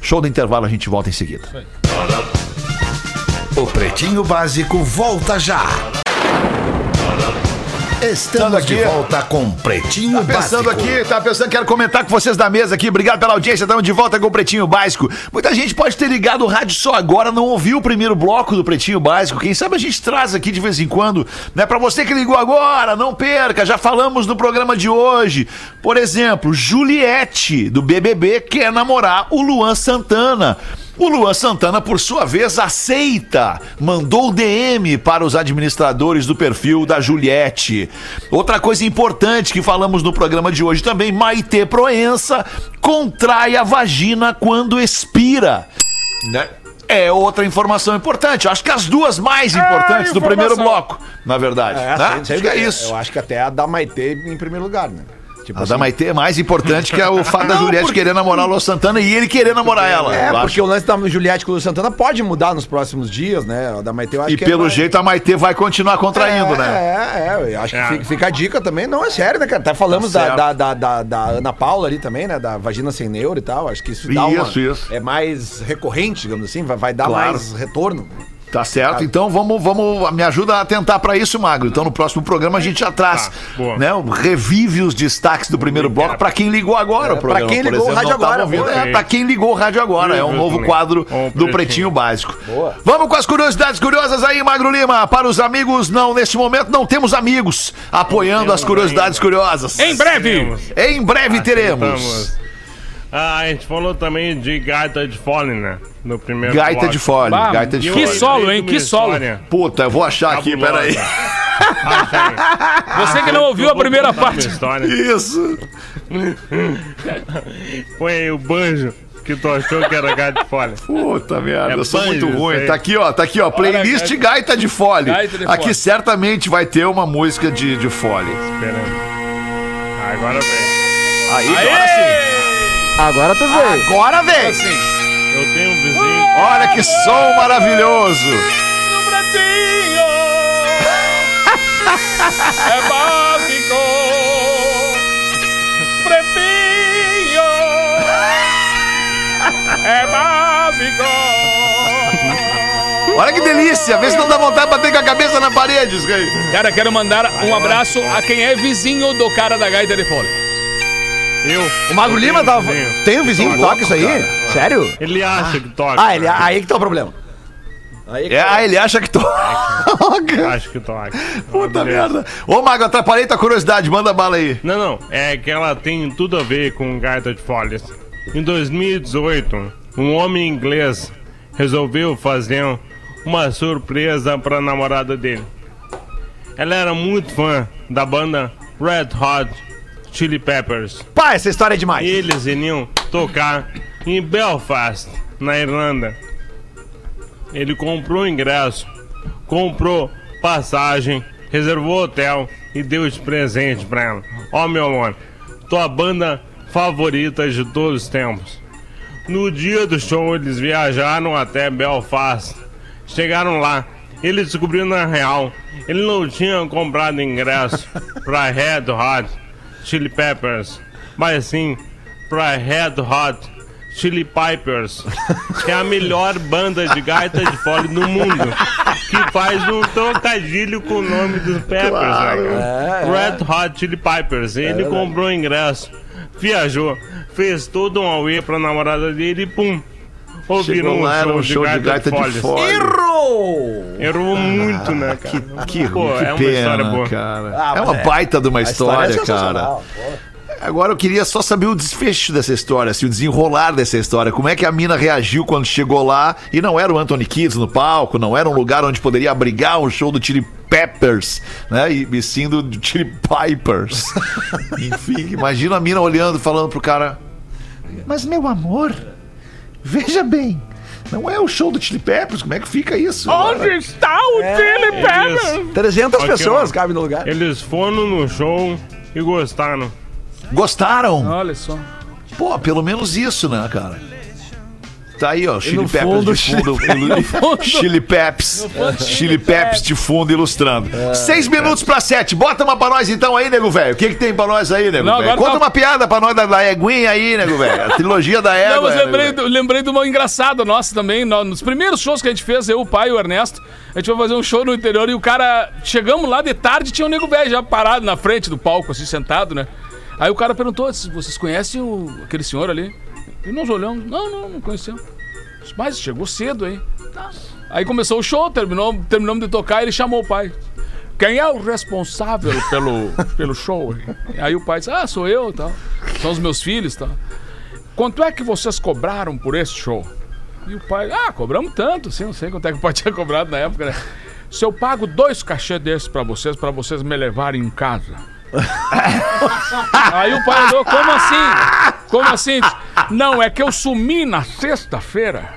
Show 0.00 0.20
do 0.20 0.28
intervalo, 0.28 0.66
a 0.66 0.68
gente 0.68 0.88
volta 0.88 1.08
em 1.08 1.12
seguida. 1.12 1.66
O 3.56 3.66
Pretinho 3.66 4.22
Básico 4.22 4.82
volta 4.82 5.38
já. 5.38 6.03
Estamos 8.10 8.54
aqui. 8.54 8.76
de 8.76 8.84
volta 8.84 9.22
com 9.22 9.50
Pretinho 9.50 10.24
Tá 10.24 10.34
pensando 10.34 10.64
Básico. 10.64 10.82
aqui, 10.82 11.08
tá 11.08 11.20
pensando, 11.20 11.48
quero 11.48 11.64
comentar 11.64 12.04
com 12.04 12.10
vocês 12.10 12.36
da 12.36 12.50
mesa 12.50 12.74
aqui. 12.74 12.88
Obrigado 12.88 13.18
pela 13.18 13.32
audiência, 13.32 13.64
estamos 13.64 13.82
de 13.82 13.92
volta 13.92 14.20
com 14.20 14.26
o 14.26 14.30
Pretinho 14.30 14.66
Básico. 14.66 15.10
Muita 15.32 15.54
gente 15.54 15.74
pode 15.74 15.96
ter 15.96 16.08
ligado 16.08 16.44
o 16.44 16.46
rádio 16.46 16.76
só 16.76 16.94
agora, 16.94 17.32
não 17.32 17.44
ouviu 17.44 17.78
o 17.78 17.82
primeiro 17.82 18.14
bloco 18.14 18.54
do 18.54 18.62
Pretinho 18.62 19.00
Básico. 19.00 19.40
Quem 19.40 19.54
sabe 19.54 19.76
a 19.76 19.78
gente 19.78 20.02
traz 20.02 20.34
aqui 20.34 20.52
de 20.52 20.60
vez 20.60 20.78
em 20.78 20.86
quando, 20.86 21.26
né? 21.54 21.64
Pra 21.64 21.78
você 21.78 22.04
que 22.04 22.12
ligou 22.12 22.36
agora, 22.36 22.94
não 22.94 23.14
perca, 23.14 23.64
já 23.64 23.78
falamos 23.78 24.26
no 24.26 24.36
programa 24.36 24.76
de 24.76 24.88
hoje. 24.88 25.48
Por 25.82 25.96
exemplo, 25.96 26.52
Juliette, 26.52 27.70
do 27.70 27.80
BBB, 27.80 28.42
quer 28.42 28.70
namorar 28.70 29.28
o 29.30 29.40
Luan 29.40 29.74
Santana. 29.74 30.58
O 30.96 31.08
Luan 31.08 31.34
Santana, 31.34 31.80
por 31.80 31.98
sua 31.98 32.24
vez, 32.24 32.58
aceita. 32.58 33.60
Mandou 33.80 34.32
DM 34.32 34.96
para 34.98 35.24
os 35.24 35.34
administradores 35.34 36.24
do 36.24 36.36
perfil 36.36 36.86
da 36.86 37.00
Juliette. 37.00 37.90
Outra 38.30 38.60
coisa 38.60 38.84
importante 38.84 39.52
que 39.52 39.60
falamos 39.60 40.02
no 40.04 40.12
programa 40.12 40.52
de 40.52 40.62
hoje 40.62 40.82
também: 40.82 41.10
Maite 41.10 41.66
Proença 41.66 42.44
contrai 42.80 43.56
a 43.56 43.64
vagina 43.64 44.32
quando 44.32 44.80
expira. 44.80 45.66
Né? 46.30 46.48
É 46.86 47.10
outra 47.10 47.44
informação 47.44 47.96
importante. 47.96 48.44
Eu 48.44 48.52
acho 48.52 48.62
que 48.62 48.70
as 48.70 48.86
duas 48.86 49.18
mais 49.18 49.56
importantes 49.56 50.12
do 50.12 50.20
primeiro 50.20 50.54
bloco, 50.54 51.00
na 51.26 51.38
verdade. 51.38 51.80
né? 51.80 51.94
Acho 51.94 52.40
que 52.40 52.48
é 52.48 52.56
isso. 52.56 52.90
Eu 52.90 52.96
acho 52.96 53.10
que 53.10 53.18
até 53.18 53.40
a 53.42 53.50
da 53.50 53.66
Maitê 53.66 54.12
em 54.12 54.36
primeiro 54.36 54.64
lugar, 54.64 54.88
né? 54.88 55.02
Tipo 55.44 55.58
A 55.60 55.62
assim. 55.62 55.72
da 55.72 55.78
Maitê 55.78 56.06
é 56.06 56.12
mais 56.12 56.38
importante 56.38 56.92
que 56.92 57.02
o 57.02 57.22
fato 57.22 57.46
da 57.48 57.56
Juliette 57.56 57.92
querer 57.92 58.14
namorar 58.14 58.46
o 58.46 58.48
Luan 58.48 58.60
Santana 58.60 59.00
e 59.00 59.14
ele 59.14 59.28
querer 59.28 59.54
namorar 59.54 59.90
ela. 59.90 60.14
É, 60.14 60.30
porque 60.30 60.60
acho. 60.60 60.62
o 60.62 60.66
lance 60.66 60.86
da 60.86 60.96
Juliette 61.06 61.44
com 61.44 61.52
o 61.52 61.54
Luiz 61.54 61.64
Santana 61.64 61.90
pode 61.90 62.22
mudar 62.22 62.54
nos 62.54 62.64
próximos 62.66 63.10
dias, 63.10 63.44
né? 63.44 63.74
O 63.74 63.82
da 63.82 63.92
Maite 63.92 64.16
eu 64.16 64.22
acho 64.22 64.32
E 64.32 64.36
que 64.36 64.44
é 64.44 64.46
pelo 64.46 64.62
mais- 64.62 64.72
jeito 64.72 64.96
a 64.96 65.02
Maitê 65.02 65.36
vai 65.36 65.54
continuar 65.54 65.98
contraindo, 65.98 66.54
é, 66.54 66.58
né? 66.58 66.66
É, 66.66 67.28
é, 67.50 67.54
eu 67.54 67.60
acho 67.60 67.74
que 67.74 67.80
É. 67.80 67.86
fica, 67.88 68.04
fica 68.04 68.26
a 68.26 68.30
dica 68.30 68.60
também. 68.60 68.86
Não, 68.86 69.04
é 69.04 69.10
sério, 69.10 69.38
né, 69.38 69.46
cara? 69.46 69.60
Até 69.60 69.74
falamos 69.74 70.12
Tá 70.12 70.34
da, 70.34 70.52
da, 70.52 70.74
da, 70.74 71.02
da, 71.02 71.24
Ana 71.26 71.52
Paula 71.52 71.88
ali 71.88 71.98
também, 71.98 72.26
né? 72.26 72.38
Da 72.38 72.56
vagina 72.56 72.90
sem 72.90 73.08
neuro 73.08 73.38
e 73.38 73.42
tal. 73.42 73.68
Acho 73.68 73.82
que 73.82 73.92
isso 73.92 74.12
dá 74.12 74.26
uma... 74.26 74.42
Isso, 74.42 74.58
isso. 74.60 74.92
É 74.94 75.00
mais 75.00 75.60
recorrente, 75.60 76.22
digamos 76.22 76.44
assim. 76.48 76.62
Vai, 76.62 76.76
vai 76.76 76.94
dar 76.94 77.06
Claro. 77.06 77.30
mais 77.32 77.52
retorno. 77.52 78.08
Tá 78.54 78.64
certo, 78.64 79.02
então 79.02 79.28
vamos, 79.28 79.60
vamos, 79.62 80.12
me 80.12 80.22
ajuda 80.22 80.54
a 80.56 80.60
atentar 80.60 81.00
pra 81.00 81.16
isso, 81.16 81.40
Magro. 81.40 81.66
Então 81.68 81.82
no 81.82 81.90
próximo 81.90 82.22
programa 82.22 82.58
a 82.58 82.60
gente 82.60 82.78
já 82.80 82.92
traz, 82.92 83.26
Tá, 83.26 83.32
boa. 83.56 83.76
né, 83.76 83.92
o- 83.92 84.02
revive 84.08 84.80
os 84.82 84.94
destaques 84.94 85.50
do 85.50 85.58
primeiro 85.58 85.90
bloco 85.90 86.16
pra 86.16 86.30
quem 86.30 86.48
ligou 86.50 86.76
agora 86.76 87.14
o 87.14 87.16
pra 87.16 87.20
programa. 87.20 87.48
quem 87.50 87.62
por 87.64 87.72
ligou 87.72 87.90
o 87.90 87.94
rádio 87.94 88.12
agora. 88.14 88.48
É, 88.72 88.90
pra 88.92 89.02
quem 89.02 89.24
ligou 89.24 89.50
o 89.50 89.54
rádio 89.54 89.82
agora, 89.82 90.14
é 90.16 90.22
um 90.22 90.32
novo 90.36 90.62
quadro 90.64 91.04
o 91.10 91.36
do 91.36 91.48
Pretinho. 91.48 91.90
Básico. 91.90 92.34
Boa. 92.46 92.76
Vamos 92.84 93.08
com 93.08 93.16
as 93.16 93.26
curiosidades 93.26 93.80
curiosas 93.80 94.22
aí, 94.22 94.42
Magro 94.42 94.70
Lima. 94.70 95.06
Para 95.08 95.26
os 95.28 95.40
amigos, 95.40 95.90
não, 95.90 96.14
neste 96.14 96.36
momento 96.36 96.70
não 96.70 96.86
temos 96.86 97.12
amigos 97.12 97.74
apoiando 97.90 98.52
as 98.52 98.62
curiosidades 98.64 99.18
ainda. 99.18 99.20
curiosas. 99.20 99.78
Em 99.80 99.96
breve! 99.96 100.54
Em 100.76 101.02
breve 101.02 101.40
teremos. 101.40 102.36
Ah, 103.16 103.36
a 103.38 103.46
gente 103.48 103.64
falou 103.64 103.94
também 103.94 104.40
de 104.40 104.58
gaita 104.58 105.06
de 105.06 105.16
fole, 105.16 105.52
né? 105.54 105.78
No 106.04 106.18
primeiro 106.18 106.52
Gaita 106.52 106.80
bloco. 106.80 106.92
de 106.92 106.98
fole, 106.98 107.30
Bah, 107.30 107.52
gaita 107.52 107.78
de 107.78 107.86
Que 107.86 107.92
fole. 107.92 108.00
lembrei 108.04 108.18
solo, 108.18 108.52
hein? 108.52 108.64
Que 108.64 108.80
solo. 108.80 109.14
Puta, 109.48 109.84
eu 109.84 109.90
vou 109.90 110.02
achar 110.02 110.32
aqui, 110.36 110.50
cabulosa. 110.50 110.72
peraí. 110.72 110.96
Achei. 111.84 113.06
Você 113.06 113.22
que 113.22 113.30
não 113.30 113.44
ouviu 113.44 113.68
a 113.70 113.76
primeira 113.76 114.12
parte. 114.12 114.48
História. 114.48 114.84
Isso. 114.86 115.56
Foi 117.98 118.12
aí 118.12 118.30
o 118.32 118.38
banjo 118.38 118.92
que 119.24 119.36
tu 119.36 119.48
achou 119.48 119.80
que 119.88 119.94
era 119.94 120.14
gaita 120.14 120.42
de 120.42 120.48
fole. 120.50 120.74
Puta 120.84 121.40
merda, 121.40 121.72
É 121.72 121.76
eu 121.76 121.84
sou 121.84 122.00
banjo, 122.00 122.10
muito 122.26 122.36
ruim. 122.36 122.66
Tá 122.66 122.74
aqui, 122.74 122.96
ó, 122.96 123.12
tá 123.12 123.22
aqui, 123.22 123.40
ó. 123.40 123.50
Playlist 123.50 124.08
gaita- 124.08 124.16
Gaita 124.16 124.56
de 124.56 124.66
Fole. 124.68 125.06
Gaita 125.12 125.38
de 125.38 125.44
Aqui 125.46 125.62
Fole. 125.62 125.74
certamente 125.74 126.48
vai 126.48 126.66
ter 126.66 126.84
uma 126.86 127.06
música 127.06 127.50
de, 127.50 127.76
de 127.76 127.88
fole. 127.88 128.30
Esperando. 128.30 129.04
Agora 130.12 130.40
vem. 130.40 131.34
Aí, 131.36 131.48
agora 131.48 131.86
sim. 131.86 132.23
Agora 132.98 133.34
tu 133.34 133.46
veio. 133.46 133.82
Agora 133.88 134.22
vem! 134.22 134.46
Assim. 134.46 134.68
Eu 135.34 135.52
tenho 135.52 135.70
um 135.72 135.82
vizinho. 135.82 136.26
Olha 136.38 136.68
que 136.68 136.82
som 136.82 137.34
maravilhoso. 137.36 138.28
É 142.24 142.88
básico. 142.88 143.76
Pretinho 146.02 146.54
é 149.84 150.06
básico. 150.06 151.02
Olha 153.16 153.32
que 153.32 153.40
delícia. 153.40 153.98
Vê 153.98 154.10
se 154.10 154.16
não 154.16 154.28
dá 154.28 154.38
vontade 154.38 154.66
de 154.66 154.76
bater 154.76 154.92
com 154.92 154.98
a 154.98 155.02
cabeça 155.02 155.38
na 155.38 155.50
parede. 155.50 155.96
Cara, 156.50 156.72
quero 156.72 156.90
mandar 156.90 157.30
um 157.44 157.54
abraço 157.54 158.02
a 158.02 158.22
quem 158.22 158.42
é 158.42 158.56
vizinho 158.56 159.12
do 159.14 159.30
cara 159.30 159.58
da 159.58 159.68
gaita 159.68 159.96
de 159.96 160.04
fole. 160.04 160.43
Eu. 161.44 161.60
O 161.90 161.94
Magro 161.94 162.16
eu 162.16 162.20
Lima 162.20 162.40
tenho 162.40 162.46
tava... 162.46 162.62
vizinho. 162.72 163.04
Tem 163.04 163.20
um 163.20 163.24
vizinho 163.24 163.52
que 163.52 163.58
toca 163.58 163.82
isso 163.82 163.94
aí? 163.94 164.06
Sério? 164.52 164.96
Ele 165.00 165.22
acha 165.22 165.60
que 165.60 165.68
toca. 165.70 166.00
Ah, 166.02 166.16
ele, 166.16 166.26
aí 166.26 166.60
que 166.60 166.66
tá 166.66 166.76
o 166.76 166.80
problema. 166.80 167.12
Aí 168.06 168.28
que 168.28 168.34
É, 168.34 168.42
tá- 168.42 168.54
ah, 168.54 168.64
ele 168.64 168.76
acha 168.78 169.00
que 169.00 169.08
toca. 169.10 170.48
Acho 170.48 170.70
que 170.70 170.80
toca. 170.80 171.10
Puta 171.50 171.84
Beleza. 171.84 172.08
merda. 172.14 172.24
Ô, 172.46 172.62
Mago, 172.62 172.84
atrapalhei 172.84 173.26
tua 173.26 173.38
curiosidade. 173.38 173.90
Manda 173.90 174.12
bala 174.12 174.36
aí. 174.36 174.58
Não, 174.62 174.78
não. 174.78 174.98
É 175.10 175.36
que 175.36 175.50
ela 175.50 175.74
tem 175.74 176.10
tudo 176.10 176.38
a 176.38 176.42
ver 176.42 176.72
com 176.74 176.98
gaita 176.98 177.34
de 177.34 177.40
folhas. 177.42 177.82
Em 178.34 178.42
2018, 178.42 179.72
um 179.98 180.14
homem 180.14 180.48
inglês 180.48 181.12
resolveu 181.56 182.16
fazer 182.16 182.64
uma 183.24 183.50
surpresa 183.50 184.38
para 184.38 184.58
a 184.58 184.60
namorada 184.62 185.16
dele. 185.16 185.44
Ela 186.56 186.74
era 186.74 186.94
muito 186.94 187.34
fã 187.34 187.66
da 187.90 188.04
banda 188.06 188.52
Red 188.80 189.08
Hot 189.18 189.50
Chili 190.14 190.38
Peppers. 190.38 191.02
Pá, 191.12 191.34
essa 191.34 191.50
história 191.50 191.74
é 191.74 191.76
demais. 191.76 192.08
Eles 192.08 192.46
iriam 192.46 192.88
tocar 193.10 193.68
em 194.06 194.22
Belfast, 194.22 195.08
na 195.40 195.58
Irlanda. 195.58 196.16
Ele 197.52 197.74
comprou 197.74 198.26
ingresso, 198.26 198.86
comprou 199.46 200.08
passagem, 200.40 201.22
reservou 201.50 202.04
hotel 202.04 202.48
e 202.72 202.82
deu 202.82 203.10
de 203.10 203.18
presente 203.18 203.84
pra 203.84 204.02
ela. 204.02 204.22
Ó, 204.52 204.68
meu 204.68 204.86
amor, 204.86 205.16
tua 205.68 205.88
banda 205.88 206.40
favorita 206.70 207.50
de 207.50 207.64
todos 207.72 208.04
os 208.04 208.08
tempos. 208.08 208.62
No 209.28 209.50
dia 209.50 209.84
do 209.84 209.98
show, 209.98 210.36
eles 210.36 210.60
viajaram 210.60 211.34
até 211.34 211.68
Belfast. 211.70 212.54
Chegaram 213.04 213.58
lá, 213.58 213.84
ele 214.22 214.44
descobriu 214.44 214.84
na 214.84 215.06
real, 215.06 215.52
ele 215.88 216.06
não 216.06 216.28
tinha 216.28 216.64
comprado 216.68 217.20
ingresso 217.20 217.88
pra 218.24 218.50
Red 218.50 218.84
Hot 218.90 219.43
Chili 219.84 220.08
Peppers, 220.08 220.80
mas 221.16 221.44
sim 221.44 221.76
pra 222.28 222.56
Red 222.56 222.94
Hot 222.98 223.54
Chili 223.94 224.24
Pipers, 224.24 225.04
que 225.64 225.70
é 225.70 225.74
a 225.74 225.84
melhor 225.84 226.36
banda 226.38 226.88
de 226.88 227.00
gaita 227.00 227.44
de 227.44 227.56
fole 227.58 227.86
do 227.86 228.08
mundo, 228.08 228.52
que 229.08 229.32
faz 229.32 229.62
um 229.68 229.82
trocadilho 229.82 230.80
com 230.80 230.94
o 230.94 231.02
nome 231.02 231.38
dos 231.38 231.62
Peppers, 231.62 231.92
né, 231.92 232.44
cara? 232.44 233.04
Red 233.04 233.36
Hot 233.44 233.78
Chili 233.78 233.96
Pipers. 233.96 234.56
Ele 234.56 234.84
comprou 234.86 235.30
ingresso, 235.30 235.90
viajou, 236.40 236.98
fez 237.34 237.68
todo 237.68 238.00
um 238.00 238.06
auê 238.06 238.42
pra 238.42 238.58
namorada 238.58 239.12
dele 239.12 239.42
e 239.42 239.46
pum. 239.46 239.80
Ouviram 240.46 240.90
Chegou 240.90 241.04
lá, 241.04 241.16
era 241.16 241.34
um 241.34 241.42
show 241.42 241.66
de 241.66 241.78
gaita 241.78 242.10
de 242.10 242.30
de. 242.32 242.38
Errou! 242.38 243.96
Errou 243.98 244.36
muito, 244.36 244.92
né, 244.92 245.16
cara? 245.16 245.66
Que, 245.66 245.88
Pô, 245.88 246.12
que 246.18 246.24
é 246.24 246.34
pena, 246.34 246.58
história 246.58 246.84
boa. 246.84 247.08
cara. 247.08 247.54
Ah, 247.56 247.74
é 247.76 247.80
uma 247.80 247.96
é- 247.96 248.04
baita 248.04 248.40
de 248.40 248.48
uma 248.48 248.60
história 248.60 249.10
história, 249.10 249.32
é 249.32 249.52
cara. 249.52 249.78
Agora 250.60 250.92
eu 250.92 250.96
queria 250.96 251.24
só 251.24 251.42
saber 251.42 251.66
o 251.66 251.74
desfecho 251.74 252.32
dessa 252.32 252.52
história, 252.52 252.90
assim, 252.90 253.06
o 253.06 253.08
desenrolar 253.08 253.72
dessa 253.72 253.98
história. 253.98 254.32
Como 254.32 254.48
é 254.48 254.56
que 254.56 254.64
a 254.64 254.72
mina 254.72 254.96
reagiu 254.96 255.44
quando 255.44 255.64
chegou 255.66 256.02
lá 256.04 256.36
e 256.52 256.62
não 256.62 256.78
era 256.78 256.92
o 256.92 256.98
Anthony 256.98 257.26
Kids 257.26 257.56
no 257.56 257.68
palco, 257.68 258.18
não 258.18 258.36
era 258.36 258.48
um 258.48 258.54
lugar 258.54 258.84
onde 258.84 259.00
poderia 259.00 259.30
abrigar 259.30 259.78
um 259.80 259.90
show 259.90 260.10
do 260.12 260.24
Chili 260.24 260.46
Peppers, 260.70 261.42
né? 261.70 261.92
E, 261.92 262.08
e 262.10 262.22
sim 262.22 262.48
do 262.48 262.66
Chili 262.80 263.04
Pipers. 263.04 264.06
Enfim, 264.78 265.32
imagina 265.32 265.76
a 265.76 265.80
mina 265.80 266.00
olhando, 266.00 266.38
falando 266.38 266.68
pro 266.68 266.80
cara: 266.80 267.18
Mas 268.06 268.24
meu 268.24 268.46
amor, 268.46 268.94
veja 269.84 270.22
bem, 270.24 270.60
não 271.12 271.28
é 271.30 271.38
o 271.38 271.46
show 271.46 271.70
do 271.70 271.80
Chili 271.80 271.98
Peppers, 272.00 272.42
como 272.42 272.54
é 272.54 272.58
que 272.60 272.66
fica 272.66 272.96
isso? 272.96 273.30
Onde 273.30 273.68
está 273.76 274.16
o 274.18 274.40
Chili 274.56 275.02
Peppers? 275.02 275.52
Eles, 275.54 275.72
300 275.74 276.18
Aqui, 276.20 276.28
pessoas 276.32 276.70
ó. 276.70 276.72
cabem 276.72 276.94
no 276.94 277.02
lugar. 277.02 277.28
eles 277.28 277.60
foram 277.60 278.08
no 278.08 278.28
show 278.28 278.76
e 279.14 279.20
gostaram. 279.20 279.92
Gostaram? 280.52 281.26
Olha 281.26 281.54
só. 281.54 281.78
Pô, 282.36 282.58
pelo 282.58 282.82
menos 282.82 283.16
isso, 283.16 283.48
né, 283.48 283.68
cara? 283.72 284.00
Tá 285.18 285.30
aí, 285.30 285.46
ó, 285.46 285.60
Chili 285.60 285.86
Peppers 285.88 286.02
fundo, 286.02 286.34
de 286.34 287.22
fundo. 287.22 287.62
Chili 287.62 288.00
Peps. 288.00 288.66
Chili 289.00 289.38
Peps 289.38 289.80
de 289.80 289.94
fundo 289.94 290.32
ilustrando. 290.32 290.90
É. 290.94 291.14
Seis 291.14 291.46
minutos 291.46 291.82
pra 291.84 292.00
sete. 292.00 292.34
Bota 292.34 292.64
uma 292.64 292.76
pra 292.76 292.88
nós 292.90 293.08
então 293.08 293.36
aí, 293.36 293.48
nego 293.48 293.70
velho. 293.70 293.94
O 293.94 293.96
que 293.96 294.08
que 294.08 294.14
tem 294.16 294.34
pra 294.34 294.46
nós 294.46 294.72
aí, 294.72 294.90
nego 294.90 295.04
velho? 295.18 295.36
Conta 295.36 295.52
tá- 295.52 295.56
uma 295.58 295.70
piada 295.70 296.08
pra 296.08 296.20
nós 296.20 296.34
da, 296.34 296.46
da 296.46 296.68
Eguinha 296.68 297.10
aí, 297.10 297.36
nego 297.36 297.56
velho. 297.56 297.84
A 297.84 297.90
trilogia 297.90 298.42
da 298.42 298.54
Égua. 298.58 298.76
Não, 298.76 298.82
mas 298.82 298.96
né, 298.96 299.04
lembrei, 299.04 299.32
do- 299.32 299.46
lembrei 299.46 299.82
de 299.82 299.88
uma 299.90 300.06
engraçada 300.06 300.64
nossa 300.64 300.92
também. 300.94 301.24
no- 301.24 301.44
Nos 301.44 301.62
primeiros 301.62 302.00
shows 302.00 302.20
que 302.20 302.26
a 302.28 302.30
gente 302.32 302.42
fez, 302.42 302.68
eu, 302.68 302.80
o 302.80 302.86
pai 302.86 303.08
e 303.08 303.12
o 303.12 303.18
Ernesto, 303.18 303.62
a 303.94 303.98
gente 304.00 304.06
foi 304.06 304.16
fazer 304.16 304.34
um 304.34 304.42
show 304.42 304.64
no 304.64 304.74
interior 304.74 305.08
e 305.08 305.14
o 305.14 305.20
cara. 305.20 305.70
Chegamos 305.84 306.28
lá 306.28 306.42
de 306.42 306.52
tarde 306.54 306.90
tinha 306.90 307.06
um 307.06 307.08
nego 307.08 307.28
velho 307.28 307.48
já 307.50 307.62
parado 307.62 308.04
na 308.04 308.16
frente 308.16 308.50
do 308.50 308.58
palco, 308.58 308.90
assim, 308.90 309.06
sentado, 309.06 309.54
né? 309.54 309.66
Aí 310.18 310.30
o 310.30 310.34
cara 310.34 310.54
perguntou: 310.54 310.92
"Se 310.92 311.08
vocês 311.10 311.38
conhecem 311.38 311.80
o, 311.80 312.08
aquele 312.24 312.42
senhor 312.44 312.68
ali? 312.70 312.92
E 313.46 313.52
nós 313.52 313.68
olhamos: 313.68 314.04
não, 314.04 314.30
não, 314.30 314.48
não 314.48 314.60
conhecemos. 314.60 315.02
Mas 315.76 315.98
chegou 315.98 316.26
cedo, 316.26 316.66
hein? 316.66 316.80
Tá. 317.12 317.30
Aí 317.70 317.84
começou 317.84 318.18
o 318.18 318.22
show, 318.22 318.50
terminou, 318.50 318.94
terminamos 319.08 319.42
de 319.44 319.48
tocar 319.50 319.82
ele 319.82 319.90
chamou 319.92 320.22
o 320.22 320.26
pai. 320.26 320.52
Quem 321.18 321.38
é 321.38 321.48
o 321.48 321.60
responsável 321.60 322.52
pelo, 322.70 323.10
pelo 323.36 323.54
show? 323.54 323.94
Aí 324.38 324.54
o 324.54 324.64
pai 324.64 324.80
disse: 324.80 324.90
Ah, 324.90 325.06
sou 325.06 325.28
eu 325.28 325.52
tal. 325.52 325.72
São 326.20 326.30
os 326.30 326.38
meus 326.38 326.62
filhos 326.62 326.94
tal. 326.94 327.10
Quanto 327.96 328.22
é 328.22 328.32
que 328.32 328.42
vocês 328.42 328.78
cobraram 328.78 329.38
por 329.38 329.54
esse 329.54 329.72
show? 329.72 330.04
E 330.66 330.74
o 330.74 330.80
pai, 330.80 331.10
ah, 331.12 331.32
cobramos 331.32 331.74
tanto, 331.74 332.10
sim, 332.10 332.24
não 332.24 332.32
sei 332.32 332.50
quanto 332.50 332.66
é 332.66 332.72
que 332.72 332.78
o 332.78 332.80
pai 332.80 332.92
tinha 332.94 333.12
cobrado 333.12 333.50
na 333.50 333.58
época, 333.58 333.86
né? 333.86 333.94
Se 334.50 334.64
eu 334.64 334.72
pago 334.72 335.06
dois 335.06 335.42
cachê 335.42 335.78
desses 335.78 336.08
pra 336.08 336.22
vocês, 336.22 336.56
pra 336.56 336.70
vocês 336.70 337.02
me 337.02 337.16
levarem 337.16 337.60
em 337.60 337.70
casa. 337.70 338.16
Aí 340.12 340.34
o 340.34 340.44
pai 340.44 340.66
olhou, 340.66 340.84
como 340.84 341.10
assim? 341.10 342.04
Como 342.08 342.28
assim? 342.28 342.60
Não, 343.10 343.42
é 343.42 343.50
que 343.50 343.62
eu 343.62 343.72
sumi 343.72 344.24
na 344.24 344.42
sexta-feira 344.42 345.54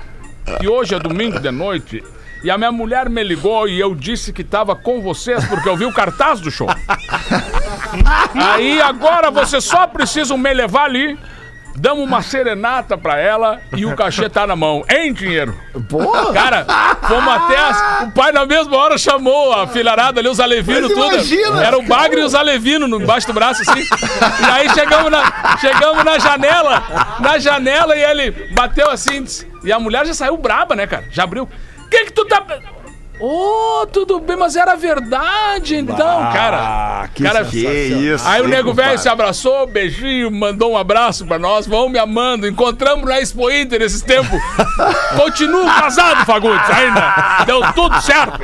e 0.60 0.68
hoje 0.68 0.94
é 0.94 0.98
domingo 0.98 1.38
de 1.38 1.50
noite. 1.50 2.02
E 2.42 2.50
a 2.50 2.56
minha 2.56 2.70
mulher 2.70 3.10
me 3.10 3.22
ligou 3.22 3.68
e 3.68 3.80
eu 3.80 3.94
disse 3.94 4.32
que 4.32 4.44
tava 4.44 4.76
com 4.76 5.00
vocês 5.00 5.44
porque 5.46 5.68
eu 5.68 5.76
vi 5.76 5.84
o 5.84 5.92
cartaz 5.92 6.40
do 6.40 6.50
show. 6.50 6.68
Aí 8.34 8.80
agora 8.80 9.30
você 9.30 9.60
só 9.60 9.86
precisa 9.86 10.36
me 10.36 10.52
levar 10.54 10.84
ali. 10.84 11.18
Damos 11.80 12.04
uma 12.04 12.22
serenata 12.22 12.98
pra 12.98 13.18
ela 13.18 13.60
e 13.76 13.86
o 13.86 13.94
cachê 13.94 14.28
tá 14.28 14.46
na 14.46 14.56
mão. 14.56 14.84
Em 14.88 15.12
dinheiro. 15.12 15.56
Pô, 15.88 16.32
Cara, 16.32 16.66
fomos 17.06 17.32
até 17.32 17.56
as... 17.56 18.02
O 18.08 18.10
pai 18.12 18.32
na 18.32 18.44
mesma 18.44 18.76
hora 18.76 18.98
chamou 18.98 19.52
a 19.52 19.66
filharada 19.68 20.20
ali, 20.20 20.28
os 20.28 20.40
alevinos, 20.40 20.92
tudo. 20.92 21.12
imagina, 21.14 21.64
Era 21.64 21.78
o 21.78 21.82
bagre 21.82 22.20
e 22.20 22.24
os 22.24 22.34
alevinos 22.34 22.88
no- 22.90 23.00
embaixo 23.00 23.26
do 23.28 23.32
braço, 23.32 23.62
assim. 23.62 23.80
E 23.80 24.44
aí 24.50 24.68
chegamos 24.70 25.10
na, 25.10 25.56
chegamos 25.58 26.04
na 26.04 26.18
janela, 26.18 26.82
na 27.20 27.38
janela, 27.38 27.96
e 27.96 28.02
ele 28.02 28.30
bateu 28.52 28.90
assim. 28.90 29.24
E 29.64 29.72
a 29.72 29.78
mulher 29.78 30.04
já 30.06 30.14
saiu 30.14 30.36
braba, 30.36 30.74
né, 30.74 30.86
cara? 30.86 31.04
Já 31.10 31.22
abriu. 31.24 31.44
O 31.44 31.88
que 31.88 32.06
que 32.06 32.12
tu 32.12 32.24
tá... 32.24 32.44
Ô, 33.20 33.86
tudo 33.92 34.20
bem, 34.20 34.36
mas 34.36 34.54
era 34.54 34.76
verdade, 34.76 35.76
então, 35.76 35.96
cara. 36.32 37.08
que 37.14 37.22
cara, 37.24 37.44
Que 37.44 37.58
isso. 37.58 38.26
Aí 38.26 38.40
o 38.40 38.48
nego 38.48 38.72
velho 38.72 38.98
se 38.98 39.08
abraçou, 39.08 39.66
beijinho, 39.66 40.30
mandou 40.30 40.72
um 40.72 40.76
abraço 40.76 41.26
pra 41.26 41.38
nós. 41.38 41.66
Vão 41.66 41.88
me 41.88 41.98
amando. 41.98 42.46
Encontramos 42.46 43.04
na 43.04 43.20
Expo 43.20 43.50
Inter 43.50 43.82
esses 43.82 44.02
tempos. 44.02 44.40
Continuo 45.16 45.64
casado, 45.66 46.24
Fagundes, 46.24 46.70
ainda. 46.70 47.44
Deu 47.44 47.60
tudo 47.72 48.00
certo. 48.00 48.38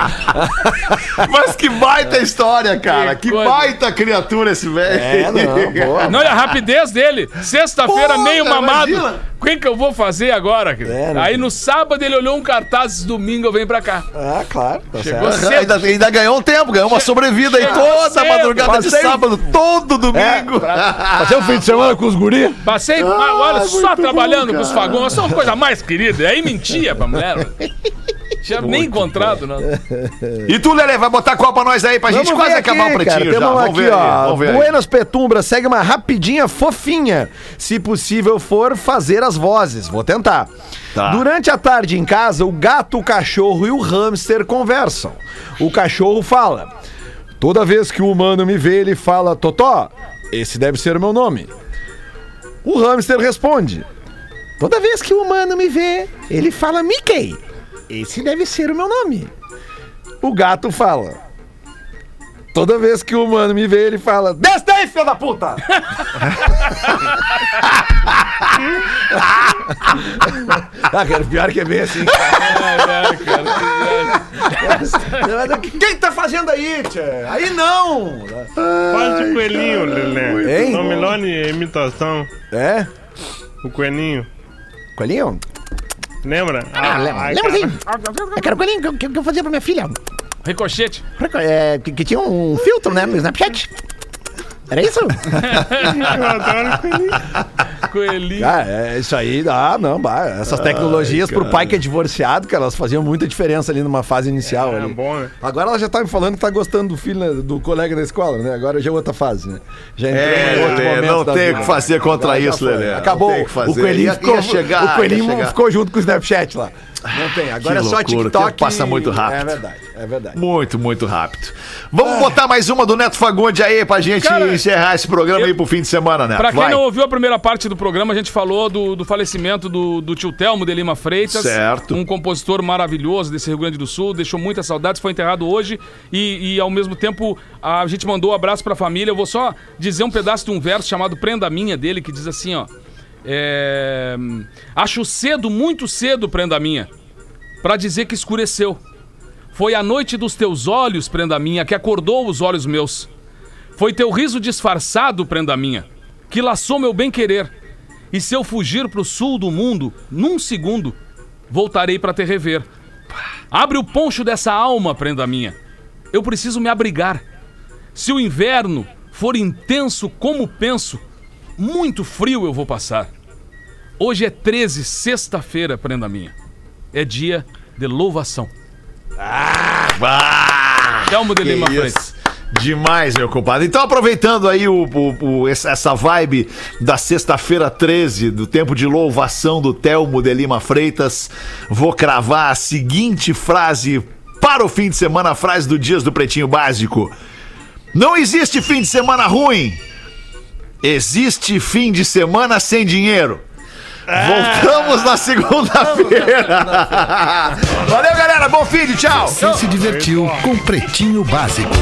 Mas 1.30 1.54
que 1.54 1.68
baita 1.68 2.18
história, 2.18 2.78
cara. 2.78 3.14
Que 3.14 3.30
Que, 3.30 3.44
baita 3.44 3.92
criatura 3.92 4.50
esse 4.50 4.68
velho. 4.68 5.00
É, 5.00 5.30
não, 5.30 5.72
boa. 5.72 6.08
Não, 6.14 6.22
e 6.22 6.26
a 6.26 6.34
rapidez 6.34 6.90
dele. 6.90 7.28
Sexta-feira, 7.42 8.18
meio 8.18 8.44
mamado. 8.44 8.90
imagina. 8.90 9.34
O 9.40 9.44
que, 9.46 9.56
que 9.58 9.68
eu 9.68 9.76
vou 9.76 9.92
fazer 9.92 10.30
agora? 10.30 10.70
É, 10.72 11.12
né? 11.12 11.20
Aí 11.20 11.36
no 11.36 11.50
sábado 11.50 12.02
ele 12.02 12.16
olhou 12.16 12.34
um 12.36 12.42
cartaz, 12.42 13.04
domingo 13.04 13.46
eu 13.46 13.52
venho 13.52 13.66
pra 13.66 13.82
cá. 13.82 14.02
Ah, 14.14 14.42
claro. 14.48 14.63
Tá 14.92 15.02
Chegou 15.02 15.32
certo. 15.32 15.48
cedo. 15.48 15.72
Ainda, 15.72 15.86
ainda 15.86 16.10
ganhou 16.10 16.38
um 16.38 16.42
tempo, 16.42 16.72
ganhou 16.72 16.88
uma 16.88 17.00
sobrevida 17.00 17.58
aí 17.58 17.66
toda 17.66 18.10
cedo, 18.10 18.26
madrugada 18.28 18.78
de 18.78 18.84
passei- 18.90 19.02
sábado, 19.02 19.38
todo 19.52 19.98
domingo. 19.98 20.60
Fazer 20.60 21.36
um 21.38 21.42
fim 21.42 21.58
de 21.58 21.64
semana 21.64 21.94
com 21.96 22.06
os 22.06 22.14
guri? 22.14 22.48
Passei, 22.64 23.02
Ah, 23.02 23.34
olha, 23.36 23.64
só 23.66 23.94
trabalhando 23.96 24.52
com 24.54 24.60
os 24.60 24.70
fagões. 24.72 25.12
São 25.12 25.28
coisa 25.28 25.54
mais 25.56 25.82
querida. 25.82 26.28
Aí 26.28 26.42
mentia 26.42 26.94
pra 26.94 27.06
mulher. 27.06 27.46
Tinha 28.44 28.60
nem 28.60 28.84
encontrado, 28.84 29.46
não. 29.46 29.58
E 30.46 30.58
tu, 30.58 30.74
Lele, 30.74 30.98
vai 30.98 31.08
botar 31.08 31.34
qual 31.34 31.54
pra 31.54 31.64
nós 31.64 31.82
aí 31.82 31.98
pra 31.98 32.12
gente 32.12 32.30
quase 32.34 32.52
acabar 32.52 32.88
o 32.94 32.98
cara. 32.98 32.98
pretinho 32.98 33.32
já. 33.32 33.40
Vamos 33.40 33.62
aqui, 33.62 33.72
ver 33.72 33.92
ó. 33.92 34.24
vamos 34.24 34.38
ver 34.38 34.48
aí. 34.50 34.54
Buenas 34.54 34.84
Petumbra, 34.84 35.42
segue 35.42 35.66
uma 35.66 35.80
rapidinha 35.80 36.46
fofinha. 36.46 37.30
Se 37.56 37.80
possível 37.80 38.38
for 38.38 38.76
fazer 38.76 39.22
as 39.22 39.34
vozes. 39.34 39.88
Vou 39.88 40.04
tentar. 40.04 40.46
Tá. 40.94 41.10
Durante 41.12 41.50
a 41.50 41.56
tarde 41.56 41.98
em 41.98 42.04
casa, 42.04 42.44
o 42.44 42.52
gato, 42.52 42.98
o 42.98 43.02
cachorro 43.02 43.66
e 43.66 43.70
o 43.70 43.80
hamster 43.80 44.44
conversam. 44.44 45.12
O 45.58 45.70
cachorro 45.70 46.22
fala: 46.22 46.68
Toda 47.40 47.64
vez 47.64 47.90
que 47.90 48.02
o 48.02 48.10
humano 48.12 48.44
me 48.44 48.58
vê, 48.58 48.80
ele 48.80 48.94
fala: 48.94 49.34
Totó, 49.34 49.88
esse 50.30 50.58
deve 50.58 50.78
ser 50.78 50.98
o 50.98 51.00
meu 51.00 51.14
nome. 51.14 51.48
O 52.62 52.78
hamster 52.78 53.18
responde: 53.18 53.82
Toda 54.60 54.80
vez 54.80 55.00
que 55.00 55.14
o 55.14 55.22
humano 55.22 55.56
me 55.56 55.70
vê, 55.70 56.06
ele 56.30 56.50
fala 56.50 56.82
Mickey. 56.82 57.34
Esse 57.88 58.22
deve 58.22 58.46
ser 58.46 58.70
o 58.70 58.74
meu 58.74 58.88
nome. 58.88 59.28
O 60.22 60.32
gato 60.32 60.70
fala: 60.70 61.14
Toda 62.54 62.78
vez 62.78 63.02
que 63.02 63.16
o 63.16 63.24
humano 63.24 63.52
me 63.52 63.66
vê, 63.66 63.88
ele 63.88 63.98
fala: 63.98 64.32
Desce 64.32 64.64
daí, 64.64 64.86
filho 64.86 65.04
da 65.04 65.16
puta! 65.16 65.56
ah, 70.84 71.04
cara, 71.04 71.24
pior 71.24 71.50
que 71.50 71.60
é 71.60 71.64
bem 71.64 71.80
assim. 71.80 72.04
cara. 72.04 73.14
Quem 75.58 75.96
tá 75.96 76.12
fazendo 76.12 76.48
aí, 76.50 76.82
tchê? 76.84 77.02
Aí 77.28 77.50
não! 77.50 78.24
Faz 78.54 79.28
o 79.28 79.34
coelhinho, 79.34 79.84
Lelê. 79.84 80.64
Hein? 80.64 80.72
Não 80.72 80.84
melhore 80.84 81.48
imitação. 81.48 82.24
É? 82.52 82.86
O 83.64 83.70
coelhinho. 83.70 84.24
Coelhinho? 84.96 85.40
Lembra? 86.24 86.64
Ah, 86.72 86.98
lembra, 86.98 87.28
lembra 87.30 87.50
sim. 87.52 87.78
Eu 88.36 88.42
quero 88.42 88.56
coelhinho 88.56 88.80
que, 88.80 89.06
eu- 89.06 89.10
que 89.12 89.18
eu 89.18 89.22
fazia 89.22 89.42
pra 89.42 89.50
minha 89.50 89.60
filha. 89.60 89.88
Ricochete. 90.46 91.02
É, 91.34 91.78
que, 91.78 91.90
que 91.92 92.04
tinha 92.04 92.20
um 92.20 92.56
filtro, 92.58 92.92
né, 92.92 93.06
no 93.06 93.16
Snapchat. 93.16 93.68
Era 94.70 94.80
isso? 94.82 95.00
Eu 95.00 96.24
adoro 96.26 96.78
coelhinho. 96.80 97.10
Coelhinho. 97.92 98.46
Ah, 98.48 98.64
é 98.66 98.98
isso 98.98 99.14
aí. 99.14 99.44
Ah, 99.48 99.76
não, 99.78 100.00
bah, 100.00 100.26
essas 100.40 100.58
tecnologias 100.60 101.30
pro 101.30 101.44
pai 101.46 101.66
que 101.66 101.74
é 101.76 101.78
divorciado, 101.78 102.48
cara, 102.48 102.64
elas 102.64 102.74
faziam 102.74 103.02
muita 103.02 103.26
diferença 103.26 103.70
ali 103.70 103.82
numa 103.82 104.02
fase 104.02 104.28
inicial. 104.30 104.72
É 104.74 104.80
ali. 104.80 104.92
bom, 104.92 105.16
né? 105.16 105.30
Agora 105.42 105.68
ela 105.68 105.78
já 105.78 105.88
tá 105.88 106.00
me 106.00 106.08
falando 106.08 106.34
que 106.34 106.40
tá 106.40 106.50
gostando 106.50 106.88
do 106.88 106.96
filho, 106.96 107.20
né, 107.20 107.30
do 107.42 107.60
colega 107.60 107.94
da 107.94 108.02
escola, 108.02 108.38
né? 108.38 108.54
Agora 108.54 108.80
já 108.80 108.90
é 108.90 108.92
outra 108.92 109.12
fase, 109.12 109.48
né? 109.48 109.60
Já 109.96 110.08
entrou 110.08 110.24
É, 110.24 110.56
em 110.56 110.62
outro 110.62 110.76
Lelê, 110.78 110.88
momento 110.96 111.26
não 111.26 111.34
tem 111.34 111.52
o 111.52 111.56
que 111.58 111.64
fazer 111.64 112.00
contra 112.00 112.32
Agora 112.32 112.40
isso. 112.40 112.64
Lelê. 112.64 112.90
Não 112.90 112.98
Acabou. 112.98 113.30
tem 113.30 113.42
o 113.42 113.44
que 113.44 113.50
fazer. 113.50 113.70
O 113.70 113.74
coelhinho, 113.74 114.06
Ia- 114.06 114.14
ficou, 114.14 114.34
ia 114.34 114.42
chegar, 114.42 114.84
o 114.84 114.96
coelhinho 114.96 115.24
ia 115.24 115.30
chegar. 115.30 115.46
ficou 115.48 115.70
junto 115.70 115.92
com 115.92 115.98
o 115.98 116.00
Snapchat 116.00 116.56
lá. 116.58 116.70
Não 117.18 117.30
tem. 117.34 117.50
Agora 117.52 117.74
Que 117.80 117.80
é 117.80 117.82
só 117.90 117.96
loucura, 117.96 118.04
TikTok. 118.24 118.46
tempo 118.46 118.58
passa 118.58 118.86
muito 118.86 119.10
rápido. 119.10 119.40
É 119.40 119.44
verdade, 119.44 119.80
é 119.96 120.06
verdade. 120.06 120.38
Muito, 120.38 120.78
muito 120.78 121.06
rápido. 121.06 121.48
Vamos 121.92 122.18
botar 122.18 122.46
mais 122.48 122.68
uma 122.68 122.86
do 122.86 122.96
Neto 122.96 123.16
Fagundes 123.16 123.60
aí 123.64 123.84
pra 123.84 124.00
gente 124.00 124.26
Cara, 124.26 124.52
encerrar 124.52 124.94
esse 124.94 125.06
programa 125.06 125.40
eu- 125.40 125.46
aí 125.46 125.54
pro 125.54 125.66
fim 125.66 125.82
de 125.82 125.86
semana, 125.88 126.26
Neto. 126.26 126.38
Pra 126.38 126.50
quem 126.50 126.60
Vai. 126.60 126.70
não 126.72 126.80
ouviu 126.80 127.02
a 127.04 127.08
primeira 127.08 127.38
parte 127.38 127.68
do 127.68 127.76
programa, 127.76 128.12
a 128.12 128.16
gente 128.16 128.30
falou 128.30 128.68
do, 128.70 128.96
do 128.96 129.04
falecimento 129.04 129.68
do, 129.68 130.00
do 130.00 130.14
tio 130.14 130.32
Telmo 130.32 130.64
de 130.64 130.74
Lima 130.74 130.96
Freitas. 130.96 131.42
Certo. 131.42 131.94
Um 131.94 132.04
compositor 132.04 132.62
maravilhoso 132.62 133.30
desse 133.30 133.48
Rio 133.48 133.58
Grande 133.58 133.76
do 133.78 133.86
Sul, 133.86 134.14
deixou 134.14 134.40
muitas 134.40 134.66
saudades, 134.66 135.00
foi 135.00 135.12
enterrado 135.12 135.46
hoje 135.48 135.78
e, 136.12 136.54
e, 136.54 136.60
ao 136.60 136.70
mesmo 136.70 136.96
tempo 136.96 137.38
a 137.62 137.86
gente 137.86 138.06
mandou 138.06 138.30
um 138.32 138.34
abraço 138.34 138.64
pra 138.64 138.74
família. 138.74 139.10
Eu 139.10 139.16
vou 139.16 139.26
só 139.26 139.54
dizer 139.78 140.04
um 140.04 140.10
pedaço 140.10 140.44
de 140.46 140.50
um 140.50 140.58
verso 140.60 140.88
chamado 140.88 141.16
Prenda 141.16 141.48
Minha 141.50 141.76
dele, 141.76 142.00
que 142.00 142.10
diz 142.12 142.26
assim, 142.26 142.54
ó. 142.54 142.66
É, 143.24 144.16
Acho 144.74 145.04
cedo, 145.04 145.48
muito 145.48 145.88
cedo, 145.88 146.28
prenda 146.28 146.58
minha, 146.60 146.88
pra 147.62 147.76
dizer 147.76 148.06
que 148.06 148.14
escureceu. 148.14 148.78
Foi 149.52 149.74
a 149.74 149.82
noite 149.82 150.16
dos 150.16 150.34
teus 150.34 150.66
olhos, 150.66 151.08
prenda 151.08 151.38
minha, 151.38 151.64
que 151.64 151.74
acordou 151.74 152.28
os 152.28 152.40
olhos 152.40 152.66
meus. 152.66 153.08
Foi 153.76 153.92
teu 153.92 154.10
riso 154.10 154.40
disfarçado, 154.40 155.24
prenda 155.24 155.56
minha, 155.56 155.86
que 156.28 156.42
laçou 156.42 156.78
meu 156.78 156.92
bem-querer. 156.92 157.50
E 158.12 158.20
se 158.20 158.34
eu 158.34 158.44
fugir 158.44 158.88
pro 158.88 159.04
sul 159.04 159.38
do 159.38 159.50
mundo, 159.50 159.92
num 160.10 160.38
segundo, 160.38 160.94
voltarei 161.50 161.98
pra 161.98 162.12
te 162.12 162.24
rever. 162.24 162.64
Abre 163.50 163.78
o 163.78 163.84
poncho 163.84 164.24
dessa 164.24 164.52
alma, 164.52 164.94
prenda 164.94 165.26
minha. 165.26 165.54
Eu 166.12 166.22
preciso 166.22 166.60
me 166.60 166.68
abrigar. 166.68 167.22
Se 167.92 168.12
o 168.12 168.20
inverno 168.20 168.86
for 169.12 169.36
intenso 169.36 170.08
como 170.08 170.48
penso, 170.48 170.98
muito 171.56 172.04
frio 172.04 172.44
eu 172.44 172.52
vou 172.52 172.66
passar. 172.66 173.08
Hoje 173.98 174.24
é 174.24 174.30
13, 174.30 174.84
sexta-feira, 174.84 175.78
prenda 175.78 176.08
minha. 176.08 176.34
É 176.92 177.04
dia 177.04 177.44
de 177.78 177.86
louvação. 177.86 178.48
Ah, 179.18 181.04
Telmo 181.08 181.34
de 181.34 181.42
que 181.42 181.48
Lima. 181.48 181.66
Freitas. 181.66 182.14
Demais, 182.60 183.16
meu 183.16 183.28
compadre. 183.28 183.66
Então, 183.66 183.82
aproveitando 183.82 184.48
aí 184.48 184.68
o, 184.68 184.84
o- 184.84 185.40
o- 185.42 185.48
essa 185.48 185.70
essa 185.70 185.92
vibe 185.94 186.48
da 186.80 186.96
sexta-feira 186.96 187.68
13, 187.68 188.30
do 188.30 188.46
tempo 188.46 188.74
de 188.76 188.86
louvação 188.86 189.60
do 189.60 189.74
Telmo 189.74 190.22
de 190.22 190.32
Lima 190.32 190.60
Freitas, 190.60 191.28
vou 191.68 191.92
cravar 191.92 192.52
a 192.52 192.54
seguinte 192.54 193.34
frase 193.34 194.02
para 194.40 194.64
o 194.64 194.68
fim 194.68 194.88
de 194.88 194.94
semana, 194.96 195.30
a 195.30 195.34
frase 195.34 195.68
do 195.68 195.76
Dias 195.78 196.02
do 196.04 196.12
Pretinho 196.12 196.46
Básico. 196.46 197.10
Não 197.92 198.16
existe 198.16 198.62
fim 198.62 198.80
de 198.82 198.86
semana 198.86 199.26
ruim. 199.26 199.76
Existe 200.86 201.58
fim 201.58 201.90
de 201.90 202.04
semana 202.04 202.60
sem 202.60 202.84
dinheiro. 202.84 203.40
Voltamos 204.06 205.02
na 205.02 205.16
segunda-feira. 205.16 206.46
Valeu, 207.88 208.14
galera. 208.14 208.50
Bom 208.50 208.66
fim 208.66 208.84
de 208.84 208.94
tchau. 208.94 209.26
Você 209.26 209.54
se 209.54 209.66
divertiu 209.66 210.30
com 210.42 210.54
Pretinho 210.58 211.24
Básico. 211.24 211.72